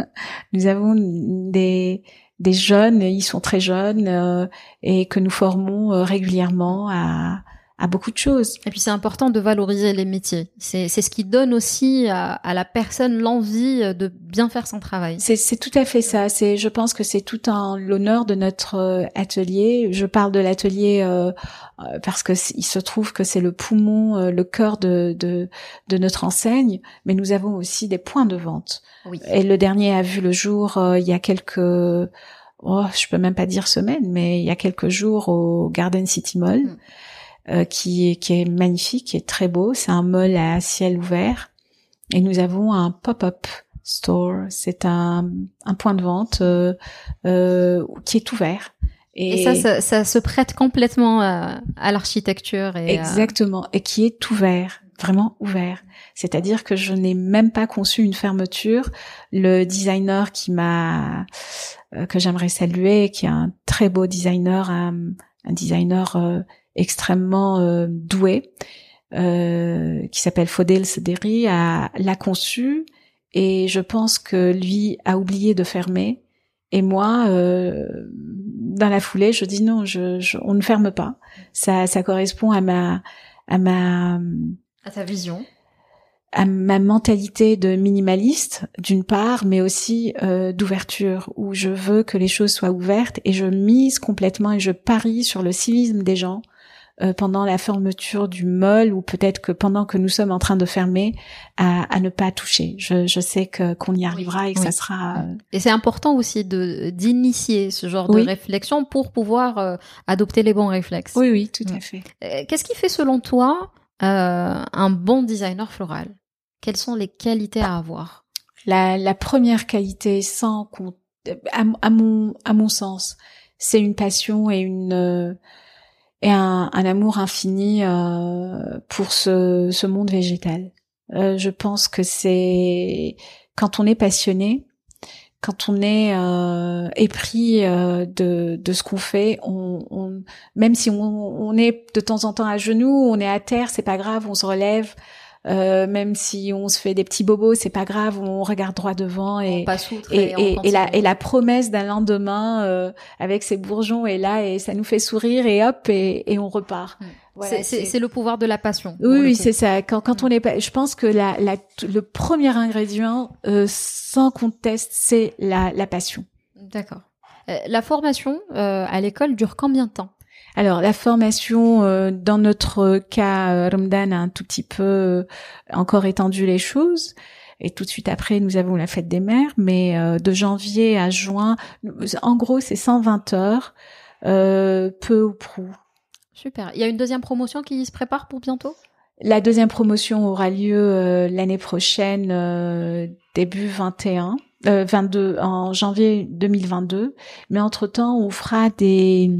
nous 0.53 0.67
avons 0.67 0.95
des 0.97 2.03
des 2.39 2.53
jeunes, 2.53 3.03
ils 3.03 3.21
sont 3.21 3.39
très 3.39 3.59
jeunes 3.59 4.49
et 4.81 5.05
que 5.05 5.19
nous 5.19 5.29
formons 5.29 5.89
régulièrement 6.03 6.89
à 6.89 7.43
à 7.81 7.87
beaucoup 7.87 8.11
de 8.11 8.17
choses. 8.17 8.57
Et 8.65 8.69
puis 8.69 8.79
c'est 8.79 8.91
important 8.91 9.31
de 9.31 9.39
valoriser 9.39 9.91
les 9.93 10.05
métiers. 10.05 10.51
C'est 10.59 10.87
ce 10.87 11.09
qui 11.09 11.23
donne 11.23 11.53
aussi 11.53 12.07
à, 12.09 12.33
à 12.33 12.53
la 12.53 12.63
personne 12.63 13.17
l'envie 13.17 13.79
de 13.95 14.07
bien 14.07 14.49
faire 14.49 14.67
son 14.67 14.79
travail. 14.79 15.17
C'est 15.19 15.59
tout 15.59 15.77
à 15.77 15.83
fait 15.83 16.01
ça. 16.01 16.29
C'est 16.29 16.57
je 16.57 16.69
pense 16.69 16.93
que 16.93 17.03
c'est 17.03 17.21
tout 17.21 17.49
en 17.49 17.75
l'honneur 17.75 18.25
de 18.25 18.35
notre 18.35 18.75
euh, 18.75 19.05
atelier. 19.15 19.89
Je 19.91 20.05
parle 20.05 20.31
de 20.31 20.39
l'atelier 20.39 21.01
euh, 21.01 21.31
euh 21.79 21.99
parce 22.03 22.23
que 22.23 22.33
il 22.55 22.63
se 22.63 22.79
trouve 22.79 23.13
que 23.13 23.23
c'est 23.23 23.41
le 23.41 23.51
poumon, 23.51 24.17
euh, 24.17 24.31
le 24.31 24.43
cœur 24.43 24.77
de, 24.77 25.15
de, 25.17 25.49
de 25.87 25.97
notre 25.97 26.23
enseigne, 26.23 26.81
mais 27.05 27.15
nous 27.15 27.31
avons 27.31 27.55
aussi 27.55 27.87
des 27.87 27.97
points 27.97 28.25
de 28.25 28.35
vente. 28.35 28.83
Oui. 29.05 29.19
Et 29.27 29.41
le 29.41 29.57
dernier 29.57 29.93
a 29.93 30.03
vu 30.03 30.21
le 30.21 30.31
jour 30.31 30.79
il 30.95 31.03
y 31.03 31.13
a 31.13 31.19
quelques 31.19 31.57
oh, 31.57 32.85
je 32.93 33.07
peux 33.09 33.17
même 33.17 33.33
pas 33.33 33.47
dire 33.47 33.67
semaines, 33.67 34.11
mais 34.11 34.39
il 34.39 34.45
y 34.45 34.51
a 34.51 34.55
quelques 34.55 34.89
jours 34.89 35.29
au 35.29 35.69
Garden 35.69 36.05
City 36.05 36.37
Mall. 36.37 36.61
Mm. 36.61 36.77
Euh, 37.49 37.63
qui, 37.65 38.11
est, 38.11 38.15
qui 38.17 38.39
est 38.39 38.45
magnifique, 38.45 39.07
qui 39.07 39.17
est 39.17 39.27
très 39.27 39.47
beau. 39.47 39.73
C'est 39.73 39.91
un 39.91 40.03
mall 40.03 40.37
à 40.37 40.61
ciel 40.61 40.99
ouvert. 40.99 41.49
Et 42.13 42.21
nous 42.21 42.37
avons 42.37 42.71
un 42.71 42.91
pop-up 42.91 43.47
store. 43.83 44.45
C'est 44.49 44.85
un, 44.85 45.31
un 45.65 45.73
point 45.73 45.95
de 45.95 46.03
vente 46.03 46.41
euh, 46.41 46.75
euh, 47.25 47.83
qui 48.05 48.17
est 48.17 48.31
ouvert. 48.31 48.75
Et, 49.15 49.43
ça, 49.43 49.55
ça, 49.55 49.81
ça, 49.81 50.05
se 50.05 50.19
prête 50.19 50.53
complètement 50.53 51.19
à, 51.21 51.61
à 51.77 51.91
l'architecture. 51.91 52.77
Et 52.77 52.93
Exactement. 52.93 53.67
Et 53.73 53.81
qui 53.81 54.05
est 54.05 54.29
ouvert, 54.29 54.83
vraiment 54.99 55.35
ouvert. 55.39 55.83
C'est-à-dire 56.13 56.63
que 56.63 56.75
je 56.75 56.93
n'ai 56.93 57.15
même 57.15 57.51
pas 57.51 57.65
conçu 57.65 58.03
une 58.03 58.13
fermeture. 58.13 58.89
Le 59.31 59.63
designer 59.63 60.31
qui 60.31 60.51
m'a 60.51 61.25
euh, 61.95 62.05
que 62.05 62.19
j'aimerais 62.19 62.49
saluer, 62.49 63.09
qui 63.09 63.25
est 63.25 63.29
un 63.29 63.51
très 63.65 63.89
beau 63.89 64.05
designer, 64.05 64.69
un, 64.69 64.95
un 65.43 65.53
designer 65.53 66.15
euh, 66.15 66.39
extrêmement 66.75 67.59
euh, 67.59 67.87
doué 67.89 68.51
euh, 69.13 70.07
qui 70.07 70.21
s'appelle 70.21 70.47
Fodel 70.47 70.85
Sederi 70.85 71.47
a 71.47 71.91
l'a 71.97 72.15
conçu. 72.15 72.85
Et 73.33 73.67
je 73.67 73.79
pense 73.79 74.19
que 74.19 74.51
lui 74.51 74.97
a 75.05 75.17
oublié 75.17 75.53
de 75.53 75.63
fermer. 75.63 76.21
Et 76.71 76.81
moi 76.81 77.25
euh, 77.27 77.87
dans 78.13 78.87
la 78.89 79.01
foulée 79.01 79.33
je 79.33 79.43
dis 79.43 79.61
non 79.61 79.83
je, 79.83 80.37
on 80.43 80.53
ne 80.53 80.61
ferme 80.61 80.91
pas. 80.91 81.15
Ça 81.51 81.87
ça 81.87 82.03
correspond 82.03 82.51
à 82.51 82.61
ma 82.61 83.03
à 83.47 83.57
ma 83.57 84.19
à 84.85 84.91
ta 84.91 85.03
vision. 85.03 85.45
à 86.31 86.45
ma 86.45 86.79
mentalité 86.79 87.57
de 87.57 87.75
minimaliste 87.75 88.65
d'une 88.77 89.03
part, 89.03 89.43
mais 89.45 89.59
aussi 89.59 90.13
euh, 90.23 90.53
d'ouverture 90.53 91.33
où 91.35 91.53
je 91.53 91.69
veux 91.69 92.03
que 92.03 92.17
les 92.17 92.29
choses 92.29 92.53
soient 92.53 92.71
ouvertes 92.71 93.19
et 93.25 93.33
je 93.33 93.45
mise 93.45 93.99
complètement 93.99 94.53
et 94.53 94.61
je 94.61 94.71
parie 94.71 95.25
sur 95.25 95.41
le 95.41 95.51
civisme 95.51 96.03
des 96.03 96.15
gens 96.15 96.41
euh, 97.01 97.13
pendant 97.13 97.45
la 97.45 97.57
fermeture 97.57 98.27
du 98.27 98.45
mall 98.45 98.93
ou 98.93 99.01
peut-être 99.01 99.39
que 99.41 99.51
pendant 99.51 99.85
que 99.85 99.97
nous 99.97 100.09
sommes 100.09 100.31
en 100.31 100.39
train 100.39 100.55
de 100.55 100.65
fermer 100.65 101.15
à, 101.57 101.83
à 101.93 101.99
ne 101.99 102.09
pas 102.09 102.31
toucher. 102.31 102.75
Je, 102.77 103.07
je 103.07 103.19
sais 103.19 103.47
que 103.47 103.73
qu'on 103.73 103.95
y 103.95 104.05
arrivera 104.05 104.49
et 104.49 104.53
que 104.53 104.59
ça 104.59 104.71
sera. 104.71 105.19
Euh, 105.19 105.35
et 105.51 105.59
c'est 105.59 105.69
important 105.69 106.15
aussi 106.15 106.45
de 106.45 106.91
d'initier 106.91 107.71
ce 107.71 107.89
genre 107.89 108.09
de 108.09 108.21
réflexion 108.21 108.85
pour 108.85 109.11
pouvoir 109.11 109.57
euh, 109.57 109.77
adopter 110.07 110.43
les 110.43 110.53
bons 110.53 110.67
réflexes. 110.67 111.13
Oui, 111.15 111.29
oui, 111.31 111.49
tout 111.49 111.65
à 111.73 111.79
fait. 111.79 112.03
Qu'est-ce 112.47 112.63
qui 112.63 112.75
fait 112.75 112.89
selon 112.89 113.19
toi 113.19 113.71
un 113.99 114.89
bon 114.89 115.23
designer 115.23 115.71
floral? 115.71 116.07
Quelles 116.61 116.77
sont 116.77 116.95
les 116.95 117.07
qualités 117.07 117.61
à 117.61 117.77
avoir? 117.77 118.25
La, 118.65 118.97
la 118.97 119.15
première 119.15 119.65
qualité, 119.65 120.21
sans 120.21 120.69
à, 121.51 121.63
à 121.81 121.89
mon 121.89 122.35
à 122.45 122.53
mon 122.53 122.69
sens, 122.69 123.17
c'est 123.57 123.79
une 123.79 123.95
passion 123.95 124.51
et 124.51 124.59
une 124.59 125.37
et 126.21 126.31
un, 126.31 126.69
un 126.71 126.85
amour 126.85 127.17
infini 127.17 127.81
pour 128.89 129.11
ce, 129.11 129.69
ce 129.71 129.87
monde 129.87 130.11
végétal. 130.11 130.71
je 131.11 131.49
pense 131.49 131.87
que 131.87 132.03
c'est 132.03 133.15
quand 133.55 133.79
on 133.79 133.85
est 133.85 133.95
passionné, 133.95 134.65
quand 135.41 135.69
on 135.69 135.81
est 135.81 136.15
euh, 136.15 136.87
épris 136.95 137.65
euh, 137.65 138.05
de, 138.05 138.57
de 138.57 138.73
ce 138.73 138.83
qu'on 138.83 138.97
fait, 138.97 139.39
on, 139.41 139.85
on, 139.89 140.23
même 140.55 140.75
si 140.75 140.91
on, 140.91 141.01
on, 141.01 141.57
est 141.57 141.87
de 141.95 141.99
temps 141.99 142.25
en 142.25 142.33
temps 142.33 142.45
à 142.45 142.57
genoux, 142.57 143.09
on 143.09 143.19
est 143.19 143.27
à 143.27 143.39
terre, 143.39 143.69
c'est 143.69 143.81
pas 143.81 143.97
grave, 143.97 144.27
on 144.29 144.35
se 144.35 144.45
relève. 144.45 144.95
Euh, 145.47 145.87
même 145.87 146.13
si 146.13 146.51
on 146.53 146.67
se 146.67 146.77
fait 146.77 146.93
des 146.93 147.03
petits 147.03 147.23
bobos, 147.23 147.55
c'est 147.55 147.71
pas 147.71 147.83
grave, 147.83 148.19
on 148.21 148.43
regarde 148.43 148.75
droit 148.75 148.93
devant 148.93 149.39
et 149.39 149.65
et, 150.11 150.55
et, 150.63 150.69
la 150.69 150.95
et 150.95 151.01
la 151.01 151.15
promesse 151.15 151.71
d'un 151.71 151.83
lendemain 151.83 152.63
euh, 152.63 152.91
avec 153.19 153.41
ses 153.41 153.57
bourgeons 153.57 154.05
est 154.05 154.19
là 154.19 154.45
et 154.45 154.59
ça 154.59 154.75
nous 154.75 154.83
fait 154.83 154.99
sourire 154.99 155.47
et 155.47 155.65
hop 155.65 155.89
et, 155.89 156.31
et 156.31 156.37
on 156.37 156.47
repart. 156.47 157.01
Hmm 157.01 157.05
c'est 157.41 157.99
le 157.99 158.07
pouvoir 158.07 158.37
de 158.37 158.45
la 158.45 158.57
passion. 158.57 158.97
Oui, 158.99 159.19
oui, 159.19 159.35
c'est 159.35 159.53
ça. 159.53 159.81
Quand, 159.81 160.01
quand 160.01 160.23
on 160.23 160.27
est, 160.27 160.59
je 160.59 160.71
pense 160.71 160.95
que 160.95 161.07
la, 161.07 161.35
la, 161.39 161.55
le 161.87 162.01
premier 162.01 162.55
ingrédient, 162.55 163.31
euh, 163.47 163.65
sans 163.67 164.31
conteste, 164.31 164.91
c'est 164.93 165.33
la, 165.39 165.71
la 165.73 165.87
passion. 165.87 166.25
D'accord. 166.55 167.01
Euh, 167.49 167.57
la 167.67 167.81
formation 167.81 168.39
euh, 168.53 168.85
à 168.87 169.01
l'école 169.01 169.35
dure 169.35 169.55
combien 169.55 169.87
de 169.87 169.91
temps? 169.91 170.09
Alors 170.55 170.81
la 170.81 170.93
formation, 170.93 171.83
euh, 171.83 172.11
dans 172.11 172.37
notre 172.37 172.97
cas, 172.97 173.53
euh, 173.53 173.69
Ramadan 173.69 174.11
a 174.11 174.17
un 174.17 174.29
tout 174.29 174.43
petit 174.43 174.63
peu 174.63 175.25
encore 175.71 176.05
étendu 176.05 176.45
les 176.45 176.57
choses. 176.57 177.15
Et 177.59 177.69
tout 177.69 177.83
de 177.83 177.89
suite 177.89 178.09
après, 178.09 178.39
nous 178.39 178.57
avons 178.57 178.75
la 178.75 178.87
fête 178.87 179.07
des 179.07 179.19
mères, 179.19 179.51
mais 179.55 179.95
de 180.19 180.31
janvier 180.31 180.97
à 180.97 181.11
juin, 181.11 181.57
en 182.23 182.35
gros, 182.35 182.59
c'est 182.59 182.75
120 182.75 183.33
heures, 183.33 183.75
peu 184.23 185.23
ou 185.23 185.33
prou. 185.33 185.69
Super. 186.33 186.71
Il 186.73 186.81
y 186.81 186.83
a 186.83 186.87
une 186.87 186.97
deuxième 186.97 187.21
promotion 187.21 187.61
qui 187.61 187.85
se 187.85 187.91
prépare 187.91 188.27
pour 188.27 188.39
bientôt? 188.39 188.75
La 189.21 189.41
deuxième 189.41 189.67
promotion 189.67 190.27
aura 190.27 190.49
lieu 190.49 190.75
euh, 190.75 191.27
l'année 191.29 191.59
prochaine, 191.59 192.29
euh, 192.31 193.07
début 193.35 193.67
21. 193.67 194.37
22 194.63 195.19
euh, 195.19 195.41
en 195.41 195.73
janvier 195.73 196.27
2022 196.29 197.15
mais 197.49 197.59
entre 197.59 197.87
temps 197.87 198.19
on 198.19 198.29
fera 198.29 198.69
des 198.69 199.35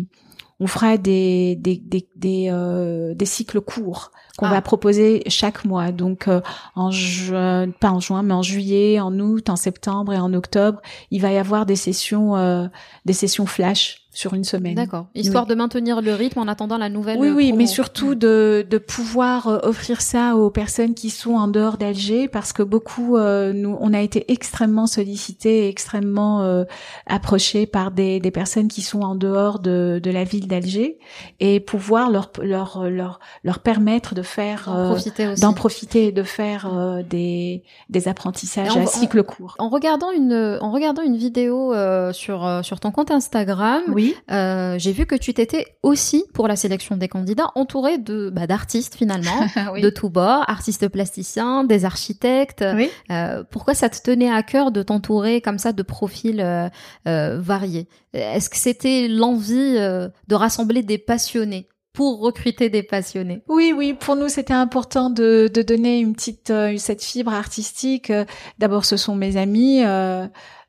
on 0.62 0.68
fera 0.68 0.98
des 0.98 1.58
des 1.58 1.76
des 1.76 2.08
des, 2.16 3.14
des 3.16 3.26
cycles 3.26 3.60
courts 3.60 4.12
qu'on 4.38 4.48
va 4.48 4.58
ah. 4.58 4.62
proposer 4.62 5.24
chaque 5.28 5.66
mois 5.66 5.92
donc 5.92 6.30
en 6.76 6.92
juin 6.92 7.70
pas 7.72 7.90
en 7.90 8.00
juin 8.00 8.24
mais 8.24 8.34
en 8.34 8.44
juillet 8.44 9.00
en 9.00 9.20
août 9.20 9.50
en 9.50 9.58
septembre 9.58 10.14
et 10.14 10.20
en 10.20 10.34
octobre 10.34 10.82
il 11.10 11.22
va 11.22 11.32
y 11.32 11.38
avoir 11.38 11.66
des 11.66 11.76
sessions 11.76 12.70
des 13.06 13.14
sessions 13.14 13.46
flash 13.46 14.01
sur 14.14 14.34
une 14.34 14.44
semaine. 14.44 14.76
D'accord. 14.76 15.08
Histoire 15.16 15.46
de 15.46 15.56
maintenir 15.56 16.02
le 16.02 16.14
rythme 16.14 16.40
en 16.40 16.48
attendant 16.48 16.78
la 16.78 16.90
nouvelle. 16.90 17.18
Oui, 17.18 17.30
oui, 17.30 17.54
mais 17.54 17.66
surtout 17.66 18.14
de, 18.14 18.66
de 18.70 18.78
pouvoir 18.78 19.48
euh, 19.48 19.60
offrir 19.64 20.02
ça 20.02 20.36
aux 20.36 20.50
personnes 20.50 20.96
qui 20.96 21.10
sont 21.10 21.36
en 21.36 21.48
dehors 21.48 21.78
d'Alger, 21.78 22.28
parce 22.28 22.52
que 22.52 22.62
beaucoup, 22.62 23.16
euh, 23.16 23.54
nous, 23.54 23.78
on 23.80 23.94
a 23.94 24.02
été 24.02 24.30
extrêmement 24.30 24.86
sollicités, 24.86 25.70
extrêmement 25.70 26.42
euh, 26.42 26.66
approchés 27.08 27.66
par 27.66 27.92
des, 27.92 28.20
des 28.20 28.32
personnes 28.32 28.68
qui 28.68 28.82
sont 28.82 29.02
en 29.02 29.16
dehors 29.16 29.60
de, 29.60 30.02
de 30.04 30.12
la 30.12 30.26
ville 30.26 30.48
d'Alger, 30.48 31.00
et 31.40 31.62
pouvoir 31.62 32.12
leur 32.12 32.32
leur 32.42 32.90
leur 32.90 33.20
leur 33.44 33.60
permettre 33.60 34.14
de 34.14 34.24
faire 34.24 34.66
d'en 34.66 34.90
profiter, 34.90 35.36
d'en 35.36 35.54
profiter 35.54 36.08
et 36.08 36.12
de 36.12 36.24
faire 36.24 36.70
des 37.10 37.64
des 37.90 38.08
apprentissages 38.10 38.76
à 38.76 38.86
cycle 38.86 39.24
court. 39.24 39.56
En 39.58 39.70
regardant 39.70 40.12
une 40.12 40.58
en 40.62 40.72
regardant 40.72 41.02
une 41.02 41.16
vidéo 41.16 41.74
sur 42.12 42.60
sur 42.64 42.80
ton 42.82 42.92
compte 42.92 43.12
Instagram. 43.12 43.84
Oui 43.88 44.01
euh, 44.32 44.78
j'ai 44.78 44.92
vu 44.92 45.06
que 45.06 45.16
tu 45.16 45.34
t'étais 45.34 45.78
aussi 45.84 46.24
pour 46.34 46.48
la 46.48 46.56
sélection 46.56 46.98
des 46.98 47.08
candidats 47.08 47.52
entouré 47.56 47.98
de 47.98 48.30
bah, 48.30 48.48
d'artistes 48.48 48.96
finalement, 48.96 49.46
de 49.82 49.90
tous 49.90 50.10
bords, 50.10 50.44
artistes 50.48 50.88
plasticiens, 50.88 51.64
des 51.64 51.86
architectes. 51.86 52.64
Euh, 53.12 53.44
pourquoi 53.50 53.74
ça 53.74 53.90
te 53.90 54.02
tenait 54.02 54.32
à 54.32 54.44
cœur 54.44 54.72
de 54.72 54.84
t'entourer 54.84 55.42
comme 55.42 55.58
ça 55.58 55.74
de 55.74 55.84
profils 55.84 56.42
euh, 56.42 57.40
variés? 57.40 57.88
Est-ce 58.14 58.50
que 58.50 58.58
c'était 58.58 59.08
l'envie 59.08 59.76
de 59.76 60.36
rassembler 60.36 60.84
des 60.84 60.98
passionnés 60.98 61.68
pour 61.94 62.22
recruter 62.22 62.70
des 62.70 62.84
passionnés? 62.84 63.42
Oui, 63.48 63.74
oui, 63.76 63.94
pour 63.94 64.16
nous 64.16 64.30
c'était 64.30 64.54
important 64.54 65.10
de, 65.10 65.50
de 65.54 65.62
donner 65.62 66.00
une 66.00 66.14
petite 66.14 66.52
cette 66.78 67.04
fibre 67.04 67.34
artistique. 67.34 68.12
D'abord, 68.60 68.86
ce 68.86 68.98
sont 68.98 69.16
mes 69.16 69.38
amis. 69.38 69.84
Euh, 69.84 70.28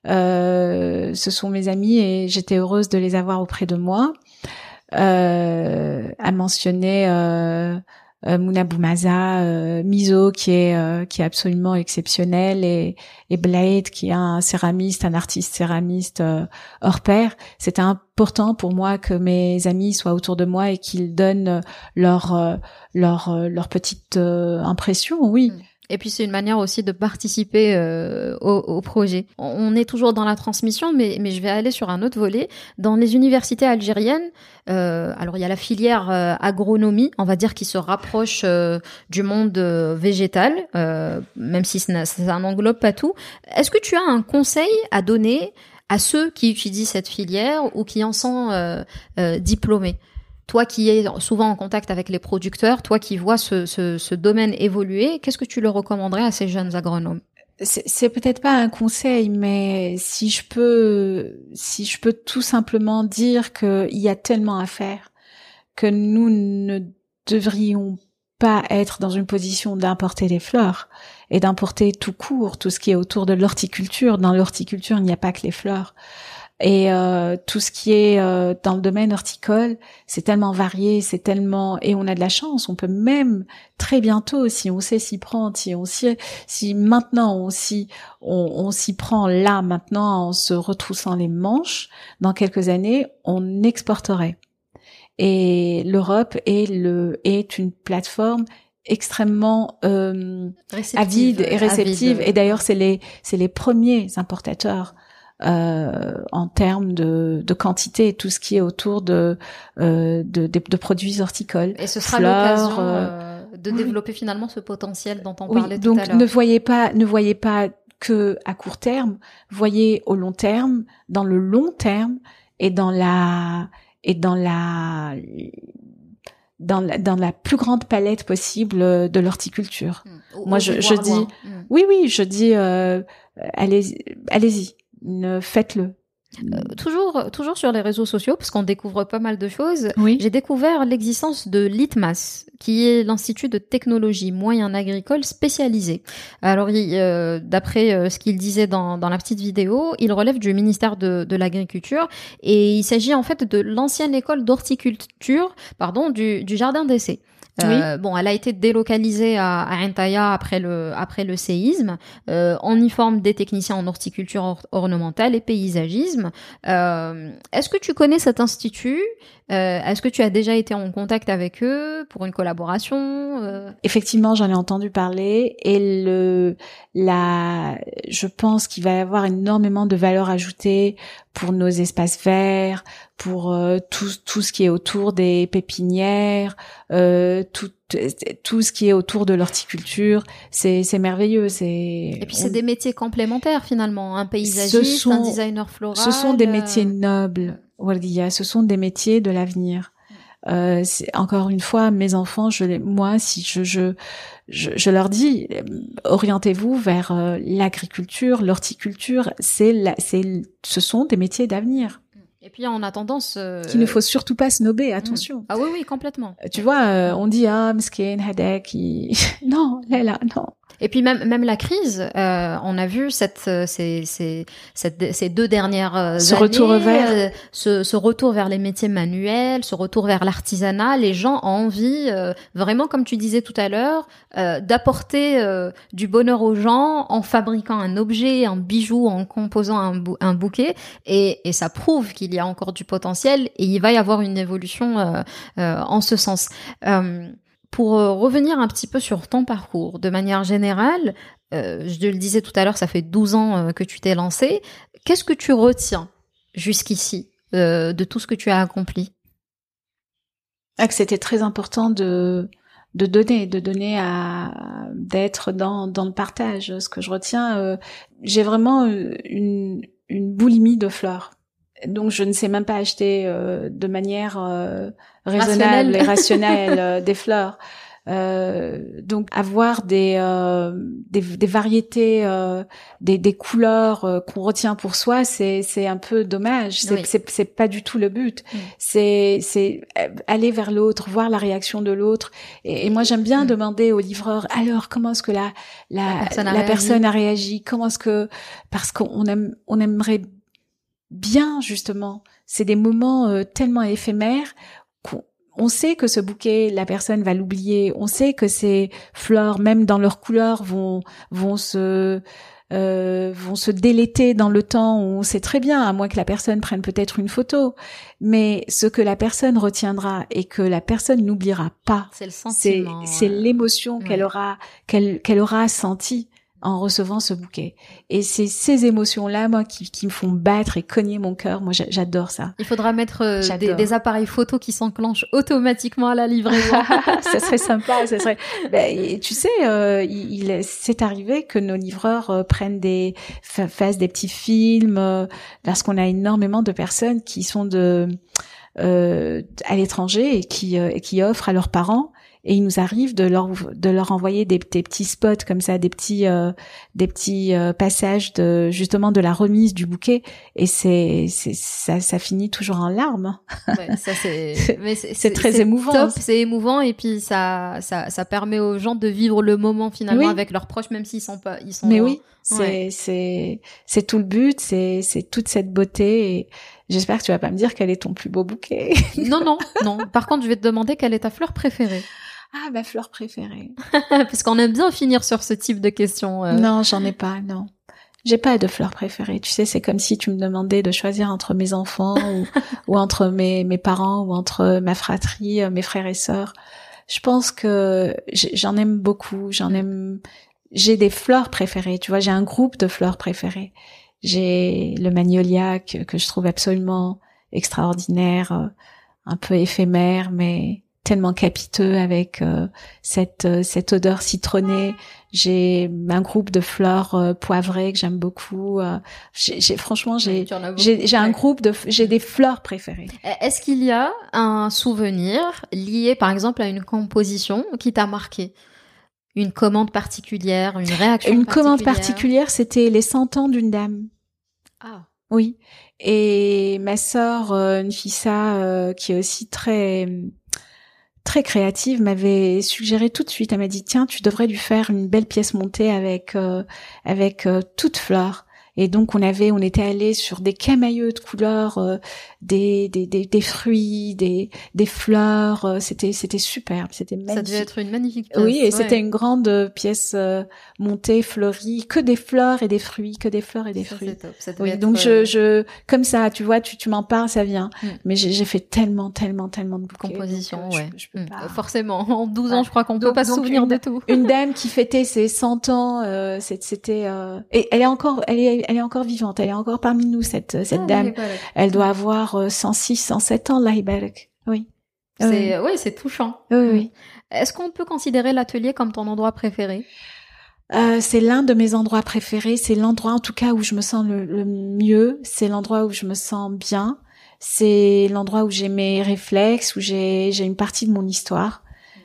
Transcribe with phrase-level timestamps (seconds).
[0.08, 4.12] euh, ce sont mes amis et j'étais heureuse de les avoir auprès de moi.
[4.94, 7.78] Euh, à mentionner euh,
[8.26, 12.96] euh Boumaza, euh, Miso qui est qui est absolument exceptionnel et,
[13.30, 16.22] et Blade qui est un céramiste, un artiste céramiste
[16.82, 17.34] hors pair.
[17.58, 21.62] C'était important pour moi que mes amis soient autour de moi et qu'ils donnent
[21.96, 22.58] leur
[22.94, 25.22] leur leur petite impression.
[25.22, 25.50] Oui.
[25.50, 25.71] Mm.
[25.92, 29.26] Et puis c'est une manière aussi de participer euh, au, projet.
[29.36, 32.48] On est toujours dans la transmission, mais, mais je vais aller sur un autre volet.
[32.78, 34.30] Dans les universités algériennes,
[34.70, 38.42] euh, alors il y a la filière euh, agronomie, on va dire, qui se rapproche
[39.10, 40.54] du monde végétal,
[41.36, 43.12] même si ça, ça n'englobe pas tout.
[43.54, 45.52] Est-ce que tu as un conseil à donner
[45.90, 48.82] à ceux qui utilisent cette filière ou qui en sont
[49.40, 49.98] diplômés?
[50.46, 54.54] Toi qui es souvent en contact avec les producteurs, toi qui vois ce, ce, domaine
[54.58, 57.20] évoluer, qu'est-ce que tu le recommanderais à ces jeunes agronomes?
[57.60, 63.52] C'est peut-être pas un conseil, mais si je peux, si je peux tout simplement dire
[63.52, 65.12] qu'il y a tellement à faire
[65.76, 66.80] que nous ne
[67.26, 67.98] devrions
[68.38, 70.88] pas être dans une position d'importer les fleurs
[71.30, 74.18] et d'importer tout court, tout ce qui est autour de l'horticulture.
[74.18, 75.94] Dans l'horticulture, il n'y a pas que les fleurs.
[76.64, 81.18] Et euh, tout ce qui est euh, dans le domaine horticole, c'est tellement varié, c'est
[81.18, 82.68] tellement et on a de la chance.
[82.68, 83.44] On peut même
[83.78, 87.88] très bientôt, si on sait s'y prendre, si on s'y, si maintenant on s'y,
[88.20, 91.88] on, s'y prend là maintenant en se retroussant les manches,
[92.20, 94.38] dans quelques années, on exporterait.
[95.18, 98.44] Et l'Europe est le est une plateforme
[98.86, 100.48] extrêmement euh,
[100.94, 102.20] avide et réceptive.
[102.20, 104.94] Et d'ailleurs, c'est les c'est les premiers importateurs
[105.44, 109.38] euh, en termes de, de, quantité tout ce qui est autour de,
[109.80, 111.74] euh, de, de, produits horticoles.
[111.78, 115.94] Et ce sera l'occasion euh, de développer finalement ce potentiel dont on parlait tout à
[115.94, 116.06] l'heure.
[116.08, 117.68] Donc ne voyez pas, ne voyez pas
[117.98, 119.18] que à court terme,
[119.50, 122.18] voyez au long terme, dans le long terme
[122.58, 123.68] et dans la
[124.04, 125.14] et dans la
[126.62, 130.04] dans la, dans la plus grande palette possible de l'horticulture.
[130.06, 130.38] Mmh.
[130.46, 131.64] Moi, je, je dis, mmh.
[131.70, 133.02] oui, oui, je dis, euh,
[133.54, 133.98] allez,
[134.30, 134.74] allez-y,
[135.40, 135.94] faites-le.
[136.40, 139.88] Euh, toujours, toujours sur les réseaux sociaux, parce qu'on découvre pas mal de choses.
[139.98, 140.16] Oui.
[140.20, 146.02] J'ai découvert l'existence de l'ITMAS, qui est l'Institut de technologie moyen agricole spécialisé.
[146.40, 150.54] Alors, euh, d'après euh, ce qu'il disait dans, dans la petite vidéo, il relève du
[150.54, 152.08] ministère de, de l'Agriculture
[152.42, 157.20] et il s'agit en fait de l'ancienne école d'horticulture, pardon, du, du jardin d'essai.
[157.62, 161.98] Euh, Bon, elle a été délocalisée à, à Entaya après le après le séisme.
[162.30, 166.30] Euh, on y forme des techniciens en horticulture or- ornementale et paysagisme.
[166.66, 169.00] Euh, Est-ce que tu connais cet institut?
[169.50, 172.96] Euh, Est-ce que tu as déjà été en contact avec eux pour une collaboration?
[173.42, 176.56] Euh, Effectivement, j'en ai entendu parler et le
[176.94, 177.76] la
[178.08, 180.96] je pense qu'il va y avoir énormément de valeur ajoutée
[181.34, 182.84] pour nos espaces verts,
[183.16, 186.56] pour euh, tout tout ce qui est autour des pépinières,
[186.90, 187.70] euh, tout
[188.42, 192.50] tout ce qui est autour de l'horticulture, c'est c'est merveilleux, c'est Et puis on- c'est
[192.50, 195.96] des métiers complémentaires finalement, un paysagiste, sont- un designer floral.
[195.98, 198.30] Ce sont des euh, métiers nobles, Waldia.
[198.30, 199.92] Ce sont des métiers de l'avenir.
[200.48, 200.82] Euh,
[201.14, 203.94] encore une fois, mes enfants, je les, moi, si je, je,
[204.52, 205.62] je, je leur dis, euh,
[206.04, 209.32] orientez-vous vers euh, l'agriculture, l'horticulture.
[209.38, 212.00] C'est, la, c'est, ce sont des métiers d'avenir
[212.42, 213.36] Et puis on a tendance.
[213.38, 214.92] euh, qu'il ne faut surtout pas snober.
[214.92, 215.44] Attention.
[215.48, 216.36] Ah oui oui complètement.
[216.52, 218.74] Tu vois, euh, on dit ah, skin, headache.
[218.74, 220.46] il- non, là, là, non.
[220.84, 225.14] Et puis même même la crise, euh, on a vu cette euh, ces ces cette-
[225.14, 228.88] ces deux dernières euh, Ce années, retour vers- euh, ce, ce retour vers les métiers
[228.88, 230.96] manuels, ce retour vers l'artisanat.
[230.96, 235.70] Les gens ont envie euh, vraiment, comme tu disais tout à l'heure, euh, d'apporter euh,
[235.92, 240.34] du bonheur aux gens en fabriquant un objet, un bijou, en composant un, bou- un
[240.34, 240.74] bouquet.
[241.06, 244.20] Et, et ça prouve qu'il y a encore du potentiel et il va y avoir
[244.20, 245.22] une évolution euh,
[245.58, 246.48] euh, en ce sens.
[247.72, 251.14] Pour euh, revenir un petit peu sur ton parcours, de manière générale,
[251.54, 254.14] euh, je le disais tout à l'heure, ça fait 12 ans euh, que tu t'es
[254.14, 254.62] lancé.
[255.04, 256.08] Qu'est-ce que tu retiens
[256.54, 259.12] jusqu'ici de tout ce que tu as accompli?
[260.78, 262.48] Ah, que c'était très important de
[262.94, 266.78] de donner, de donner à d'être dans dans le partage.
[266.78, 267.78] Ce que je retiens,
[268.22, 271.32] j'ai vraiment une boulimie de fleurs.
[271.86, 274.90] Donc je ne sais même pas acheter euh, de manière euh,
[275.26, 275.96] raisonnable Rationnelle.
[275.96, 277.58] et rationnelle euh, des fleurs.
[278.08, 280.72] Euh, donc avoir des, euh,
[281.08, 282.64] des des variétés, euh,
[283.00, 286.80] des des couleurs euh, qu'on retient pour soi, c'est c'est un peu dommage.
[286.82, 287.02] C'est Oui.
[287.04, 288.42] c'est c'est pas du tout le but.
[288.52, 288.58] Mm.
[288.76, 289.82] C'est c'est
[290.26, 292.32] aller vers l'autre, voir la réaction de l'autre.
[292.64, 293.46] Et, et moi j'aime bien Mm.
[293.46, 295.52] demander au livreur alors comment est-ce que la
[295.88, 296.66] la La personne a la réagi?
[296.72, 298.28] personne a réagi, comment est-ce que
[298.72, 300.22] parce qu'on aime on aimerait
[301.12, 302.24] bien justement.
[302.46, 304.54] C'est des moments euh, tellement éphémères
[305.02, 305.22] qu'on
[305.56, 307.92] on sait que ce bouquet, la personne va l'oublier.
[307.94, 311.00] On sait que ces fleurs, même dans leur couleur, vont
[311.30, 312.20] vont se
[312.72, 314.98] euh, vont se déléter dans le temps.
[314.98, 317.74] On sait très bien, à moins que la personne prenne peut-être une photo.
[318.20, 322.38] Mais ce que la personne retiendra et que la personne n'oubliera pas, C'est le c'est
[322.38, 323.04] sentiment.
[323.04, 324.04] c'est l'émotion ouais.
[324.08, 324.56] qu'elle aura
[324.86, 326.28] qu'elle qu'elle aura sentie
[326.62, 327.74] en recevant ce bouquet.
[328.08, 331.60] Et c'est ces émotions-là, moi, qui, qui me font battre et cogner mon cœur.
[331.60, 332.54] Moi, j'a- j'adore ça.
[332.58, 333.42] Il faudra mettre euh,
[333.76, 336.76] des, appareils photos qui s'enclenchent automatiquement à la livraison.
[337.20, 338.36] ça serait sympa, ça serait.
[338.70, 343.68] Ben, tu sais, euh, il, il- c'est arrivé que nos livreurs euh, prennent des fa-
[343.68, 345.28] fassent des petits films
[345.62, 348.08] parce qu'on a énormément de personnes qui sont de
[348.78, 352.12] euh, à l'étranger et qui euh, et qui offrent à leurs parents.
[352.44, 355.78] Et il nous arrive de leur de leur envoyer des, des petits spots comme ça,
[355.78, 356.50] des petits euh,
[356.96, 360.22] des petits euh, passages de justement de la remise du bouquet.
[360.56, 363.38] Et c'est c'est ça ça finit toujours en larmes.
[363.68, 364.54] Ouais, ça c'est
[365.14, 365.92] c'est très émouvant.
[365.92, 369.90] top, c'est émouvant et puis ça ça ça permet aux gens de vivre le moment
[369.92, 370.28] finalement Oui.
[370.30, 372.08] avec leurs proches même s'ils sont pas ils sont Mais loin.
[372.08, 372.88] oui, c'est Ouais.
[372.90, 376.38] c'est c'est tout le but, c'est c'est toute cette beauté.
[376.38, 376.48] Et
[376.88, 378.94] j'espère que tu vas pas me dire quel est ton plus beau bouquet.
[379.16, 379.98] Non non non.
[380.12, 382.02] Par contre, je vais te demander quelle est ta fleur préférée
[382.54, 383.70] ah, ma fleur préférée.
[384.10, 386.44] parce qu'on aime bien finir sur ce type de questions.
[386.44, 386.52] euh.
[386.52, 387.66] Non, j'en ai pas, non.
[388.24, 389.40] J'ai pas de fleur préférée.
[389.40, 392.46] Tu sais, c'est comme si tu me demandais de choisir entre mes enfants ou,
[392.86, 396.52] ou entre mes mes parents ou entre ma fratrie, euh, mes frères et sœurs.
[397.08, 399.50] Je pense que j'en aime beaucoup.
[399.50, 400.20] J'en aime.
[400.70, 401.98] J'ai des fleurs préférées.
[401.98, 403.72] Tu vois, j'ai un groupe de fleurs préférées.
[404.22, 407.18] J'ai le magnolia que, que je trouve absolument
[407.50, 408.66] extraordinaire, euh,
[409.26, 412.68] un peu éphémère, mais tellement capiteux avec euh,
[413.02, 414.94] cette euh, cette odeur citronnée.
[415.32, 418.80] J'ai un groupe de fleurs euh, poivrées que j'aime beaucoup.
[418.80, 418.98] euh,
[419.32, 423.08] j'ai franchement j'ai j'ai un groupe de j'ai des fleurs préférées.
[423.40, 425.40] Est-ce qu'il y a un souvenir
[425.72, 428.54] lié par exemple à une composition qui t'a marqué?
[429.34, 434.08] Une commande particulière, une réaction Une commande particulière, c'était les 100 ans d'une dame.
[434.80, 435.06] Ah.
[435.30, 435.56] Oui.
[435.98, 440.06] Et ma sœur euh, Nfissa, euh, qui est aussi très
[441.24, 443.52] très créative, m'avait suggéré tout de suite.
[443.52, 446.64] Elle m'a dit tiens, tu devrais lui faire une belle pièce montée avec euh,
[447.04, 448.46] avec euh, toutes fleurs.
[448.76, 451.98] Et donc on avait, on était allé sur des camailleux de couleurs, euh,
[452.42, 455.64] des, des, des, des, fruits, des, des fleurs.
[455.64, 457.36] euh, c'était c'était superbe, c'était magnifique.
[457.36, 458.44] Ça devait être une magnifique pièce.
[458.44, 458.70] Oui, et ouais.
[458.70, 460.42] c'était une grande euh, pièce euh,
[460.78, 464.08] montée, fleurie, que des fleurs et des fruits, que des fleurs et des Ça, fruits.
[464.10, 464.34] c'est top.
[464.38, 467.44] Ça Oui, être, donc je, je, comme ça, tu vois, tu, tu m'en parles, ça
[467.44, 467.70] vient.
[467.82, 467.86] Mm.
[468.04, 470.08] Mais j'ai fait tellement, tellement, tellement de bouquets.
[470.12, 470.90] composition, donc, euh, ouais.
[470.96, 471.28] Je, je peux Mm.
[471.28, 471.48] pas.
[471.48, 472.64] Forcément, en 12 ans, Ouais.
[472.64, 474.00] je crois qu'on peut pas se souvenir une- de tout.
[474.08, 478.38] Une dame qui fêtait ses 100 ans, euh, c'était, euh, et elle est encore, elle
[478.38, 481.12] est, elle est encore vivante, elle est encore parmi nous cette, cette Ah, dame.
[481.54, 484.30] Elle doit avoir euh, 106, 107 ans, là, Ibarak.
[484.46, 484.68] Oui.
[485.20, 486.40] C'est, ouais, c'est touchant.
[486.50, 486.90] Oui, oui, oui.
[487.30, 489.86] Est-ce qu'on peut considérer l'atelier comme ton endroit préféré?
[490.74, 492.56] Euh, c'est l'un de mes endroits préférés.
[492.56, 495.20] C'est l'endroit, en tout cas, où je me sens le, le mieux.
[495.22, 496.98] C'est l'endroit où je me sens bien.
[497.38, 501.62] C'est l'endroit où j'ai mes réflexes, où j'ai une partie de mon histoire.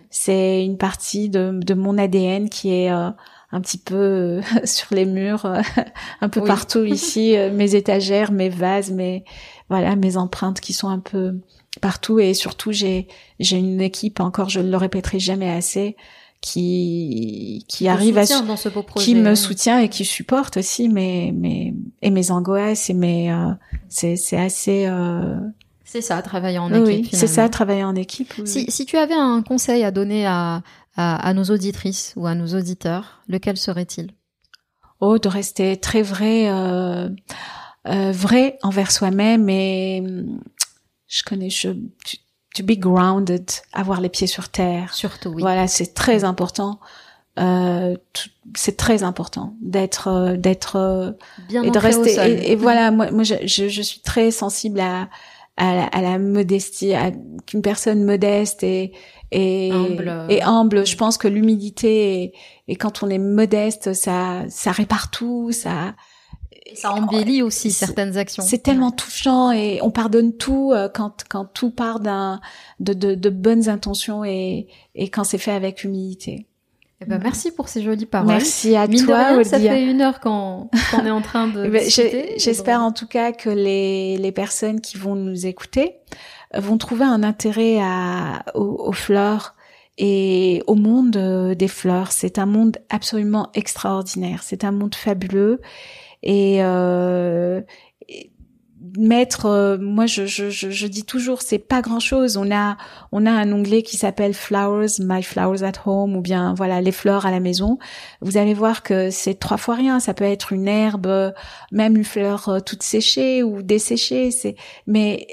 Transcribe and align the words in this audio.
C'est 0.10 0.64
une 0.66 0.78
partie 0.78 1.30
de, 1.30 1.52
de 1.54 1.74
mon 1.74 1.98
ADN 1.98 2.50
qui 2.50 2.74
est 2.74 2.92
euh, 2.92 3.10
un 3.52 3.62
petit 3.62 3.78
peu 3.78 3.96
euh, 3.96 4.42
sur 4.66 4.94
les 4.94 5.06
murs, 5.06 5.46
euh, 5.46 5.62
un 6.22 6.30
peu 6.30 6.42
Oui. 6.42 6.48
partout 6.48 6.84
ici, 6.84 7.38
euh, 7.38 7.52
mes 7.54 7.76
étagères, 7.76 8.32
mes 8.32 8.50
vases, 8.50 8.92
mes 8.92 9.24
voilà, 9.70 9.96
mes 9.96 10.18
empreintes 10.18 10.60
qui 10.62 10.74
sont 10.74 10.90
un 10.90 11.00
peu 11.00 11.40
partout. 11.82 12.20
Et 12.20 12.34
surtout, 12.34 12.72
j'ai 12.72 13.08
j'ai 13.40 13.58
une 13.58 13.82
équipe. 13.82 14.20
Encore, 14.20 14.50
je 14.50 14.60
ne 14.60 14.70
le 14.72 14.78
répéterai 14.78 15.20
jamais 15.20 15.50
assez 15.50 15.96
qui 16.42 17.66
qui 17.68 17.86
Te 17.86 17.90
arrive 17.90 18.18
à 18.18 18.26
soutient 18.26 18.44
dans 18.44 18.58
ce 18.58 18.70
beau 18.70 18.84
projet. 18.84 19.06
qui 19.06 19.16
me 19.16 19.36
soutient 19.36 19.80
et 19.80 19.90
qui 19.90 20.06
supporte 20.06 20.58
aussi 20.58 20.88
mes 20.90 21.32
mes 21.32 21.74
et 22.02 22.10
mes 22.12 22.32
angoisses 22.32 22.90
et 22.90 22.94
mes 22.94 23.32
euh, 23.32 23.52
c'est 23.90 24.16
c'est 24.16 24.38
assez 24.38 24.86
euh, 24.88 25.36
C'est 25.84 26.02
ça, 26.02 26.22
travailler 26.22 26.60
en 26.60 26.70
équipe. 26.72 27.06
oui, 27.06 27.10
c'est 27.12 27.28
ça 27.28 27.50
travailler 27.50 27.84
en 27.84 27.96
équipe 27.96 28.34
oui, 28.38 28.48
Si, 28.48 28.72
si 28.72 28.86
tu 28.86 28.98
avais 28.98 29.16
un 29.16 29.42
conseil 29.42 29.84
à 29.84 29.92
donner 29.92 30.26
à, 30.28 30.62
à, 30.96 31.16
à 31.28 31.34
nos 31.34 31.46
auditrices 31.46 32.14
ou 32.18 32.28
à 32.28 32.36
nos 32.36 32.48
auditeurs, 32.56 33.22
lequel 33.28 33.58
serait-il? 33.58 34.12
Oh 35.00 35.18
de 35.20 35.28
rester 35.30 35.78
très 35.78 36.02
vrai 36.04 36.50
euh, 36.50 37.10
euh, 37.88 38.12
vrai 38.12 38.58
envers 38.64 38.92
soi-même 38.92 39.50
et 39.50 40.02
hum, 40.04 40.40
je 41.08 41.24
connais 41.24 41.50
je 41.50 41.70
to, 41.70 41.78
to 42.56 42.64
be 42.64 42.78
grounded 42.78 43.50
avoir 43.74 44.02
les 44.02 44.10
pieds 44.10 44.28
sur 44.28 44.50
terre 44.50 44.94
Surtout, 44.94 45.30
oui. 45.30 45.42
Voilà, 45.42 45.68
c'est 45.68 45.94
très 45.94 46.24
important. 46.24 46.80
Euh, 47.40 47.96
c'est 48.56 48.78
très 48.78 49.04
important 49.04 49.54
d'être 49.62 50.08
euh, 50.08 50.38
d'être 50.38 50.76
euh, 50.76 51.12
Bien 51.48 51.62
et 51.62 51.70
de 51.70 51.78
au 51.78 51.82
rester 51.82 52.16
sol. 52.16 52.30
et, 52.30 52.52
et 52.54 52.56
voilà 52.56 52.90
moi 52.90 53.12
moi 53.12 53.22
je, 53.22 53.36
je, 53.46 53.82
suis 53.84 54.00
très 54.00 54.32
sensible 54.32 54.80
à 54.80 55.08
à 55.56 55.76
la, 55.76 55.84
à 55.84 56.02
la 56.02 56.18
modestie 56.18 56.96
à 56.96 57.12
qu'une 57.46 57.62
personne 57.62 58.04
modeste 58.04 58.64
et 58.64 58.92
et 59.32 59.72
Humble. 59.72 60.26
et 60.30 60.42
humble 60.42 60.88
je 60.88 60.96
pense 60.96 61.20
que 61.20 61.28
l'humilité 61.28 62.24
et, 62.24 62.34
et 62.70 62.76
quand 62.76 63.04
on 63.04 63.10
est 63.10 63.20
modeste 63.20 63.94
ça 63.94 64.46
ça 64.50 64.72
répare 64.72 65.12
tout 65.12 65.52
ça 65.52 65.94
ça 66.76 66.92
embellit 66.94 67.42
aussi 67.42 67.72
certaines 67.72 68.18
actions. 68.18 68.44
c'est 68.46 68.64
tellement 68.64 68.92
touchant 68.92 69.52
et 69.52 69.80
on 69.82 69.92
pardonne 69.92 70.34
tout 70.36 70.72
euh, 70.74 70.90
quand 70.94 71.24
quand 71.30 71.46
tout 71.46 71.72
part 71.72 72.00
d'un 72.00 72.40
de, 72.80 72.94
de 72.94 73.16
de 73.16 73.30
bonnes 73.30 73.70
intentions 73.70 74.24
et 74.24 74.68
et 74.96 75.10
quand 75.10 75.24
c'est 75.24 75.38
fait 75.38 75.52
avec 75.52 75.84
humilité 75.84 76.48
Eh 77.02 77.06
ben, 77.06 77.20
merci 77.22 77.52
pour 77.52 77.70
ces 77.70 77.82
jolies 77.84 78.06
paroles. 78.06 78.28
merci 78.28 78.76
à 78.76 78.88
Mine 78.88 79.02
de 79.02 79.06
toi 79.06 79.28
rien, 79.30 79.44
ça 79.44 79.60
fait 79.60 79.84
une 79.84 80.02
heure 80.02 80.20
qu'on 80.20 80.70
qu'on 80.92 81.06
est 81.06 81.12
en 81.12 81.22
train 81.22 81.48
de 81.48 81.64
Eh 81.68 81.70
ben. 81.70 81.84
J'espère 82.38 82.80
Donc, 82.80 82.88
en 82.90 82.92
tout 82.92 83.08
cas 83.08 83.32
que 83.32 83.50
les, 83.50 84.18
les 84.18 84.32
personnes 84.32 84.82
qui 84.82 84.98
vont 84.98 85.16
nous 85.16 85.46
écouter 85.46 85.96
euh, 86.56 86.60
vont 86.60 86.78
trouver 86.78 87.06
un 87.06 87.24
intérêt 87.24 87.80
à, 87.82 88.44
aux, 88.56 88.88
aux 88.88 88.94
fleurs 88.94 89.54
et 90.00 90.62
au 90.68 90.76
monde 90.76 91.18
euh, 91.18 91.56
des 91.56 91.68
fleurs. 91.68 92.12
C'est 92.12 92.38
un 92.38 92.46
monde 92.46 92.78
absolument 92.90 93.50
extraordinaire. 93.56 94.42
C'est 94.44 94.64
un 94.64 94.72
monde 94.72 94.94
fabuleux 94.96 95.60
et, 96.28 96.58
euh, 96.62 97.62
et 98.10 98.32
mettre, 98.98 99.46
euh, 99.46 99.78
moi 99.80 100.06
je, 100.06 100.26
je, 100.26 100.50
je, 100.50 100.70
je 100.70 100.88
dis 100.88 101.06
toujours, 101.06 101.42
c'est 101.42 101.58
pas 101.58 101.82
grand 101.82 102.00
chose. 102.00 102.38
On 102.38 102.52
a 102.54 102.78
on 103.12 103.26
a 103.26 103.32
un 103.32 103.52
onglet 103.52 103.82
qui 103.82 103.98
s'appelle 103.98 104.34
Flowers, 104.34 105.00
My 105.00 105.24
Flowers 105.24 105.64
at 105.64 105.82
Home 105.86 106.16
ou 106.16 106.22
bien 106.22 106.54
voilà 106.54 106.82
les 106.82 106.92
fleurs 106.92 107.26
à 107.26 107.32
la 107.32 107.40
maison. 107.40 107.80
Vous 108.22 108.38
allez 108.38 108.54
voir 108.54 108.84
que 108.84 109.10
c'est 109.10 109.36
trois 109.36 109.58
fois 109.58 109.76
rien. 109.76 110.00
Ça 110.00 110.14
peut 110.14 110.26
être 110.26 110.52
une 110.52 110.68
herbe, 110.68 111.08
euh, 111.08 111.32
même 111.72 111.96
une 111.96 112.04
fleur 112.04 112.50
euh, 112.50 112.60
toute 112.60 112.84
séchée 112.84 113.42
ou 113.42 113.62
desséchée. 113.62 114.32
C'est 114.32 114.56
mais 114.86 115.28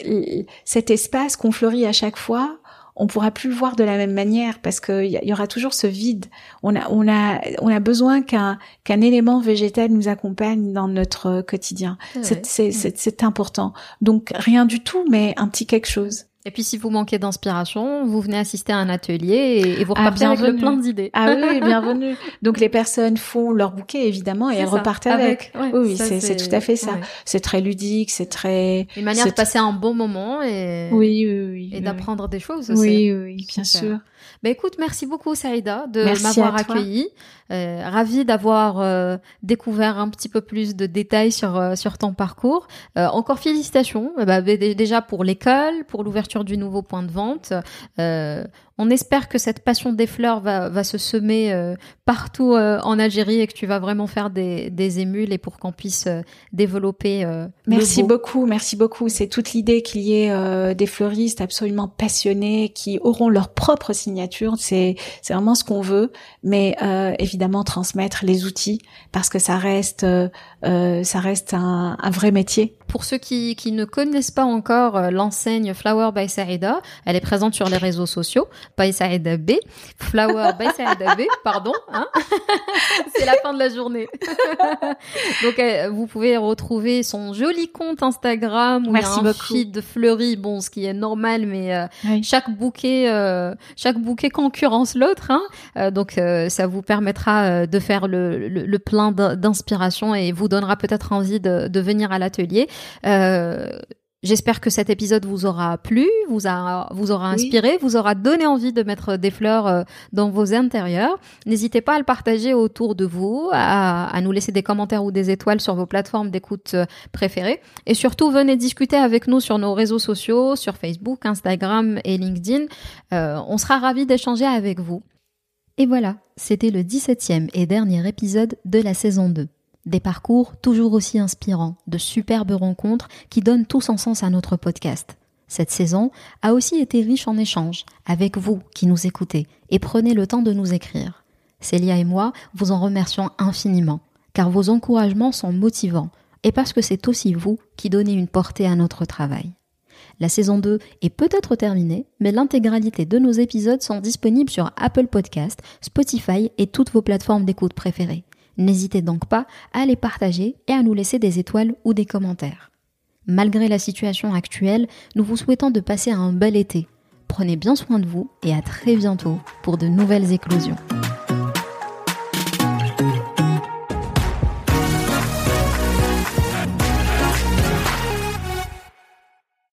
cet 0.64 0.90
espace 0.90 1.36
qu'on 1.36 1.51
fleurit 1.51 1.86
à 1.86 1.92
chaque 1.92 2.16
fois, 2.16 2.59
on 2.97 3.07
pourra 3.07 3.30
plus 3.30 3.49
le 3.49 3.55
voir 3.55 3.76
de 3.76 3.84
la 3.84 3.97
même 3.97 4.12
manière 4.12 4.61
parce 4.61 4.80
qu'il 4.80 5.07
y, 5.07 5.18
y 5.22 5.32
aura 5.32 5.47
toujours 5.47 5.74
ce 5.74 5.86
vide. 5.86 6.26
On 6.62 6.76
a 6.76 6.88
on 6.90 7.09
a 7.09 7.40
on 7.61 7.68
a 7.68 7.80
besoin 7.80 8.22
qu'un 8.22 8.59
qu'un 8.84 9.01
élément 9.01 9.40
végétal 9.40 9.90
nous 9.90 10.09
accompagne 10.09 10.72
dans 10.72 10.88
notre 10.88 11.42
quotidien. 11.42 11.99
c'est 12.22 12.70
c'est 12.70 13.22
important. 13.22 13.72
Donc 14.01 14.32
rien 14.34 14.64
du 14.64 14.80
tout, 14.80 15.05
mais 15.11 15.34
un 15.36 15.49
petit 15.49 15.66
quelque 15.66 15.88
chose. 15.88 16.26
Et 16.47 16.51
puis 16.51 16.62
si 16.62 16.76
vous 16.76 16.90
manquez 16.90 17.18
d'inspiration, 17.18 18.05
vous 18.05 18.20
venez 18.20 18.36
assister 18.36 18.70
à 18.74 18.76
un 18.76 18.90
atelier 18.90 19.34
et, 19.34 19.80
et 19.80 19.84
vous 19.84 19.95
Ah, 19.97 20.01
repartez 20.01 20.26
avec 20.26 20.40
le 20.40 20.45
bienvenue. 20.53 20.61
plein 20.61 20.76
d'idées. 20.76 21.11
Ah 21.14 21.34
oui, 21.34 21.61
bienvenue. 21.64 22.16
Donc 22.42 22.61
les 22.61 22.68
personnes 22.68 23.16
font 23.16 23.51
leur 23.51 23.72
bouquet 23.72 24.07
évidemment 24.09 24.51
et 24.51 24.57
elles 24.57 24.68
ça, 24.68 24.72
repartent 24.76 25.07
avec. 25.07 25.53
ouais, 25.59 25.70
Oui, 25.72 25.97
c'est- 25.97 26.36
tout 26.36 26.55
à 26.55 26.61
fait 26.61 26.76
ça. 26.76 26.92
ouais. 26.92 27.01
C'est 27.24 27.40
très 27.40 27.62
ludique, 27.62 28.11
c'est 28.11 28.26
très. 28.26 28.86
Une 28.95 29.05
manière 29.05 29.24
de 29.26 29.30
passer 29.32 29.57
un 29.59 29.72
bon 29.72 29.95
moment 29.95 30.42
et, 30.42 30.90
Oui, 30.92 31.24
oui, 31.26 31.47
oui. 31.51 31.70
et 31.72 31.76
oui, 31.76 31.80
d'apprendre 31.80 32.28
des 32.28 32.40
choses 32.40 32.70
aussi. 32.70 32.78
Oui, 32.80 33.12
oui, 33.12 33.22
oui, 33.38 33.47
bien 33.49 33.64
Super. 33.64 33.88
sûr. 33.88 33.99
Bah 34.45 34.51
écoute, 34.51 34.74
merci 34.78 35.07
beaucoup 35.07 35.34
Saïda 35.34 35.86
de 35.86 36.05
m'avoir 36.22 36.53
accueilli. 36.74 37.09
Euh, 37.51 37.80
ravie 37.88 38.26
d'avoir 38.26 38.78
euh, 38.80 39.16
découvert 39.42 39.99
un 39.99 40.11
petit 40.11 40.28
peu 40.28 40.42
plus 40.42 40.76
de 40.76 40.84
détails 40.84 41.32
sur 41.32 41.57
euh, 41.57 41.76
sur 41.76 41.97
ton 41.97 42.12
parcours. 42.12 42.68
Euh, 42.99 43.07
encore 43.07 43.38
félicitations 43.38 44.12
bah, 44.26 44.42
dé- 44.42 44.74
déjà 44.74 45.01
pour 45.01 45.24
l'école, 45.24 45.84
pour 45.88 46.05
l'ouverture 46.05 46.45
du 46.45 46.59
nouveau 46.59 46.82
point 46.82 47.03
de 47.03 47.11
vente. 47.11 47.55
On 48.77 48.91
espère 48.91 49.29
que 49.29 49.39
cette 49.39 49.61
passion 49.62 49.93
des 49.93 50.09
fleurs 50.09 50.41
va, 50.41 50.68
va 50.68 50.83
se 50.83 50.99
semer 50.99 51.53
euh, 51.53 51.77
partout 52.07 52.55
euh, 52.55 52.81
en 52.83 52.99
Algérie 52.99 53.41
et 53.41 53.47
que 53.47 53.53
tu 53.53 53.66
vas 53.66 53.79
vraiment 53.79 54.09
faire 54.09 54.31
des, 54.31 54.68
des 54.70 54.99
émules 54.99 55.33
et 55.33 55.39
pour 55.39 55.59
qu'on 55.61 55.70
puisse 55.70 56.09
euh, 56.09 56.22
développer. 56.53 57.25
euh, 57.25 57.47
Merci 57.68 58.03
beau. 58.03 58.09
beaucoup, 58.16 58.47
merci 58.47 58.75
beaucoup. 58.77 59.09
C'est 59.09 59.29
toute 59.29 59.53
l'idée 59.53 59.83
qu'il 59.83 60.01
y 60.03 60.14
ait 60.25 60.31
euh, 60.33 60.75
des 60.75 60.87
fleuristes 60.87 61.41
absolument 61.41 61.87
passionnés 61.87 62.70
qui 62.70 62.99
auront 63.01 63.29
leur 63.29 63.55
propre 63.55 63.93
signature. 63.93 64.55
C'est 64.59 64.97
c'est 65.22 65.35
vraiment 65.35 65.55
ce 65.55 65.62
qu'on 65.62 65.81
veut, 65.81 66.11
mais 66.43 66.75
euh, 66.83 67.12
évidemment 67.20 67.62
transmettre 67.62 68.25
les 68.25 68.45
outils 68.45 68.81
parce 69.12 69.29
que 69.29 69.39
ça 69.39 69.57
reste 69.57 70.05
ça 70.64 71.20
reste 71.20 71.55
un, 71.55 71.97
un 72.01 72.11
vrai 72.11 72.33
métier. 72.33 72.77
Pour 72.95 73.03
ceux 73.03 73.18
qui, 73.18 73.57
qui 73.57 73.72
ne 73.72 73.84
connaissent 73.84 74.30
pas 74.30 74.45
encore 74.45 74.97
euh, 74.97 75.11
l'enseigne 75.11 75.74
Flower 75.74 76.11
by 76.14 76.28
Saïda, 76.28 76.80
elle 77.05 77.16
est 77.16 77.20
présente 77.20 77.53
sur 77.53 77.68
les 77.68 77.76
réseaux 77.76 78.07
sociaux, 78.07 78.47
by 78.78 78.92
Saïda 78.92 79.36
B, 79.36 79.55
Flower 79.99 80.53
by 80.57 80.66
Saïda 80.76 81.16
B, 81.16 81.22
pardon, 81.42 81.72
hein 81.92 82.07
c'est 83.16 83.26
la 83.26 83.32
fin 83.42 83.53
de 83.53 83.59
la 83.59 83.68
journée. 83.68 84.07
Donc 85.42 85.59
euh, 85.59 85.88
vous 85.90 86.07
pouvez 86.07 86.36
retrouver 86.36 87.03
son 87.03 87.32
joli 87.34 87.68
compte 87.68 88.01
Instagram 88.05 88.86
où 88.86 88.92
Merci 88.92 89.11
il 89.20 89.24
y 89.24 89.26
a 89.26 89.28
un 89.28 89.32
beaucoup. 89.32 89.45
feed 89.47 89.80
fleuri, 89.80 90.36
bon 90.36 90.61
ce 90.61 90.70
qui 90.70 90.84
est 90.84 90.95
normal, 90.95 91.47
mais 91.47 91.74
euh, 91.74 91.86
Oui. 92.05 92.22
chaque 92.22 92.49
bouquet 92.49 93.07
euh, 93.09 93.57
chaque 93.76 93.99
bouquet 93.99 94.30
concurrence 94.30 94.95
l'autre 94.95 95.32
hein. 95.32 95.90
Donc 95.90 96.12
ça 96.49 96.66
vous 96.68 96.82
permettra 96.82 97.66
de 97.66 97.78
faire 97.80 98.07
le, 98.07 98.49
le, 98.49 98.64
le 98.66 98.78
plein 98.78 99.11
d'in- 99.11 99.34
d'inspiration 99.34 100.14
et 100.14 100.30
vous 100.30 100.47
donnera 100.49 100.76
peut-être 100.76 101.12
envie 101.12 101.40
de, 101.40 101.66
de 101.66 101.80
venir 101.80 102.12
à 102.12 102.20
l'atelier 102.20 102.68
Euh, 103.07 103.78
J'espère 104.24 104.62
que 104.62 104.70
cet 104.70 104.89
épisode 104.89 105.26
vous 105.26 105.45
aura 105.45 105.76
plu, 105.76 106.09
vous, 106.30 106.47
a, 106.47 106.89
vous 106.95 107.11
aura 107.11 107.28
inspiré, 107.28 107.76
vous 107.82 107.95
aura 107.95 108.14
donné 108.14 108.47
envie 108.47 108.72
de 108.72 108.82
mettre 108.82 109.18
des 109.18 109.30
fleurs 109.30 109.66
euh, 109.66 109.82
dans 110.14 110.30
vos 110.30 110.55
intérieurs. 110.55 111.18
N'hésitez 111.45 111.82
pas 111.82 111.97
à 111.97 111.99
le 111.99 112.05
partager 112.05 112.55
autour 112.55 112.95
de 112.95 113.05
vous, 113.05 113.51
à, 113.53 114.07
à, 114.07 114.20
nous 114.22 114.32
laisser 114.32 114.51
des 114.51 114.62
commentaires 114.62 115.05
ou 115.05 115.12
des 115.12 115.28
étoiles 115.30 115.61
sur 115.61 115.74
vos 115.74 115.85
plateformes 115.85 116.30
d'écoute 116.30 116.70
euh, 116.72 116.87
préférées. 117.12 117.61
Et 117.85 117.93
surtout, 117.93 118.30
venez 118.30 118.57
discuter 118.57 118.97
avec 118.97 119.28
nous 119.28 119.41
sur 119.41 119.59
nos 119.59 119.74
réseaux 119.74 119.99
sociaux, 119.99 120.57
sur 120.57 120.78
Facebook, 120.78 121.26
Instagram 121.26 122.01
et 122.03 122.16
LinkedIn. 122.16 122.64
Euh, 123.12 123.39
on 123.47 123.59
sera 123.59 123.78
ravis 123.78 124.07
d'échanger 124.07 124.47
avec 124.47 124.80
vous. 124.80 125.03
Et 125.76 125.85
voilà, 125.85 126.16
c'était 126.39 126.70
le 126.70 126.80
17e 126.80 127.51
et 127.53 127.66
dernier 127.66 128.09
épisode 128.09 128.57
de 128.64 128.80
la 128.80 128.95
saison 128.95 129.28
2. 129.28 129.49
Des 129.87 130.01
parcours 130.01 130.57
toujours 130.62 130.95
aussi 130.95 131.18
inspirants, 131.18 131.76
de 131.87 131.99
superbes 131.99 132.53
rencontres 132.53 133.09
qui 133.28 133.41
donnent 133.41 133.66
tout 133.66 133.82
son 133.82 133.99
sens 133.99 134.22
à 134.22 134.30
notre 134.30 134.57
podcast. 134.57 135.18
Cette 135.47 135.70
saison 135.70 136.11
a 136.41 136.55
aussi 136.55 136.76
été 136.76 137.03
riche 137.03 137.28
en 137.28 137.37
échanges 137.37 137.85
avec 138.07 138.39
vous 138.39 138.61
qui 138.74 138.87
nous 138.87 139.07
écoutez 139.07 139.47
et 139.68 139.78
prenez 139.78 140.14
le 140.14 140.26
temps 140.26 140.43
de 140.43 140.53
nous 140.53 140.72
écrire. 140.72 141.24
Célia 141.61 141.99
et 141.99 142.05
moi 142.05 142.32
vous 142.55 142.72
en 142.72 142.80
remercions 142.80 143.30
infiniment, 143.39 144.01
car 144.32 144.51
vos 144.51 144.70
encouragements 144.70 145.32
sont 145.32 145.53
motivants 145.53 146.11
et 146.45 146.53
parce 146.53 146.72
que 146.72 146.80
c'est 146.80 147.07
aussi 147.07 147.35
vous 147.35 147.59
qui 147.76 147.91
donnez 147.91 148.14
une 148.14 148.28
portée 148.28 148.66
à 148.66 148.76
notre 148.76 149.05
travail. 149.05 149.53
La 150.20 150.28
saison 150.28 150.59
2 150.59 150.78
est 151.03 151.11
peut-être 151.11 151.57
terminée, 151.57 152.07
mais 152.20 152.32
l'intégralité 152.32 153.05
de 153.05 153.18
nos 153.18 153.32
épisodes 153.32 153.82
sont 153.82 154.01
disponibles 154.01 154.51
sur 154.51 154.70
Apple 154.76 155.09
Podcast, 155.09 155.61
Spotify 155.80 156.51
et 156.57 156.68
toutes 156.68 156.91
vos 156.91 157.03
plateformes 157.03 157.45
d'écoute 157.45 157.74
préférées. 157.74 158.24
N'hésitez 158.57 159.02
donc 159.02 159.26
pas 159.26 159.46
à 159.72 159.86
les 159.86 159.96
partager 159.96 160.57
et 160.68 160.72
à 160.72 160.82
nous 160.82 160.94
laisser 160.94 161.18
des 161.18 161.38
étoiles 161.38 161.74
ou 161.84 161.94
des 161.94 162.07
commentaires. 162.07 162.70
Malgré 163.26 163.68
la 163.68 163.78
situation 163.78 164.34
actuelle, 164.34 164.86
nous 165.16 165.24
vous 165.24 165.36
souhaitons 165.36 165.70
de 165.70 165.80
passer 165.80 166.11
un 166.11 166.32
bel 166.32 166.57
été. 166.57 166.86
Prenez 167.26 167.57
bien 167.57 167.74
soin 167.74 167.98
de 167.98 168.07
vous 168.07 168.30
et 168.42 168.55
à 168.55 168.61
très 168.61 168.96
bientôt 168.96 169.38
pour 169.62 169.78
de 169.78 169.86
nouvelles 169.86 170.32
éclosions. 170.32 170.76